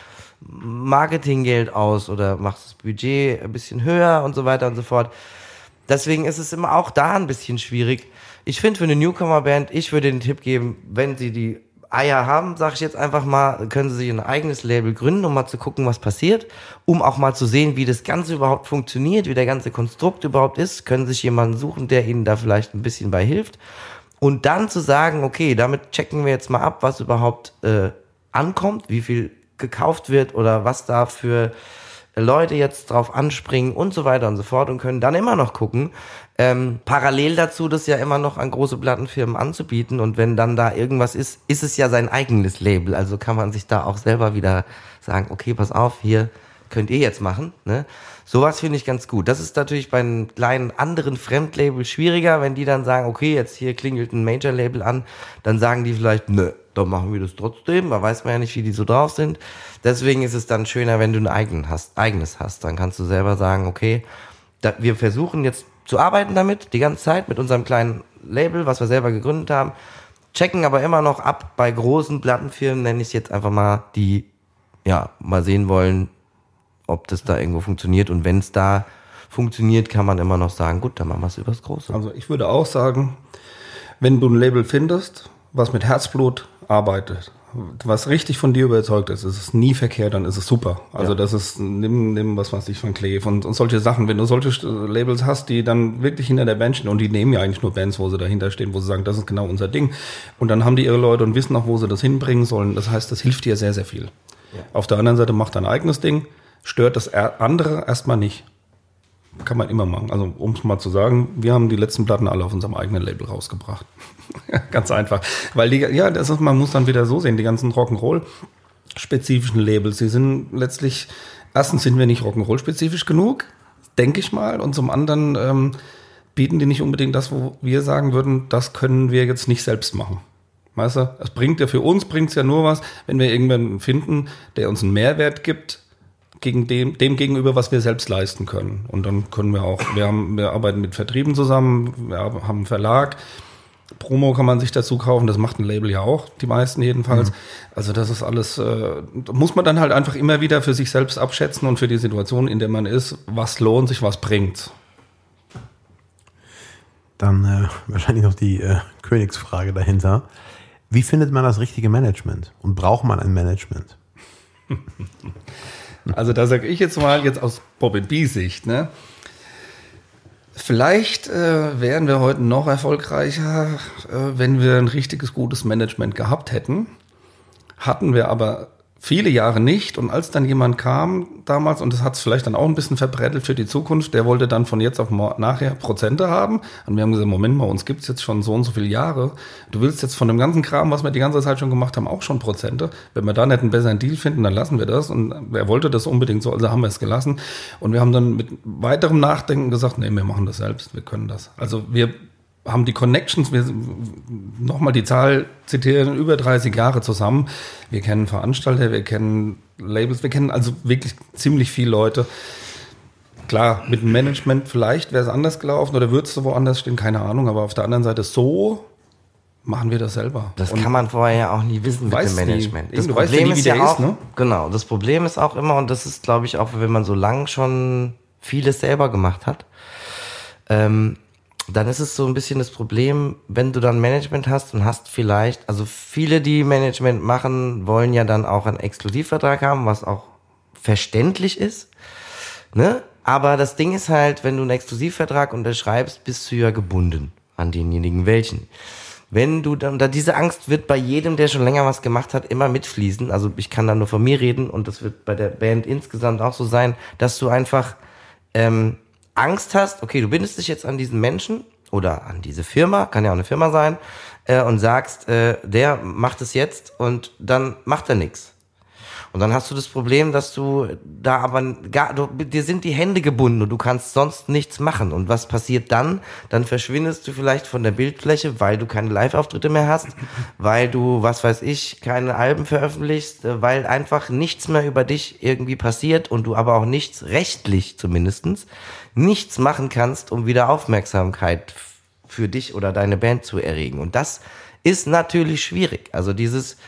Marketinggeld 0.40 1.74
aus 1.74 2.08
oder 2.08 2.36
mache 2.36 2.58
das 2.62 2.74
Budget 2.74 3.42
ein 3.42 3.52
bisschen 3.52 3.82
höher 3.82 4.22
und 4.24 4.34
so 4.34 4.44
weiter 4.44 4.66
und 4.66 4.76
so 4.76 4.82
fort. 4.82 5.12
Deswegen 5.88 6.24
ist 6.24 6.38
es 6.38 6.52
immer 6.52 6.76
auch 6.76 6.90
da 6.90 7.14
ein 7.14 7.26
bisschen 7.26 7.58
schwierig. 7.58 8.06
Ich 8.44 8.60
finde 8.60 8.78
für 8.78 8.84
eine 8.84 8.96
Newcomer-Band, 8.96 9.70
ich 9.72 9.92
würde 9.92 10.10
den 10.10 10.20
Tipp 10.20 10.40
geben, 10.40 10.76
wenn 10.88 11.16
sie 11.16 11.30
die 11.30 11.58
Eier 11.96 12.26
haben, 12.26 12.56
sage 12.56 12.74
ich 12.74 12.80
jetzt 12.80 12.96
einfach 12.96 13.24
mal, 13.24 13.68
können 13.68 13.90
sie 13.90 13.96
sich 13.96 14.10
ein 14.10 14.20
eigenes 14.20 14.62
Label 14.62 14.92
gründen, 14.92 15.24
um 15.24 15.34
mal 15.34 15.46
zu 15.46 15.56
gucken, 15.56 15.86
was 15.86 15.98
passiert, 15.98 16.46
um 16.84 17.02
auch 17.02 17.16
mal 17.16 17.34
zu 17.34 17.46
sehen, 17.46 17.76
wie 17.76 17.84
das 17.84 18.04
Ganze 18.04 18.34
überhaupt 18.34 18.66
funktioniert, 18.66 19.26
wie 19.26 19.34
der 19.34 19.46
ganze 19.46 19.70
Konstrukt 19.70 20.24
überhaupt 20.24 20.58
ist, 20.58 20.84
können 20.84 21.06
sich 21.06 21.22
jemanden 21.22 21.56
suchen, 21.56 21.88
der 21.88 22.06
ihnen 22.06 22.24
da 22.24 22.36
vielleicht 22.36 22.74
ein 22.74 22.82
bisschen 22.82 23.10
bei 23.10 23.24
hilft. 23.24 23.58
Und 24.18 24.46
dann 24.46 24.68
zu 24.68 24.80
sagen, 24.80 25.24
okay, 25.24 25.54
damit 25.54 25.92
checken 25.92 26.24
wir 26.24 26.32
jetzt 26.32 26.50
mal 26.50 26.60
ab, 26.60 26.82
was 26.82 27.00
überhaupt 27.00 27.52
äh, 27.62 27.90
ankommt, 28.32 28.84
wie 28.88 29.00
viel 29.00 29.30
gekauft 29.58 30.10
wird 30.10 30.34
oder 30.34 30.64
was 30.64 30.86
da 30.86 31.06
für 31.06 31.52
Leute 32.14 32.54
jetzt 32.54 32.90
drauf 32.90 33.14
anspringen 33.14 33.72
und 33.72 33.92
so 33.92 34.04
weiter 34.06 34.28
und 34.28 34.38
so 34.38 34.42
fort 34.42 34.70
und 34.70 34.78
können 34.78 35.02
dann 35.02 35.14
immer 35.14 35.36
noch 35.36 35.52
gucken, 35.52 35.90
ähm, 36.38 36.80
parallel 36.84 37.36
dazu 37.36 37.68
das 37.68 37.86
ja 37.86 37.96
immer 37.96 38.18
noch 38.18 38.36
an 38.36 38.50
große 38.50 38.76
Plattenfirmen 38.76 39.36
anzubieten 39.36 40.00
und 40.00 40.16
wenn 40.16 40.36
dann 40.36 40.56
da 40.56 40.74
irgendwas 40.74 41.14
ist, 41.14 41.40
ist 41.48 41.62
es 41.62 41.76
ja 41.76 41.88
sein 41.88 42.08
eigenes 42.08 42.60
Label, 42.60 42.94
also 42.94 43.16
kann 43.16 43.36
man 43.36 43.52
sich 43.52 43.66
da 43.66 43.84
auch 43.84 43.96
selber 43.96 44.34
wieder 44.34 44.64
sagen, 45.00 45.28
okay, 45.30 45.54
pass 45.54 45.72
auf, 45.72 45.98
hier 46.02 46.28
könnt 46.68 46.90
ihr 46.90 46.98
jetzt 46.98 47.20
machen, 47.20 47.52
ne? 47.64 47.86
Sowas 48.28 48.58
finde 48.58 48.76
ich 48.76 48.84
ganz 48.84 49.06
gut. 49.06 49.28
Das 49.28 49.38
ist 49.38 49.54
natürlich 49.54 49.88
bei 49.88 50.00
einem 50.00 50.26
kleinen 50.34 50.72
anderen 50.76 51.16
Fremdlabel 51.16 51.84
schwieriger, 51.84 52.40
wenn 52.40 52.56
die 52.56 52.64
dann 52.64 52.84
sagen, 52.84 53.06
okay, 53.06 53.36
jetzt 53.36 53.54
hier 53.54 53.74
klingelt 53.74 54.12
ein 54.12 54.24
Major-Label 54.24 54.82
an, 54.82 55.04
dann 55.44 55.60
sagen 55.60 55.84
die 55.84 55.92
vielleicht, 55.92 56.28
nö, 56.28 56.50
dann 56.74 56.88
machen 56.88 57.12
wir 57.12 57.20
das 57.20 57.36
trotzdem. 57.36 57.90
Man 57.90 58.02
weiß 58.02 58.24
man 58.24 58.32
ja 58.32 58.38
nicht, 58.40 58.56
wie 58.56 58.64
die 58.64 58.72
so 58.72 58.84
drauf 58.84 59.12
sind. 59.12 59.38
Deswegen 59.84 60.24
ist 60.24 60.34
es 60.34 60.48
dann 60.48 60.66
schöner, 60.66 60.98
wenn 60.98 61.12
du 61.12 61.20
ein 61.20 61.28
eigenes 61.28 62.40
hast. 62.40 62.64
Dann 62.64 62.74
kannst 62.74 62.98
du 62.98 63.04
selber 63.04 63.36
sagen, 63.36 63.68
okay, 63.68 64.02
da, 64.60 64.74
wir 64.78 64.96
versuchen 64.96 65.44
jetzt 65.44 65.64
zu 65.86 65.98
arbeiten 65.98 66.34
damit, 66.34 66.72
die 66.72 66.78
ganze 66.78 67.04
Zeit, 67.04 67.28
mit 67.28 67.38
unserem 67.38 67.64
kleinen 67.64 68.04
Label, 68.22 68.66
was 68.66 68.80
wir 68.80 68.86
selber 68.86 69.12
gegründet 69.12 69.50
haben, 69.50 69.72
checken 70.34 70.64
aber 70.64 70.82
immer 70.82 71.00
noch 71.00 71.20
ab 71.20 71.52
bei 71.56 71.70
großen 71.70 72.20
Plattenfirmen, 72.20 72.82
nenne 72.82 73.00
ich 73.00 73.08
es 73.08 73.12
jetzt 73.12 73.32
einfach 73.32 73.50
mal, 73.50 73.84
die 73.94 74.26
ja 74.84 75.10
mal 75.18 75.42
sehen 75.42 75.68
wollen, 75.68 76.08
ob 76.86 77.08
das 77.08 77.24
da 77.24 77.38
irgendwo 77.38 77.60
funktioniert. 77.60 78.10
Und 78.10 78.24
wenn 78.24 78.38
es 78.38 78.52
da 78.52 78.84
funktioniert, 79.30 79.88
kann 79.88 80.06
man 80.06 80.18
immer 80.18 80.36
noch 80.36 80.50
sagen, 80.50 80.80
gut, 80.80 81.00
dann 81.00 81.08
machen 81.08 81.22
wir 81.22 81.26
es 81.26 81.38
übers 81.38 81.62
Große. 81.62 81.92
Also 81.92 82.12
ich 82.14 82.28
würde 82.28 82.48
auch 82.48 82.66
sagen, 82.66 83.16
wenn 84.00 84.20
du 84.20 84.28
ein 84.28 84.36
Label 84.36 84.64
findest, 84.64 85.30
was 85.52 85.72
mit 85.72 85.84
Herzblut 85.84 86.48
arbeitet, 86.68 87.32
was 87.84 88.08
richtig 88.08 88.38
von 88.38 88.52
dir 88.52 88.64
überzeugt 88.64 89.10
ist, 89.10 89.24
ist 89.24 89.38
es 89.38 89.54
nie 89.54 89.74
verkehrt, 89.74 90.14
dann 90.14 90.24
ist 90.24 90.36
es 90.36 90.46
super. 90.46 90.80
Also 90.92 91.12
Ja. 91.12 91.18
das 91.18 91.32
ist, 91.32 91.58
nimm, 91.60 92.14
nimm 92.14 92.36
was 92.36 92.52
weiß 92.52 92.68
ich 92.68 92.78
von 92.78 92.94
Klee 92.94 93.18
und, 93.24 93.44
und 93.44 93.54
solche 93.54 93.80
Sachen. 93.80 94.08
Wenn 94.08 94.18
du 94.18 94.24
solche 94.24 94.48
äh, 94.66 94.86
Labels 94.92 95.24
hast, 95.24 95.48
die 95.48 95.62
dann 95.64 96.02
wirklich 96.02 96.26
hinter 96.26 96.44
der 96.44 96.54
Band 96.54 96.76
stehen 96.76 96.88
und 96.88 96.98
die 96.98 97.08
nehmen 97.08 97.32
ja 97.32 97.40
eigentlich 97.40 97.62
nur 97.62 97.72
Bands, 97.74 97.98
wo 97.98 98.08
sie 98.08 98.18
dahinter 98.18 98.50
stehen, 98.50 98.74
wo 98.74 98.80
sie 98.80 98.86
sagen, 98.86 99.04
das 99.04 99.18
ist 99.18 99.26
genau 99.26 99.46
unser 99.46 99.68
Ding. 99.68 99.92
Und 100.38 100.48
dann 100.48 100.64
haben 100.64 100.76
die 100.76 100.84
ihre 100.84 100.96
Leute 100.96 101.24
und 101.24 101.34
wissen 101.34 101.54
auch, 101.56 101.66
wo 101.66 101.76
sie 101.78 101.88
das 101.88 102.00
hinbringen 102.00 102.44
sollen. 102.44 102.74
Das 102.74 102.90
heißt, 102.90 103.10
das 103.12 103.20
hilft 103.20 103.44
dir 103.44 103.56
sehr, 103.56 103.72
sehr 103.74 103.84
viel. 103.84 104.08
Auf 104.72 104.86
der 104.86 104.98
anderen 104.98 105.16
Seite 105.18 105.32
macht 105.32 105.54
dein 105.56 105.66
eigenes 105.66 106.00
Ding, 106.00 106.26
stört 106.62 106.96
das 106.96 107.06
er- 107.08 107.40
andere 107.40 107.84
erstmal 107.86 108.16
nicht. 108.16 108.44
Kann 109.44 109.58
man 109.58 109.68
immer 109.68 109.86
machen. 109.86 110.10
Also, 110.10 110.32
um 110.38 110.52
es 110.52 110.64
mal 110.64 110.78
zu 110.78 110.90
sagen, 110.90 111.28
wir 111.36 111.52
haben 111.52 111.68
die 111.68 111.76
letzten 111.76 112.04
Platten 112.04 112.26
alle 112.28 112.44
auf 112.44 112.52
unserem 112.52 112.74
eigenen 112.74 113.02
Label 113.02 113.26
rausgebracht. 113.26 113.86
Ganz 114.70 114.90
einfach. 114.90 115.20
Weil 115.54 115.70
die, 115.70 115.78
ja, 115.78 116.10
das 116.10 116.30
ist, 116.30 116.40
man 116.40 116.58
muss 116.58 116.72
dann 116.72 116.86
wieder 116.86 117.06
so 117.06 117.20
sehen, 117.20 117.36
die 117.36 117.42
ganzen 117.42 117.72
Rock'n'Roll-spezifischen 117.72 119.60
Labels, 119.60 119.98
die 119.98 120.08
sind 120.08 120.48
letztlich, 120.52 121.08
erstens 121.54 121.82
sind 121.82 121.98
wir 121.98 122.06
nicht 122.06 122.22
Rock'n'Roll-spezifisch 122.22 123.04
genug, 123.04 123.44
denke 123.98 124.20
ich 124.20 124.32
mal, 124.32 124.60
und 124.60 124.74
zum 124.74 124.90
anderen 124.90 125.36
ähm, 125.36 125.72
bieten 126.34 126.58
die 126.58 126.66
nicht 126.66 126.82
unbedingt 126.82 127.14
das, 127.14 127.30
wo 127.30 127.56
wir 127.62 127.82
sagen 127.82 128.12
würden, 128.12 128.48
das 128.48 128.72
können 128.72 129.10
wir 129.10 129.24
jetzt 129.26 129.48
nicht 129.48 129.62
selbst 129.62 129.94
machen. 129.94 130.20
Weißt 130.74 130.96
du, 130.96 131.16
es 131.20 131.30
bringt 131.30 131.58
ja 131.60 131.66
für 131.66 131.80
uns 131.80 132.04
bringt 132.04 132.28
es 132.28 132.34
ja 132.34 132.42
nur 132.42 132.62
was, 132.64 132.82
wenn 133.06 133.18
wir 133.18 133.32
irgendwann 133.32 133.80
finden, 133.80 134.28
der 134.56 134.68
uns 134.68 134.82
einen 134.82 134.92
Mehrwert 134.92 135.42
gibt 135.42 135.80
gegen 136.40 136.66
dem, 136.66 136.98
dem 136.98 137.16
gegenüber, 137.16 137.54
was 137.54 137.72
wir 137.72 137.80
selbst 137.80 138.08
leisten 138.08 138.46
können. 138.46 138.84
Und 138.88 139.04
dann 139.06 139.30
können 139.30 139.52
wir 139.52 139.62
auch, 139.62 139.80
wir 139.94 140.06
haben, 140.06 140.36
wir 140.36 140.52
arbeiten 140.52 140.80
mit 140.80 140.94
Vertrieben 140.94 141.34
zusammen, 141.34 142.08
wir 142.08 142.18
haben 142.18 142.42
einen 142.42 142.66
Verlag, 142.66 143.16
Promo 143.98 144.32
kann 144.32 144.46
man 144.46 144.58
sich 144.58 144.72
dazu 144.72 144.98
kaufen, 144.98 145.26
das 145.26 145.38
macht 145.38 145.58
ein 145.58 145.64
Label 145.64 145.90
ja 145.90 146.00
auch, 146.00 146.28
die 146.40 146.46
meisten 146.46 146.82
jedenfalls. 146.82 147.30
Also 147.74 147.92
das 147.92 148.10
ist 148.10 148.22
alles, 148.22 148.58
äh, 148.58 149.02
muss 149.32 149.54
man 149.54 149.64
dann 149.64 149.78
halt 149.78 149.92
einfach 149.92 150.16
immer 150.16 150.40
wieder 150.40 150.60
für 150.60 150.74
sich 150.74 150.90
selbst 150.90 151.18
abschätzen 151.18 151.68
und 151.68 151.78
für 151.78 151.86
die 151.86 151.98
Situation, 151.98 152.48
in 152.48 152.58
der 152.58 152.68
man 152.68 152.84
ist, 152.84 153.18
was 153.26 153.60
lohnt 153.60 153.88
sich, 153.88 154.02
was 154.02 154.20
bringt. 154.20 154.72
Dann 157.16 157.44
äh, 157.44 157.68
wahrscheinlich 157.86 158.24
noch 158.24 158.34
die 158.34 158.60
äh, 158.60 158.78
Königsfrage 159.02 159.72
dahinter. 159.72 160.24
Wie 160.90 161.02
findet 161.02 161.32
man 161.32 161.44
das 161.44 161.60
richtige 161.60 161.88
Management? 161.88 162.52
Und 162.60 162.74
braucht 162.74 163.04
man 163.04 163.20
ein 163.20 163.32
Management? 163.32 163.96
Also 166.14 166.32
da 166.32 166.46
sage 166.46 166.66
ich 166.66 166.78
jetzt 166.78 166.96
mal, 166.98 167.24
jetzt 167.24 167.42
aus 167.42 167.60
Bob 167.78 167.96
B-Sicht, 168.08 168.66
ne? 168.66 168.88
Vielleicht 170.52 171.28
äh, 171.28 171.80
wären 171.80 172.06
wir 172.06 172.20
heute 172.20 172.42
noch 172.42 172.66
erfolgreicher, 172.66 173.78
äh, 174.08 174.38
wenn 174.38 174.60
wir 174.60 174.78
ein 174.78 174.88
richtiges 174.88 175.34
gutes 175.34 175.64
Management 175.64 176.14
gehabt 176.14 176.50
hätten. 176.50 176.86
Hatten 177.76 178.14
wir 178.14 178.28
aber 178.28 178.68
viele 179.06 179.30
Jahre 179.30 179.60
nicht. 179.60 179.98
Und 179.98 180.10
als 180.10 180.32
dann 180.32 180.44
jemand 180.44 180.78
kam 180.78 181.28
damals, 181.44 181.80
und 181.80 181.92
das 181.92 182.02
hat 182.02 182.14
es 182.14 182.20
vielleicht 182.20 182.48
dann 182.48 182.56
auch 182.56 182.64
ein 182.64 182.74
bisschen 182.74 182.96
verbrettelt 182.96 183.46
für 183.46 183.54
die 183.54 183.64
Zukunft, 183.64 184.14
der 184.14 184.24
wollte 184.24 184.48
dann 184.48 184.66
von 184.66 184.80
jetzt 184.80 184.98
auf 184.98 185.10
nachher 185.38 185.76
Prozente 185.76 186.28
haben. 186.28 186.60
Und 186.86 186.96
wir 186.96 187.04
haben 187.04 187.12
gesagt, 187.12 187.28
Moment 187.28 187.56
mal, 187.56 187.66
uns 187.66 187.84
gibt's 187.84 188.08
jetzt 188.08 188.24
schon 188.24 188.42
so 188.42 188.52
und 188.52 188.64
so 188.64 188.72
viele 188.72 188.88
Jahre. 188.88 189.30
Du 189.70 189.80
willst 189.80 190.02
jetzt 190.02 190.16
von 190.16 190.26
dem 190.26 190.38
ganzen 190.38 190.60
Kram, 190.60 190.90
was 190.90 191.04
wir 191.04 191.12
die 191.12 191.20
ganze 191.20 191.40
Zeit 191.40 191.60
schon 191.60 191.70
gemacht 191.70 191.96
haben, 191.96 192.08
auch 192.08 192.22
schon 192.22 192.40
Prozente. 192.40 192.90
Wenn 193.14 193.24
wir 193.24 193.32
da 193.32 193.46
nicht 193.46 193.60
einen 193.60 193.70
besseren 193.70 194.00
Deal 194.00 194.16
finden, 194.16 194.42
dann 194.42 194.54
lassen 194.54 194.80
wir 194.80 194.86
das. 194.86 195.08
Und 195.08 195.54
er 195.54 195.68
wollte 195.68 195.88
das 195.88 196.08
unbedingt 196.08 196.42
so, 196.42 196.52
also 196.52 196.68
haben 196.68 196.80
wir 196.80 196.88
es 196.88 196.98
gelassen. 196.98 197.38
Und 197.78 197.92
wir 197.92 198.00
haben 198.00 198.10
dann 198.10 198.34
mit 198.34 198.48
weiterem 198.64 199.20
Nachdenken 199.20 199.70
gesagt, 199.70 199.98
nee, 199.98 200.10
wir 200.10 200.24
machen 200.24 200.46
das 200.46 200.56
selbst, 200.56 200.96
wir 200.96 201.02
können 201.02 201.28
das. 201.28 201.52
Also 201.56 201.84
wir 201.92 202.12
haben 202.66 202.84
die 202.84 202.92
Connections, 202.92 203.52
wir 203.52 203.64
nochmal 204.58 204.92
die 204.92 205.04
Zahl 205.04 205.46
zitieren, 205.66 206.16
über 206.16 206.36
30 206.36 206.74
Jahre 206.74 207.00
zusammen. 207.00 207.48
Wir 207.90 208.00
kennen 208.00 208.26
Veranstalter, 208.26 208.92
wir 208.92 209.02
kennen 209.02 209.58
Labels, 209.78 210.22
wir 210.22 210.30
kennen 210.30 210.50
also 210.50 210.72
wirklich 210.82 211.14
ziemlich 211.34 211.70
viele 211.70 211.90
Leute. 211.90 212.26
Klar, 213.48 213.84
mit 213.88 214.02
dem 214.02 214.12
Management 214.12 214.68
vielleicht 214.68 215.12
wäre 215.12 215.22
es 215.22 215.28
anders 215.28 215.60
gelaufen 215.60 215.94
oder 215.94 216.10
würdest 216.10 216.36
du 216.36 216.44
woanders 216.44 216.80
stehen, 216.80 216.96
keine 216.96 217.20
Ahnung, 217.20 217.48
aber 217.48 217.62
auf 217.62 217.74
der 217.74 217.84
anderen 217.84 218.02
Seite 218.02 218.24
so 218.24 218.84
machen 219.66 219.90
wir 219.90 219.98
das 219.98 220.14
selber. 220.14 220.52
Das 220.56 220.72
Und 220.72 220.82
kann 220.82 220.92
man 220.92 221.08
vorher 221.10 221.36
ja 221.36 221.50
auch 221.50 221.62
nie 221.62 221.82
wissen 221.82 222.04
mit 222.04 222.12
dem 222.12 222.18
Weißt 222.18 222.36
nie. 222.38 222.46
Management. 222.46 222.96
Das 222.96 223.06
ja 223.06 223.12
Problem 223.12 223.48
nie, 223.48 223.52
ist 223.52 223.64
ja 223.64 223.74
ist, 223.74 223.80
auch, 223.80 223.98
ne? 223.98 224.16
genau, 224.36 224.68
das 224.68 224.84
Problem 224.84 225.26
ist 225.26 225.38
auch 225.38 225.56
immer, 225.56 225.76
und 225.76 225.90
das 225.90 226.06
ist, 226.06 226.22
glaube 226.22 226.46
ich, 226.46 226.56
auch, 226.56 226.70
wenn 226.74 226.90
man 226.90 227.04
so 227.04 227.14
lang 227.14 227.46
schon 227.46 228.14
vieles 228.40 228.80
selber 228.80 229.10
gemacht 229.10 229.46
hat, 229.46 229.66
ähm, 230.68 231.16
dann 231.68 231.88
ist 231.88 231.98
es 231.98 232.14
so 232.14 232.26
ein 232.26 232.34
bisschen 232.34 232.58
das 232.58 232.70
Problem, 232.70 233.36
wenn 233.48 233.72
du 233.72 233.80
dann 233.80 234.00
Management 234.00 234.46
hast 234.46 234.72
und 234.74 234.84
hast 234.84 235.08
vielleicht, 235.08 235.68
also 235.68 235.84
viele, 235.84 236.40
die 236.40 236.62
Management 236.62 237.22
machen, 237.22 237.86
wollen 237.86 238.12
ja 238.12 238.24
dann 238.24 238.46
auch 238.46 238.66
einen 238.66 238.78
Exklusivvertrag 238.78 239.62
haben, 239.62 239.86
was 239.86 240.04
auch 240.04 240.24
verständlich 240.80 241.60
ist. 241.60 241.88
Ne? 242.74 243.02
Aber 243.24 243.56
das 243.56 243.74
Ding 243.74 243.94
ist 243.94 244.08
halt, 244.08 244.44
wenn 244.44 244.56
du 244.56 244.62
einen 244.62 244.70
Exklusivvertrag 244.70 245.52
unterschreibst, 245.52 246.22
bist 246.22 246.50
du 246.50 246.56
ja 246.56 246.70
gebunden 246.70 247.32
an 247.56 247.72
denjenigen 247.72 248.26
welchen. 248.26 248.68
Wenn 249.30 249.64
du 249.64 249.74
dann, 249.74 249.98
da 249.98 250.06
diese 250.06 250.36
Angst 250.36 250.68
wird 250.68 250.86
bei 250.86 250.96
jedem, 250.96 251.36
der 251.36 251.48
schon 251.48 251.64
länger 251.64 251.84
was 251.84 252.00
gemacht 252.00 252.32
hat, 252.32 252.46
immer 252.46 252.68
mitfließen. 252.68 253.32
Also 253.32 253.52
ich 253.56 253.70
kann 253.70 253.88
da 253.88 253.96
nur 253.96 254.06
von 254.06 254.22
mir 254.22 254.40
reden 254.40 254.70
und 254.70 254.86
das 254.86 255.02
wird 255.02 255.24
bei 255.24 255.34
der 255.34 255.48
Band 255.48 255.84
insgesamt 255.86 256.40
auch 256.40 256.52
so 256.52 256.64
sein, 256.64 256.94
dass 257.18 257.38
du 257.38 257.48
einfach 257.48 257.96
ähm, 258.54 258.98
Angst 259.36 259.74
hast, 259.74 260.02
okay, 260.02 260.20
du 260.20 260.28
bindest 260.28 260.58
dich 260.58 260.68
jetzt 260.68 260.84
an 260.84 260.98
diesen 260.98 261.20
Menschen 261.20 261.64
oder 261.90 262.26
an 262.26 262.42
diese 262.42 262.64
Firma, 262.64 263.06
kann 263.06 263.24
ja 263.24 263.30
auch 263.30 263.34
eine 263.34 263.44
Firma 263.44 263.70
sein, 263.70 263.98
äh, 264.44 264.62
und 264.62 264.78
sagst, 264.78 265.28
äh, 265.28 265.58
der 265.62 265.96
macht 265.96 266.40
es 266.40 266.54
jetzt 266.54 266.92
und 266.98 267.32
dann 267.38 267.76
macht 267.84 268.08
er 268.08 268.14
nichts. 268.14 268.55
Und 269.36 269.40
dann 269.40 269.52
hast 269.52 269.70
du 269.70 269.74
das 269.74 269.86
Problem, 269.86 270.32
dass 270.32 270.54
du 270.54 270.96
da 271.04 271.40
aber 271.40 271.60
gar, 271.90 272.14
du, 272.14 272.26
dir 272.26 272.62
sind 272.62 272.84
die 272.84 272.92
Hände 272.92 273.20
gebunden 273.20 273.60
und 273.60 273.68
du 273.68 273.76
kannst 273.76 274.14
sonst 274.14 274.48
nichts 274.48 274.80
machen. 274.80 275.12
Und 275.12 275.28
was 275.28 275.46
passiert 275.46 275.92
dann? 275.92 276.22
Dann 276.48 276.64
verschwindest 276.64 277.28
du 277.28 277.32
vielleicht 277.32 277.66
von 277.66 277.82
der 277.82 277.90
Bildfläche, 277.90 278.60
weil 278.60 278.78
du 278.78 278.86
keine 278.86 279.10
Live-Auftritte 279.10 279.68
mehr 279.68 279.88
hast, 279.88 280.06
weil 280.56 280.88
du, 280.88 281.22
was 281.22 281.44
weiß 281.44 281.60
ich, 281.60 282.00
keine 282.00 282.36
Alben 282.36 282.64
veröffentlichst, 282.64 283.44
äh, 283.44 283.60
weil 283.60 283.84
einfach 283.84 284.30
nichts 284.30 284.68
mehr 284.68 284.86
über 284.86 285.04
dich 285.04 285.42
irgendwie 285.42 285.76
passiert 285.76 286.30
und 286.30 286.44
du 286.44 286.56
aber 286.56 286.74
auch 286.74 286.86
nichts, 286.86 287.26
rechtlich 287.26 287.98
zumindestens, 287.98 288.66
nichts 289.14 289.58
machen 289.58 289.90
kannst, 289.90 290.32
um 290.32 290.46
wieder 290.46 290.70
Aufmerksamkeit 290.70 291.74
für 292.26 292.48
dich 292.48 292.74
oder 292.74 292.90
deine 292.90 293.18
Band 293.18 293.44
zu 293.44 293.58
erregen. 293.58 293.98
Und 293.98 294.14
das 294.14 294.40
ist 294.82 295.06
natürlich 295.06 295.62
schwierig. 295.62 296.08
Also 296.12 296.32
dieses, 296.32 296.78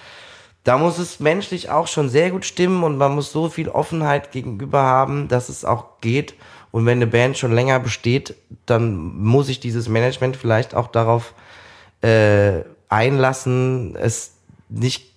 da 0.69 0.77
muss 0.77 0.99
es 0.99 1.19
menschlich 1.19 1.71
auch 1.71 1.87
schon 1.87 2.11
sehr 2.11 2.31
gut 2.31 2.45
stimmen 2.45 2.85
und 2.85 2.99
man 2.99 3.15
muss 3.15 3.33
so 3.33 3.49
viel 3.49 3.71
Offenheit 3.71 4.33
gegenüber 4.33 4.83
haben, 4.83 5.27
dass 5.27 5.49
es 5.49 5.65
auch 5.65 6.03
geht. 6.03 6.35
Und 6.73 6.85
wenn 6.85 6.99
eine 6.99 7.07
Band 7.07 7.39
schon 7.39 7.53
länger 7.55 7.81
besteht, 7.81 8.35
dann 8.67 8.95
muss 9.17 9.49
ich 9.49 9.61
dieses 9.61 9.89
Management 9.89 10.37
vielleicht 10.37 10.75
auch 10.75 10.89
darauf 10.89 11.33
äh, 12.03 12.65
einlassen, 12.91 13.97
es 13.97 14.35
nicht 14.69 15.08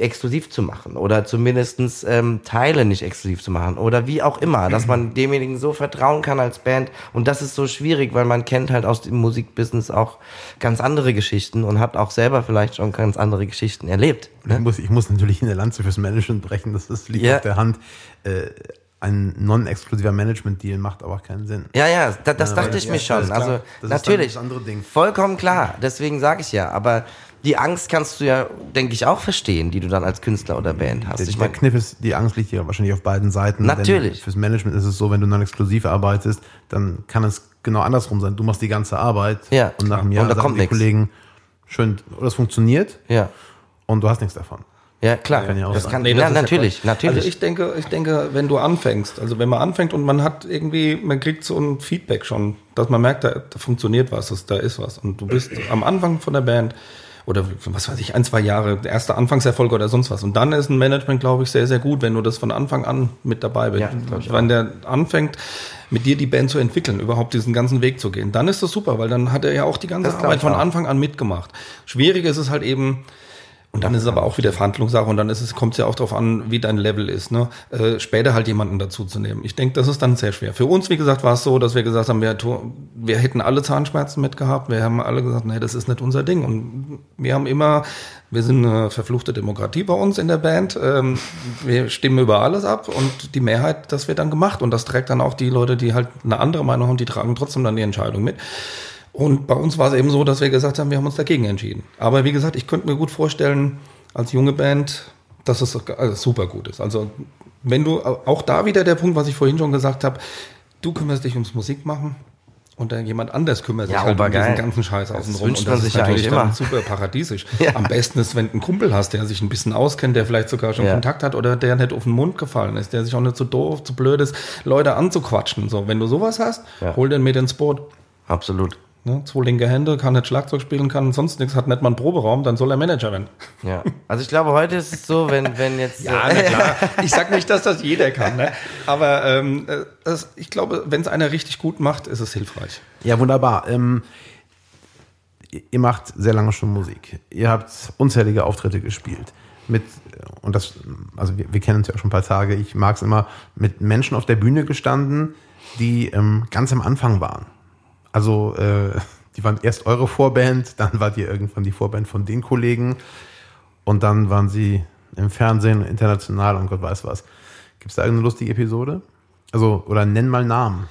exklusiv 0.00 0.50
zu 0.50 0.62
machen 0.62 0.96
oder 0.96 1.24
zumindestens 1.24 2.04
ähm, 2.04 2.40
Teile 2.44 2.84
nicht 2.84 3.02
exklusiv 3.02 3.42
zu 3.42 3.50
machen 3.50 3.78
oder 3.78 4.06
wie 4.06 4.22
auch 4.22 4.38
immer, 4.38 4.68
dass 4.68 4.86
man 4.86 5.14
demjenigen 5.14 5.58
so 5.58 5.72
vertrauen 5.72 6.22
kann 6.22 6.40
als 6.40 6.58
Band 6.58 6.90
und 7.12 7.28
das 7.28 7.42
ist 7.42 7.54
so 7.54 7.66
schwierig, 7.66 8.14
weil 8.14 8.24
man 8.24 8.44
kennt 8.44 8.70
halt 8.70 8.84
aus 8.84 9.02
dem 9.02 9.16
Musikbusiness 9.16 9.90
auch 9.90 10.18
ganz 10.60 10.80
andere 10.80 11.14
Geschichten 11.14 11.64
und 11.64 11.78
hat 11.80 11.96
auch 11.96 12.10
selber 12.10 12.42
vielleicht 12.42 12.76
schon 12.76 12.92
ganz 12.92 13.16
andere 13.16 13.46
Geschichten 13.46 13.88
erlebt. 13.88 14.30
Ich, 14.48 14.58
muss, 14.58 14.78
ich 14.78 14.90
muss 14.90 15.10
natürlich 15.10 15.42
in 15.42 15.48
der 15.48 15.56
Lanze 15.56 15.82
fürs 15.82 15.98
Management 15.98 16.42
brechen, 16.42 16.72
das 16.72 16.90
ist, 16.90 17.08
liegt 17.08 17.24
Ja. 17.24 17.36
auf 17.36 17.42
der 17.42 17.56
Hand. 17.56 17.78
Äh, 18.24 18.50
ein 18.98 19.34
non-exklusiver 19.38 20.10
Management-Deal 20.10 20.78
macht 20.78 21.02
aber 21.02 21.16
auch 21.16 21.22
keinen 21.22 21.46
Sinn. 21.46 21.66
Ja, 21.76 21.86
ja, 21.86 22.16
da, 22.24 22.32
das 22.32 22.50
Ja, 22.50 22.56
dachte 22.56 22.78
ich 22.78 22.86
mir 22.88 22.94
das 22.94 23.04
schon. 23.04 23.30
Also 23.30 23.60
Das 23.82 23.90
natürlich, 23.90 24.32
das 24.32 24.42
andere 24.42 24.62
Ding. 24.62 24.82
vollkommen 24.82 25.36
klar. 25.36 25.74
Deswegen 25.82 26.18
sage 26.18 26.40
ich 26.40 26.50
ja. 26.52 26.70
Aber 26.70 27.04
die 27.46 27.56
Angst 27.56 27.88
kannst 27.88 28.20
du 28.20 28.24
ja, 28.24 28.46
denke 28.74 28.92
ich, 28.92 29.06
auch 29.06 29.20
verstehen, 29.20 29.70
die 29.70 29.80
du 29.80 29.88
dann 29.88 30.04
als 30.04 30.20
Künstler 30.20 30.58
oder 30.58 30.74
Band 30.74 31.08
hast. 31.08 31.20
Der, 31.20 31.28
Ich 31.28 31.36
der 31.36 31.46
meine, 31.46 31.52
Kniff 31.58 31.74
ist, 31.74 31.96
die 32.04 32.14
Angst 32.14 32.36
liegt 32.36 32.52
ja 32.52 32.66
wahrscheinlich 32.66 32.92
auf 32.92 33.02
beiden 33.02 33.30
Seiten. 33.30 33.64
Natürlich. 33.64 34.14
Denn 34.18 34.22
fürs 34.24 34.36
Management 34.36 34.76
ist 34.76 34.84
es 34.84 34.98
so, 34.98 35.10
wenn 35.10 35.20
du 35.22 35.26
non-exklusiv 35.26 35.86
arbeitest, 35.86 36.40
dann 36.68 37.04
kann 37.06 37.24
es 37.24 37.48
genau 37.62 37.80
andersrum 37.80 38.20
sein. 38.20 38.36
Du 38.36 38.42
machst 38.42 38.60
die 38.60 38.68
ganze 38.68 38.98
Arbeit 38.98 39.38
Ja, 39.50 39.72
und 39.80 39.88
nach 39.88 40.00
einem. 40.00 40.12
Jahr 40.12 40.24
Und 40.24 40.28
da 40.28 40.34
sagen 40.34 40.42
kommt 40.44 40.56
die 40.56 40.62
nix. 40.62 40.70
Kollegen, 40.70 41.10
schön, 41.66 41.96
das 42.20 42.34
funktioniert 42.34 42.98
ja, 43.08 43.30
und 43.86 44.02
du 44.02 44.08
hast 44.08 44.20
nichts 44.20 44.34
davon. 44.34 44.60
ja 45.02 45.16
klar. 45.16 45.44
Kann 45.44 45.58
ja 45.58 45.68
auch 45.68 45.72
das 45.74 45.84
sein. 45.84 45.92
kann, 45.92 46.02
Nee, 46.02 46.14
das 46.14 46.22
ja 46.24 46.30
natürlich, 46.30 46.76
Quatsch. 46.80 46.84
natürlich. 46.86 47.16
Also 47.16 47.28
ich 47.28 47.38
denke, 47.38 47.74
ich 47.78 47.86
denke, 47.86 48.30
wenn 48.32 48.48
du 48.48 48.58
anfängst, 48.58 49.20
also 49.20 49.38
wenn 49.38 49.48
man 49.48 49.60
anfängt 49.60 49.92
und 49.94 50.02
man 50.02 50.22
hat 50.22 50.44
irgendwie, 50.44 50.96
man 50.96 51.20
kriegt 51.20 51.44
so 51.44 51.56
ein 51.58 51.78
Feedback 51.80 52.24
schon, 52.26 52.56
dass 52.74 52.88
man 52.88 53.00
merkt, 53.00 53.22
da, 53.24 53.30
da 53.50 53.58
funktioniert 53.58 54.10
was, 54.10 54.46
da 54.46 54.56
ist 54.56 54.78
was. 54.80 54.98
Und 54.98 55.20
du 55.20 55.26
bist 55.26 55.52
am 55.70 55.84
Anfang 55.84 56.18
von 56.18 56.32
der 56.32 56.40
Band 56.40 56.74
oder 57.26 57.44
was 57.64 57.88
weiß 57.88 57.98
ich, 57.98 58.14
ein, 58.14 58.24
zwei 58.24 58.40
Jahre, 58.40 58.76
der 58.76 58.92
erste 58.92 59.16
Anfangserfolg 59.16 59.72
oder 59.72 59.88
sonst 59.88 60.10
was. 60.12 60.22
Und 60.22 60.36
dann 60.36 60.52
ist 60.52 60.70
ein 60.70 60.78
Management, 60.78 61.20
glaube 61.20 61.42
ich, 61.42 61.50
sehr, 61.50 61.66
sehr 61.66 61.80
gut, 61.80 62.00
wenn 62.00 62.14
du 62.14 62.22
das 62.22 62.38
von 62.38 62.52
Anfang 62.52 62.84
an 62.84 63.10
mit 63.24 63.42
dabei 63.42 63.70
bist. 63.70 63.82
Ja, 63.82 64.32
wenn 64.32 64.48
der 64.48 64.70
anfängt, 64.86 65.36
mit 65.90 66.06
dir 66.06 66.16
die 66.16 66.26
Band 66.26 66.50
zu 66.50 66.58
entwickeln, 66.58 67.00
überhaupt 67.00 67.34
diesen 67.34 67.52
ganzen 67.52 67.82
Weg 67.82 67.98
zu 68.00 68.10
gehen, 68.10 68.30
dann 68.30 68.46
ist 68.46 68.62
das 68.62 68.70
super, 68.70 68.98
weil 68.98 69.08
dann 69.08 69.32
hat 69.32 69.44
er 69.44 69.52
ja 69.52 69.64
auch 69.64 69.76
die 69.76 69.88
ganze 69.88 70.10
Das 70.10 70.22
Arbeit 70.22 70.40
von. 70.40 70.54
Anfang 70.54 70.86
an 70.86 70.98
mitgemacht. 70.98 71.50
Schwierig 71.84 72.24
ist 72.24 72.36
es 72.36 72.48
halt 72.48 72.62
eben, 72.62 73.04
und 73.76 73.84
dann 73.84 73.92
ist 73.92 74.04
es 74.04 74.08
aber 74.08 74.22
auch 74.22 74.38
wieder 74.38 74.54
Verhandlungssache 74.54 75.04
und 75.04 75.18
dann 75.18 75.28
ist 75.28 75.42
es, 75.42 75.54
kommt 75.54 75.74
es 75.74 75.78
ja 75.78 75.84
auch 75.84 75.94
darauf 75.94 76.14
an, 76.14 76.50
wie 76.50 76.58
dein 76.58 76.78
Level 76.78 77.10
ist, 77.10 77.30
ne? 77.30 77.48
Äh, 77.68 78.00
später 78.00 78.32
halt 78.32 78.48
jemanden 78.48 78.78
dazu 78.78 79.04
zu 79.04 79.20
nehmen. 79.20 79.42
Ich 79.44 79.54
denke, 79.54 79.74
das 79.74 79.86
ist 79.86 80.00
dann 80.00 80.16
sehr 80.16 80.32
schwer. 80.32 80.54
Für 80.54 80.64
uns, 80.64 80.88
wie 80.88 80.96
gesagt, 80.96 81.22
war 81.24 81.34
es 81.34 81.44
so, 81.44 81.58
dass 81.58 81.74
wir 81.74 81.82
gesagt 81.82 82.08
haben, 82.08 82.22
wir, 82.22 82.34
wir 82.94 83.18
hätten 83.18 83.42
alle 83.42 83.62
Zahnschmerzen 83.62 84.22
mitgehabt. 84.22 84.70
Wir 84.70 84.82
haben 84.82 85.02
alle 85.02 85.22
gesagt, 85.22 85.44
nee, 85.44 85.60
das 85.60 85.74
ist 85.74 85.88
nicht 85.88 86.00
unser 86.00 86.22
Ding. 86.22 86.42
Und 86.42 87.00
wir 87.18 87.34
haben 87.34 87.46
immer, 87.46 87.82
wir 88.30 88.42
sind 88.42 88.64
eine 88.64 88.88
verfluchte 88.88 89.34
Demokratie 89.34 89.82
bei 89.82 89.92
uns 89.92 90.16
in 90.16 90.28
der 90.28 90.38
Band. 90.38 90.80
Ähm, 90.82 91.18
wir 91.62 91.90
stimmen 91.90 92.18
über 92.18 92.40
alles 92.40 92.64
ab 92.64 92.88
und 92.88 93.34
die 93.34 93.40
Mehrheit, 93.40 93.92
das 93.92 94.08
wird 94.08 94.20
dann 94.20 94.30
gemacht. 94.30 94.62
Und 94.62 94.70
das 94.70 94.86
trägt 94.86 95.10
dann 95.10 95.20
auch 95.20 95.34
die 95.34 95.50
Leute, 95.50 95.76
die 95.76 95.92
halt 95.92 96.08
eine 96.24 96.40
andere 96.40 96.64
Meinung 96.64 96.88
haben, 96.88 96.96
die 96.96 97.04
tragen 97.04 97.34
trotzdem 97.34 97.62
dann 97.62 97.76
die 97.76 97.82
Entscheidung 97.82 98.24
mit. 98.24 98.36
Und 99.16 99.46
bei 99.46 99.54
uns 99.54 99.78
war 99.78 99.88
es 99.88 99.94
eben 99.98 100.10
so, 100.10 100.24
dass 100.24 100.42
wir 100.42 100.50
gesagt 100.50 100.78
haben, 100.78 100.90
wir 100.90 100.98
haben 100.98 101.06
uns 101.06 101.14
dagegen 101.14 101.46
entschieden. 101.46 101.84
Aber 101.98 102.24
wie 102.24 102.32
gesagt, 102.32 102.54
ich 102.54 102.66
könnte 102.66 102.86
mir 102.86 102.96
gut 102.96 103.10
vorstellen, 103.10 103.78
als 104.12 104.32
junge 104.32 104.52
Band, 104.52 105.04
dass 105.44 105.62
es 105.62 105.74
also 105.88 106.14
super 106.14 106.46
gut 106.46 106.68
ist. 106.68 106.80
Also 106.82 107.10
wenn 107.62 107.82
du, 107.82 108.00
auch 108.04 108.42
da 108.42 108.66
wieder 108.66 108.84
der 108.84 108.94
Punkt, 108.94 109.16
was 109.16 109.26
ich 109.26 109.34
vorhin 109.34 109.56
schon 109.56 109.72
gesagt 109.72 110.04
habe, 110.04 110.18
du 110.82 110.92
kümmerst 110.92 111.24
dich 111.24 111.32
ums 111.32 111.54
Musikmachen 111.54 112.14
und 112.76 112.92
dann 112.92 113.06
jemand 113.06 113.32
anders 113.32 113.62
kümmert 113.62 113.86
sich 113.86 113.94
Ja, 113.94 114.02
halt 114.02 114.10
um 114.10 114.16
obergeil. 114.20 114.50
diesen 114.50 114.56
ganzen 114.64 114.82
Scheiß 114.82 115.10
außenrum. 115.12 115.48
wünscht 115.48 115.60
und 115.66 115.68
das 115.74 115.82
ist 115.84 115.96
natürlich 115.96 116.26
immer. 116.26 116.52
super 116.52 116.80
paradiesisch. 116.82 117.46
Ja. 117.58 117.74
Am 117.74 117.84
besten 117.84 118.18
ist, 118.18 118.34
wenn 118.34 118.48
du 118.48 118.52
einen 118.52 118.60
Kumpel 118.60 118.92
hast, 118.92 119.14
der 119.14 119.24
sich 119.24 119.40
ein 119.40 119.48
bisschen 119.48 119.72
auskennt, 119.72 120.14
der 120.14 120.26
vielleicht 120.26 120.50
sogar 120.50 120.74
schon 120.74 120.84
Ja. 120.84 120.92
Kontakt 120.92 121.22
hat 121.22 121.34
oder 121.34 121.56
der 121.56 121.74
nicht 121.76 121.94
auf 121.94 122.02
den 122.02 122.12
Mund 122.12 122.36
gefallen 122.36 122.76
ist, 122.76 122.92
der 122.92 123.02
sich 123.02 123.14
auch 123.14 123.20
nicht 123.22 123.38
so 123.38 123.44
doof, 123.44 123.82
zu 123.82 123.94
blöd 123.94 124.20
ist, 124.20 124.34
Leute 124.64 124.94
anzuquatschen. 124.94 125.70
So, 125.70 125.88
wenn 125.88 125.98
du 125.98 126.06
sowas 126.06 126.38
hast, 126.38 126.64
hol 126.96 127.08
den 127.08 127.22
mit 127.22 127.34
ins 127.36 127.54
Boot. 127.54 127.80
Absolut. 128.28 128.76
Ne, 129.08 129.22
zwei 129.24 129.44
linke 129.44 129.68
Hände, 129.68 129.96
kann 129.98 130.14
nicht 130.14 130.26
Schlagzeug 130.26 130.60
spielen, 130.60 130.88
kann 130.88 131.12
sonst 131.12 131.38
nichts, 131.38 131.54
hat 131.54 131.68
nicht 131.68 131.80
mal 131.80 131.90
einen 131.90 131.94
Proberaum, 131.96 132.42
dann 132.42 132.56
soll 132.56 132.72
er 132.72 132.76
Manager 132.76 133.12
werden. 133.12 133.28
Ja. 133.62 133.84
Also 134.08 134.22
ich 134.22 134.28
glaube, 134.28 134.50
heute 134.50 134.74
ist 134.74 134.92
es 134.92 135.06
so, 135.06 135.30
wenn, 135.30 135.56
wenn 135.58 135.78
jetzt. 135.78 136.00
Ja, 136.02 136.24
na 136.26 136.42
klar. 136.42 136.76
Ich 137.04 137.12
sag 137.12 137.30
nicht, 137.30 137.48
dass 137.48 137.62
das 137.62 137.84
jeder 137.84 138.10
kann, 138.10 138.36
ne? 138.36 138.50
aber 138.84 139.24
ähm, 139.26 139.66
äh, 139.68 139.84
das, 140.02 140.30
ich 140.34 140.50
glaube, 140.50 140.86
wenn 140.88 141.02
es 141.02 141.06
einer 141.06 141.30
richtig 141.30 141.58
gut 141.60 141.78
macht, 141.78 142.08
ist 142.08 142.18
es 142.18 142.32
hilfreich. 142.32 142.80
Ja, 143.04 143.20
wunderbar. 143.20 143.68
Ähm, 143.68 144.02
ihr- 145.52 145.62
ihr 145.70 145.78
macht 145.78 146.08
sehr 146.16 146.34
lange 146.34 146.50
schon 146.50 146.72
Musik. 146.72 147.20
Ihr 147.30 147.48
habt 147.48 147.70
unzählige 147.98 148.42
Auftritte 148.42 148.80
gespielt. 148.80 149.32
Mit, 149.68 149.82
und 150.42 150.56
das, 150.56 150.74
also 151.16 151.38
wir, 151.38 151.52
wir 151.52 151.60
kennen 151.60 151.78
uns 151.78 151.86
ja 151.86 151.94
auch 151.94 151.98
schon 151.98 152.08
ein 152.08 152.10
paar 152.10 152.22
Tage, 152.24 152.56
ich 152.56 152.74
mag 152.74 152.96
es 152.96 153.02
immer, 153.02 153.28
mit 153.54 153.80
Menschen 153.80 154.16
auf 154.16 154.26
der 154.26 154.34
Bühne 154.36 154.64
gestanden, 154.64 155.36
die 155.78 156.08
ähm, 156.08 156.46
ganz 156.50 156.72
am 156.72 156.80
Anfang 156.80 157.20
waren. 157.20 157.46
Also, 158.16 158.54
äh, 158.56 158.98
die 159.36 159.44
waren 159.44 159.58
erst 159.60 159.84
eure 159.84 160.08
Vorband, 160.08 160.80
dann 160.80 161.00
wart 161.00 161.18
ihr 161.18 161.28
irgendwann 161.28 161.64
die 161.64 161.70
Vorband 161.70 162.08
von 162.08 162.24
den 162.24 162.40
Kollegen 162.40 162.96
und 163.84 164.02
dann 164.02 164.30
waren 164.30 164.48
sie 164.48 164.82
im 165.16 165.28
Fernsehen, 165.28 165.84
international 165.84 166.56
und 166.56 166.70
Gott 166.70 166.80
weiß 166.80 167.04
was. 167.04 167.24
Gibt 167.78 167.90
es 167.90 167.96
da 167.96 168.04
irgendeine 168.04 168.24
lustige 168.24 168.52
Episode? 168.52 169.02
Also, 169.52 169.84
oder 169.86 170.06
nenn 170.06 170.30
mal 170.30 170.46
Namen. 170.46 170.88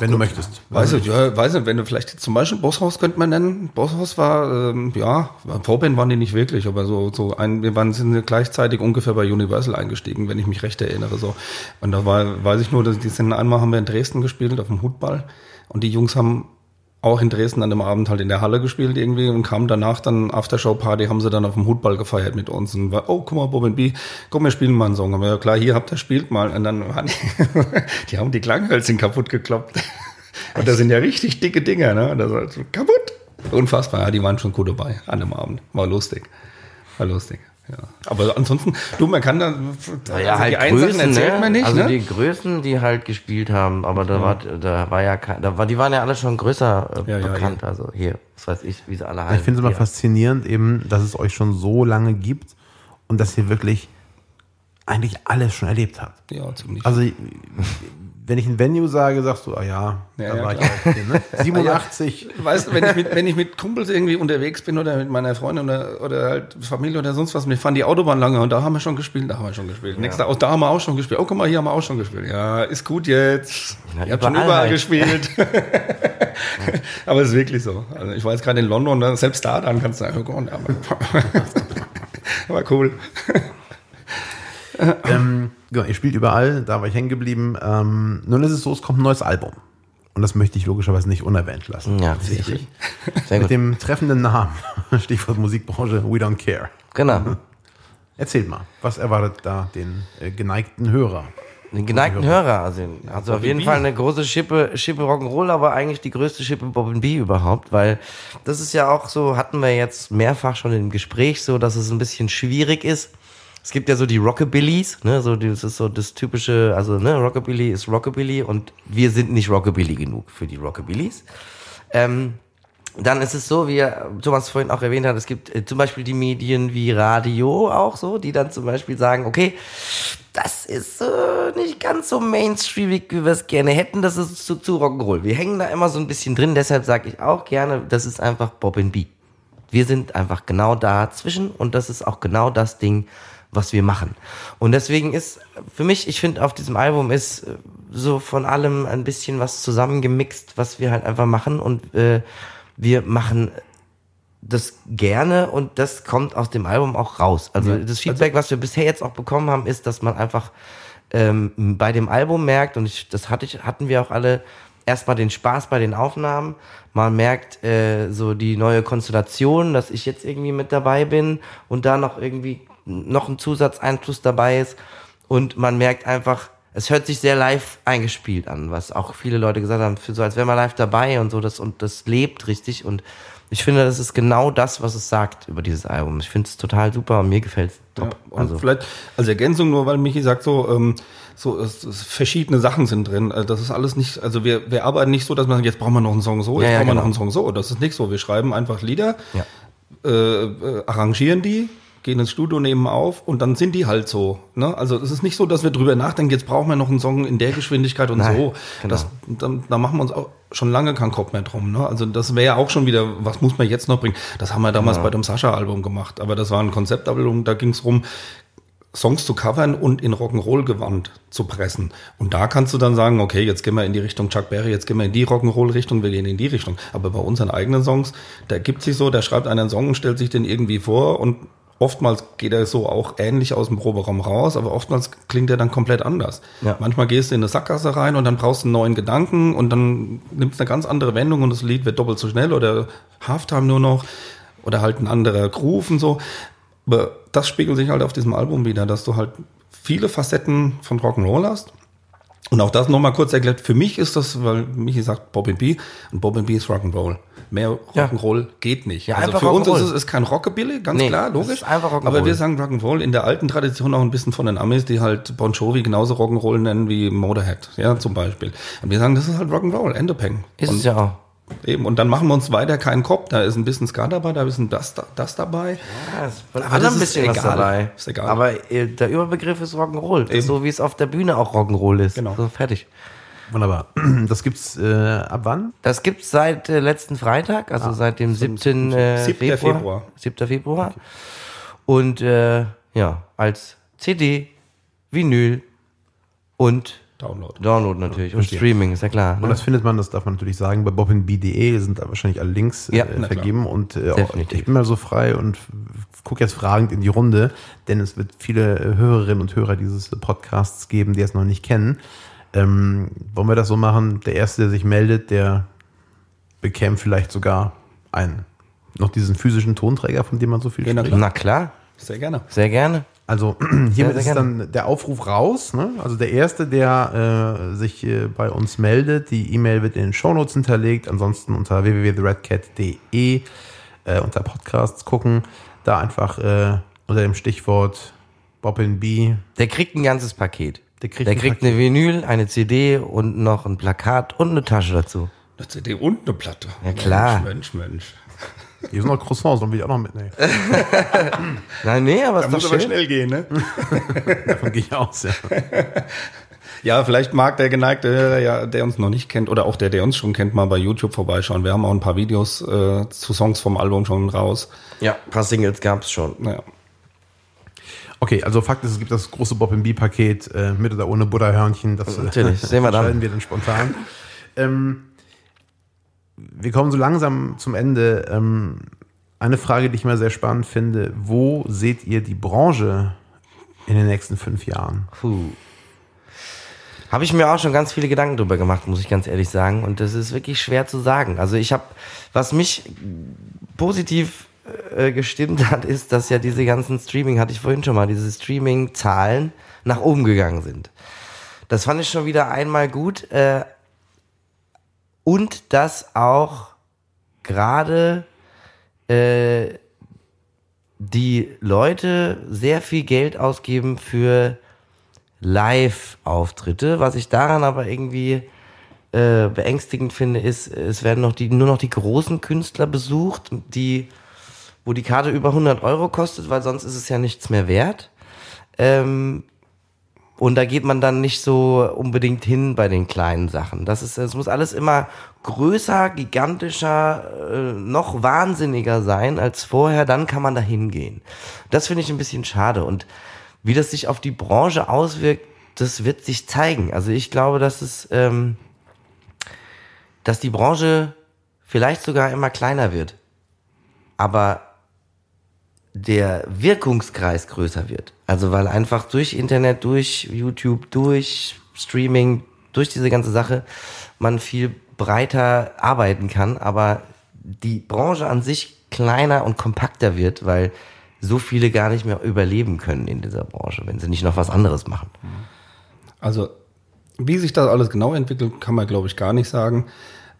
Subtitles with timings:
[0.00, 0.62] wenn du möchtest.
[0.68, 3.70] Weiß ich, ja, weiß nicht, wenn du vielleicht zum Beispiel Bosshaus könnte man nennen.
[3.72, 5.30] Bosshaus war, ähm, ja,
[5.62, 9.32] Vorband waren die nicht wirklich, aber so, so ein, wir waren sind gleichzeitig ungefähr bei
[9.32, 11.36] Universal eingestiegen, wenn ich mich recht erinnere, so.
[11.80, 14.58] Und da war, weiß ich nur, dass die sind einmal haben wir in Dresden gespielt
[14.58, 15.28] auf dem Hutball
[15.68, 16.48] und die Jungs haben
[17.06, 20.00] auch in Dresden an dem Abend halt in der Halle gespielt irgendwie und kamen danach
[20.00, 23.38] dann Aftershow-Party, haben sie dann auf dem Hutball gefeiert mit uns und war, oh, guck
[23.38, 23.92] mal, Bob and B,
[24.30, 25.12] komm, wir spielen mal einen Song.
[25.14, 26.50] Und wir, ja, klar, hier habt ihr, spielt mal.
[26.50, 27.12] Und dann waren die,
[28.10, 29.80] die haben die Klanghölzchen kaputt gekloppt.
[30.54, 32.16] Und das sind ja richtig dicke Dinger, ne?
[32.16, 33.12] Das war so kaputt.
[33.52, 35.62] Unfassbar, ja, die waren schon gut dabei an dem Abend.
[35.72, 36.28] War lustig.
[36.98, 37.38] War lustig.
[37.68, 37.78] Ja.
[38.06, 39.76] Aber ansonsten, du, man kann dann,
[40.08, 41.40] Naja, also halt die einen Sachen Größen, erzählt ne?
[41.40, 41.88] man nicht, also ne?
[41.88, 45.66] die Größen, die halt gespielt haben, aber da war, da war ja kein, da war,
[45.66, 47.64] die waren ja alle schon größer äh, Ja, ja, bekannt.
[47.64, 49.38] Also hier, was weiß ich, wie sie alle heißen.
[49.38, 52.54] Ich finde es immer faszinierend, eben, dass es euch schon so lange gibt
[53.08, 53.88] und dass ihr wirklich
[54.86, 56.30] eigentlich alles schon erlebt habt.
[56.30, 56.86] ja, ziemlich.
[56.86, 57.02] Also
[58.28, 60.68] wenn ich ein Venue sage, sagst du, ah ja, Ja, da ja, war klar.
[60.84, 61.06] ich auch.
[61.08, 61.22] Ne?
[61.44, 62.28] 87.
[62.38, 65.34] Weißt du, wenn ich, mit, wenn ich mit Kumpels irgendwie unterwegs bin oder mit meiner
[65.36, 68.62] Freundin oder, oder halt Familie oder sonst was, wir fahren die Autobahn lange und da
[68.62, 70.00] haben wir schon gespielt, da haben wir schon gespielt.
[70.00, 71.20] Nächster aus, da haben wir auch schon gespielt.
[71.20, 72.26] Oh, guck mal, hier haben wir auch schon gespielt.
[72.28, 73.76] Ja, ist gut jetzt.
[73.96, 74.70] Ja, Ihr habt schon überall überall halt.
[74.72, 75.30] gespielt.
[77.06, 77.84] aber es ist wirklich so.
[77.94, 80.24] Also ich war jetzt gerade in London, da- selbst da dann kannst du sagen, oh
[80.24, 80.64] Gott, aber,
[82.48, 82.92] aber cool.
[85.04, 87.56] ähm, genau, ihr spielt überall, da war ich hängen geblieben.
[87.60, 89.52] Ähm, nun ist es so, es kommt ein neues Album.
[90.14, 91.98] Und das möchte ich logischerweise nicht unerwähnt lassen.
[91.98, 92.66] Ja, richtig.
[93.26, 93.50] Sehr Mit gut.
[93.50, 94.52] dem treffenden Namen,
[94.98, 96.70] Stichwort Musikbranche, We Don't Care.
[96.94, 97.36] Genau.
[98.16, 101.24] Erzählt mal, was erwartet da den äh, geneigten Hörer?
[101.72, 103.64] Den geneigten Hörer, also, also auf jeden B.
[103.64, 107.98] Fall eine große Schippe, Schippe Rock'n'Roll, aber eigentlich die größte Schippe Bob B überhaupt, weil
[108.44, 111.90] das ist ja auch so, hatten wir jetzt mehrfach schon im Gespräch so, dass es
[111.90, 113.10] ein bisschen schwierig ist.
[113.66, 117.16] Es gibt ja so die Rockabillys, ne, so das ist so das typische, also ne,
[117.16, 121.24] Rockabilly ist Rockabilly und wir sind nicht Rockabilly genug für die Rockabillys.
[121.90, 122.34] Ähm,
[122.96, 123.84] dann ist es so, wie
[124.22, 127.96] Thomas vorhin auch erwähnt hat, es gibt äh, zum Beispiel die Medien wie Radio auch
[127.96, 129.54] so, die dann zum Beispiel sagen, okay,
[130.32, 134.54] das ist äh, nicht ganz so mainstreamig, wie wir es gerne hätten, das ist zu,
[134.54, 135.24] zu Rock'n'Roll.
[135.24, 138.20] Wir hängen da immer so ein bisschen drin, deshalb sage ich auch gerne, das ist
[138.20, 139.06] einfach Bob B.
[139.72, 143.08] Wir sind einfach genau dazwischen und das ist auch genau das Ding,
[143.56, 144.14] was wir machen.
[144.58, 145.40] Und deswegen ist
[145.74, 147.56] für mich, ich finde, auf diesem Album ist äh,
[147.90, 152.22] so von allem ein bisschen was zusammengemixt, was wir halt einfach machen und äh,
[152.76, 153.50] wir machen
[154.42, 157.50] das gerne und das kommt aus dem Album auch raus.
[157.52, 160.52] Also das Feedback, was wir bisher jetzt auch bekommen haben, ist, dass man einfach
[161.10, 164.42] ähm, bei dem Album merkt, und ich, das hatte ich, hatten wir auch alle,
[164.86, 166.54] erstmal den Spaß bei den Aufnahmen.
[166.92, 171.84] Man merkt äh, so die neue Konstellation, dass ich jetzt irgendwie mit dabei bin und
[171.84, 174.76] da noch irgendwie noch ein Zusatzeinfluss dabei ist.
[175.28, 179.60] Und man merkt einfach, es hört sich sehr live eingespielt an, was auch viele Leute
[179.60, 182.46] gesagt haben, für so als wäre man live dabei und so, das und das lebt
[182.46, 183.02] richtig und
[183.48, 186.18] ich finde, das ist genau das, was es sagt über dieses Album.
[186.18, 188.16] Ich finde es total super und mir gefällt es top.
[188.28, 188.84] Und also, vielleicht
[189.16, 190.96] als Ergänzung nur, weil Michi sagt so, ähm,
[191.36, 193.30] so es, es, verschiedene Sachen sind drin.
[193.30, 195.78] Also das ist alles nicht, also wir, wir arbeiten nicht so, dass man sagt, jetzt
[195.78, 197.00] brauchen wir noch einen Song so, jetzt Ja, ja, brauchen wir genau.
[197.02, 197.50] noch einen Song so.
[197.52, 198.10] Das ist nicht so.
[198.10, 199.46] Wir schreiben einfach Lieder, Ja.
[200.04, 201.68] äh, äh, arrangieren die,
[202.06, 204.38] gehen ins Studio, nehmen auf und dann sind die halt so.
[204.54, 204.78] Ne?
[204.78, 207.26] Also es ist nicht so, dass wir drüber nachdenken, jetzt brauchen wir noch einen Song
[207.26, 208.52] in der Geschwindigkeit und Nein, so.
[208.80, 208.92] genau.
[208.94, 211.72] Das, dann, da machen wir uns auch schon lange keinen Kopf mehr drum.
[211.72, 211.84] Ne?
[211.84, 214.14] Also das wäre auch schon wieder, was muss man jetzt noch bringen?
[214.38, 216.20] Das haben wir damals bei dem Sascha-Album gemacht.
[216.20, 218.04] Aber das war ein Konzeptalbum, da ging es rum,
[218.94, 221.92] Songs zu covern und in Rock'n'Roll-Gewand zu pressen.
[222.18, 224.70] Und da kannst du dann sagen, okay, jetzt gehen wir in die Richtung Chuck Berry,
[224.70, 226.78] jetzt gehen wir in die Rock'n'Roll-Richtung, wir gehen in die Richtung.
[226.92, 228.12] Aber bei unseren eigenen Songs,
[228.48, 231.20] da gibt sich so, da schreibt einer einen Song und stellt sich den irgendwie vor
[231.20, 231.36] und
[231.78, 235.70] oftmals geht er so auch ähnlich aus dem Proberaum raus, aber oftmals klingt er dann
[235.70, 236.40] komplett anders.
[236.62, 236.76] Ja.
[236.78, 239.70] Manchmal gehst du in eine Sackgasse rein und dann brauchst du einen neuen Gedanken und
[239.70, 242.88] dann nimmt es eine ganz andere Wendung und das Lied wird doppelt so schnell oder
[243.26, 244.04] Halftime nur noch
[244.62, 246.18] oder halt ein anderer Groove und so.
[246.86, 249.30] Aber das spiegelt sich halt auf diesem Album wieder, dass du halt
[249.70, 251.72] viele Facetten von Rock'n'Roll hast.
[252.50, 255.76] Und auch das nochmal kurz erklärt, für mich ist das, weil Michi sagt Bob B
[256.12, 257.16] und Bob B ist Rock'n'Roll.
[257.50, 258.06] Mehr Ja.
[258.06, 259.06] Rock'n'Roll geht nicht.
[259.06, 261.62] Ja, also für uns ist es ist kein Rockabilly, ganz Nee, klar, es logisch.
[261.62, 262.06] einfach Rock'n'Roll.
[262.06, 265.00] Aber wir sagen Rock'n'Roll in der alten Tradition auch ein bisschen von den Amis, die
[265.00, 268.52] halt Bon Jovi genauso Rock'n'Roll nennen wie Motorhead, ja, zum Beispiel.
[268.82, 270.44] Und wir sagen, das ist halt Rock'n'Roll, Endopeng.
[270.56, 271.10] ist es ja auch.
[271.64, 273.28] Eben, und dann machen wir uns weiter keinen Kopf.
[273.28, 275.78] Da ist ein bisschen Ska dabei, da ist ein das, da- das dabei.
[276.20, 277.56] Ja, von Aber das ein ist bisschen was egal.
[277.56, 277.90] dabei.
[277.96, 278.26] Ist egal.
[278.26, 280.40] Aber äh, der Überbegriff ist Rock'n'Roll.
[280.42, 282.16] So wie es auf der Bühne auch Rock'n'Roll ist.
[282.16, 282.34] Genau.
[282.36, 282.88] So, fertig.
[283.52, 283.86] Wunderbar.
[284.28, 285.72] Das gibt's äh, ab wann?
[285.82, 288.92] Das gibt's seit äh, letzten Freitag, also seit dem 7.
[288.92, 289.38] Äh, 7.
[289.38, 289.74] Februar.
[289.74, 290.02] Februar.
[290.16, 290.46] 7.
[290.48, 290.94] Februar.
[291.86, 294.48] Und äh, ja, als CD,
[295.10, 295.62] Vinyl
[296.56, 297.54] und Download.
[297.62, 298.58] Download natürlich und verstehe.
[298.58, 299.36] Streaming, ist ja klar.
[299.36, 299.48] Und Ne?
[299.48, 302.90] das findet man, das darf man natürlich sagen, bei bobbinb.de sind da wahrscheinlich alle Links
[302.92, 303.28] Ja, äh, na klar.
[303.28, 303.66] vergeben.
[303.66, 305.56] Und äh, auch, ich bin mal so frei und
[306.24, 307.52] gucke jetzt fragend in die Runde,
[307.88, 311.64] denn es wird viele äh, Hörerinnen und Hörer dieses Podcasts geben, die es noch nicht
[311.64, 311.98] kennen.
[312.52, 314.20] Ähm, wollen wir das so machen?
[314.26, 315.66] Der Erste, der sich meldet, der
[316.60, 317.72] bekäme vielleicht sogar
[318.12, 318.44] einen,
[318.98, 321.18] noch diesen physischen Tonträger, von dem man so viel Ja, na spricht.
[321.18, 322.40] Na klar, Sehr gerne.
[322.48, 323.04] sehr gerne.
[323.26, 323.56] Also
[323.92, 324.58] hiermit sehr ist gerne.
[324.58, 325.74] dann der Aufruf raus.
[325.74, 325.90] Ne?
[326.02, 330.12] Also der Erste, der äh, sich äh, bei uns meldet, die E-Mail wird in den
[330.12, 331.08] Shownotes hinterlegt.
[331.08, 333.42] Ansonsten unter www.theredcat.de
[334.04, 335.42] äh, unter Podcasts gucken.
[335.84, 336.78] Da einfach äh,
[337.08, 338.12] unter dem Stichwort
[338.62, 339.34] Bobbin B.
[339.58, 340.80] Der kriegt ein ganzes Paket.
[341.02, 344.94] Der kriegt Der kriegt eine Vinyl, eine CD und noch ein Plakat und eine Tasche
[344.94, 345.28] dazu.
[345.58, 346.68] Eine CD und eine Platte.
[346.84, 347.40] Ja, klar.
[347.42, 348.14] Mensch, Mensch, Mensch.
[348.90, 350.30] Hier sind noch Croissants, und will ich auch noch mitnehmen.
[351.84, 352.90] Nein, nee, aber ist muss doch aber schön.
[352.90, 353.46] schnell gehen, ne?
[354.46, 355.30] Davon gehe ich aus, ja.
[356.82, 359.90] Ja, vielleicht mag der geneigte Hörer, ja, der uns noch nicht kennt oder auch der,
[359.90, 361.64] der uns schon kennt, mal bei YouTube vorbeischauen.
[361.64, 364.68] Wir haben auch ein paar Videos äh, zu Songs vom Album schon raus.
[365.00, 366.36] Ja, ein paar Singles gab's schon.
[366.44, 366.62] Ja.
[368.20, 371.96] Okay, also Fakt ist, es gibt das große Bob B-Paket äh, mit oder ohne Butterhörnchen.
[371.96, 373.04] Das Natürlich, sehen wir dann.
[373.04, 373.94] entscheiden wir dann spontan.
[374.56, 375.02] ähm,
[376.36, 378.26] wir kommen so langsam zum Ende.
[378.30, 378.78] Ähm,
[379.38, 383.14] eine Frage, die ich mal sehr spannend finde: Wo seht ihr die Branche
[383.86, 385.08] in den nächsten fünf Jahren?
[385.20, 385.50] Puh.
[387.12, 389.84] Habe ich mir auch schon ganz viele Gedanken drüber gemacht, muss ich ganz ehrlich sagen.
[389.84, 391.38] Und das ist wirklich schwer zu sagen.
[391.38, 391.84] Also ich habe,
[392.32, 392.82] was mich
[393.76, 394.46] positiv
[394.96, 398.30] äh, gestimmt hat, ist, dass ja diese ganzen Streaming, hatte ich vorhin schon mal, diese
[398.30, 399.52] Streaming-Zahlen
[399.84, 400.90] nach oben gegangen sind.
[401.68, 403.30] Das fand ich schon wieder einmal gut.
[403.30, 403.64] Äh,
[405.24, 406.68] und dass auch
[407.42, 408.24] gerade
[409.08, 409.74] äh,
[410.98, 414.58] die Leute sehr viel Geld ausgeben für
[415.40, 417.00] Live-Auftritte.
[417.00, 418.42] Was ich daran aber irgendwie
[419.12, 424.08] äh, beängstigend finde, ist, es werden noch die, nur noch die großen Künstler besucht, die,
[424.86, 428.10] wo die Karte über 100 Euro kostet, weil sonst ist es ja nichts mehr wert.
[428.78, 429.42] Ähm,
[430.38, 433.84] und da geht man dann nicht so unbedingt hin bei den kleinen Sachen.
[433.84, 435.08] Das ist, es muss alles immer
[435.42, 440.04] größer, gigantischer, äh, noch wahnsinniger sein als vorher.
[440.04, 441.20] Dann kann man da hingehen.
[441.70, 442.84] Das finde ich ein bisschen schade.
[442.84, 443.06] Und
[443.62, 446.92] wie das sich auf die Branche auswirkt, das wird sich zeigen.
[446.92, 448.56] Also ich glaube, dass es, ähm,
[450.22, 451.14] dass die Branche
[451.64, 453.16] vielleicht sogar immer kleiner wird.
[454.18, 454.65] Aber
[456.04, 458.12] der Wirkungskreis größer wird.
[458.26, 462.42] Also weil einfach durch Internet, durch YouTube, durch Streaming,
[462.72, 463.64] durch diese ganze Sache
[464.18, 467.02] man viel breiter arbeiten kann, aber
[467.42, 470.70] die Branche an sich kleiner und kompakter wird, weil
[471.20, 474.50] so viele gar nicht mehr überleben können in dieser Branche, wenn sie nicht noch was
[474.50, 475.10] anderes machen.
[476.20, 476.48] Also,
[477.18, 479.86] wie sich das alles genau entwickelt, kann man, glaube ich, gar nicht sagen.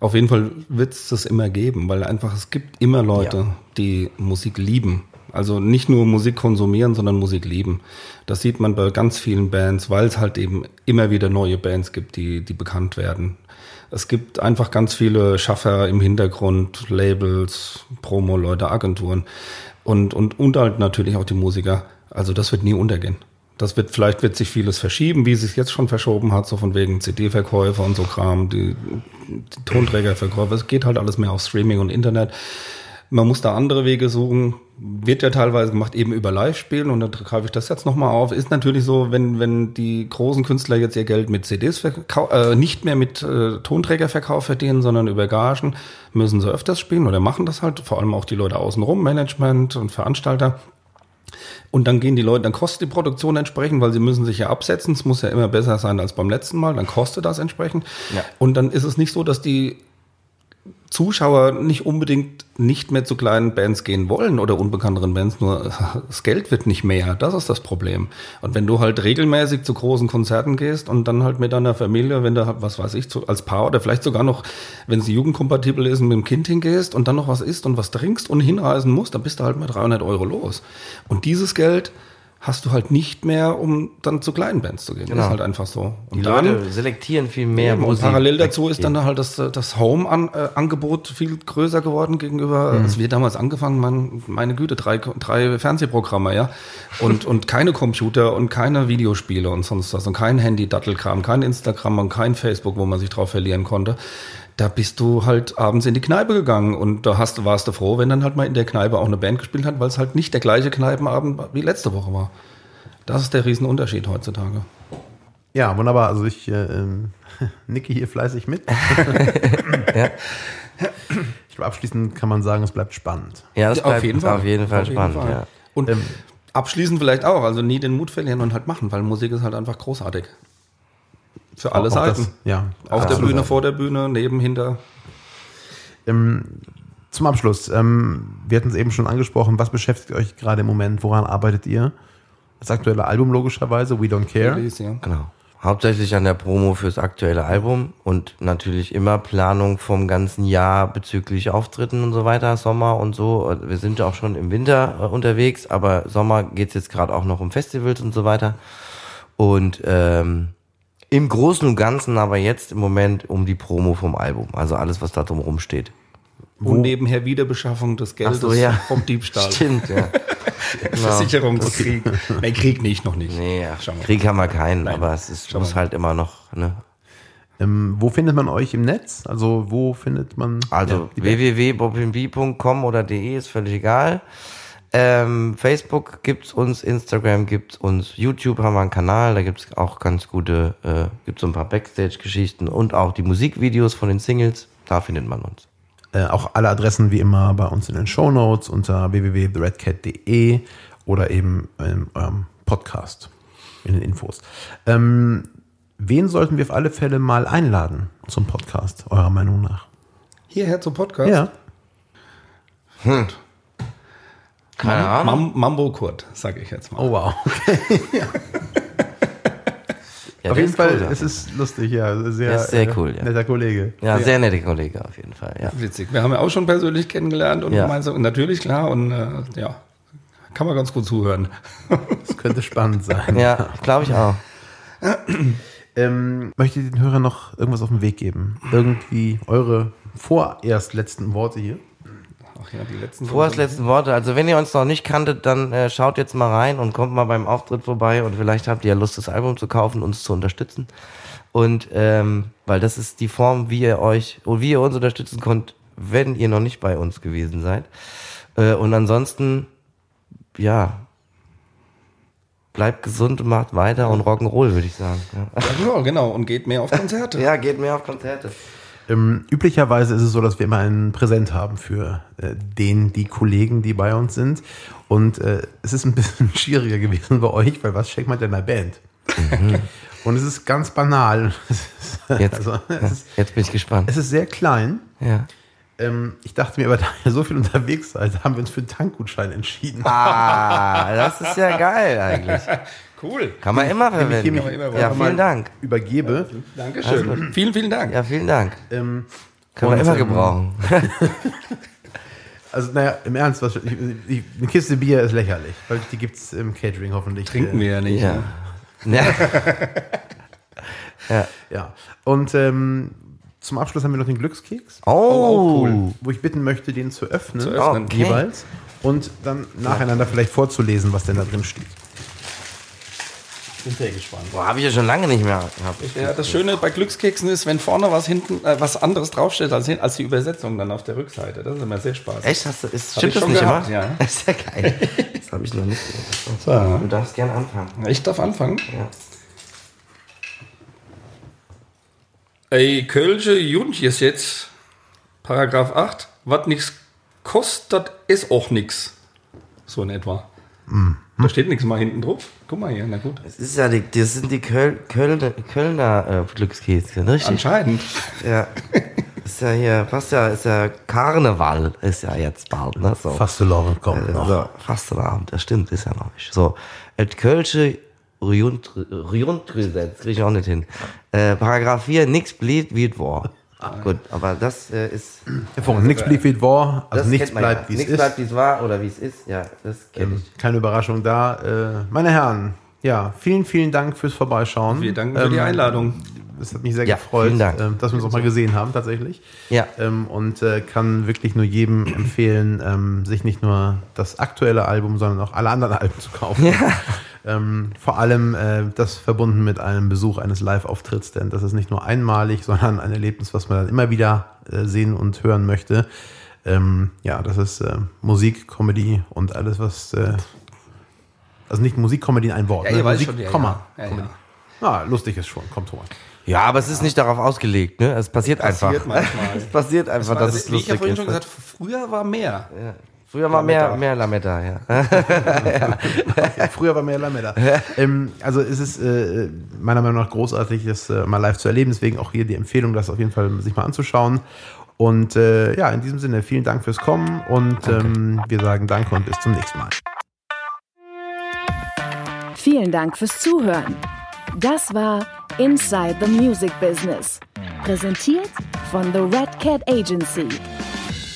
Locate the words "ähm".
116.65-117.11, 125.89-126.03, 136.07-136.45, 137.69-138.29, 159.85-160.49, 177.59-177.97, 184.99-185.59, 204.87-205.51, 235.99-236.53, 251.93-252.47, 269.09-269.45, 285.99-286.35, 298.91-299.25, 300.13-300.19, 312.55-313.13, 380.35-380.43, 385.57-385.63, 387.53-387.97, 389.99-390.27, 392.85-393.25, 397.45-397.91, 406.65-407.11, 427.97-428.31, 437.89-438.41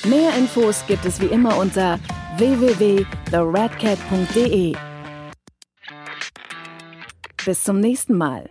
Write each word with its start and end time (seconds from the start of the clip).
Mehr 0.07 0.35
Infos 0.37 0.83
gibt 0.87 1.05
es 1.05 1.21
wie 1.21 1.27
immer 1.27 1.57
unter 1.57 1.97
www.theredcat.de. 2.37 4.75
Bis 7.45 7.63
zum 7.63 7.79
nächsten 7.79 8.17
Mal. 8.17 8.49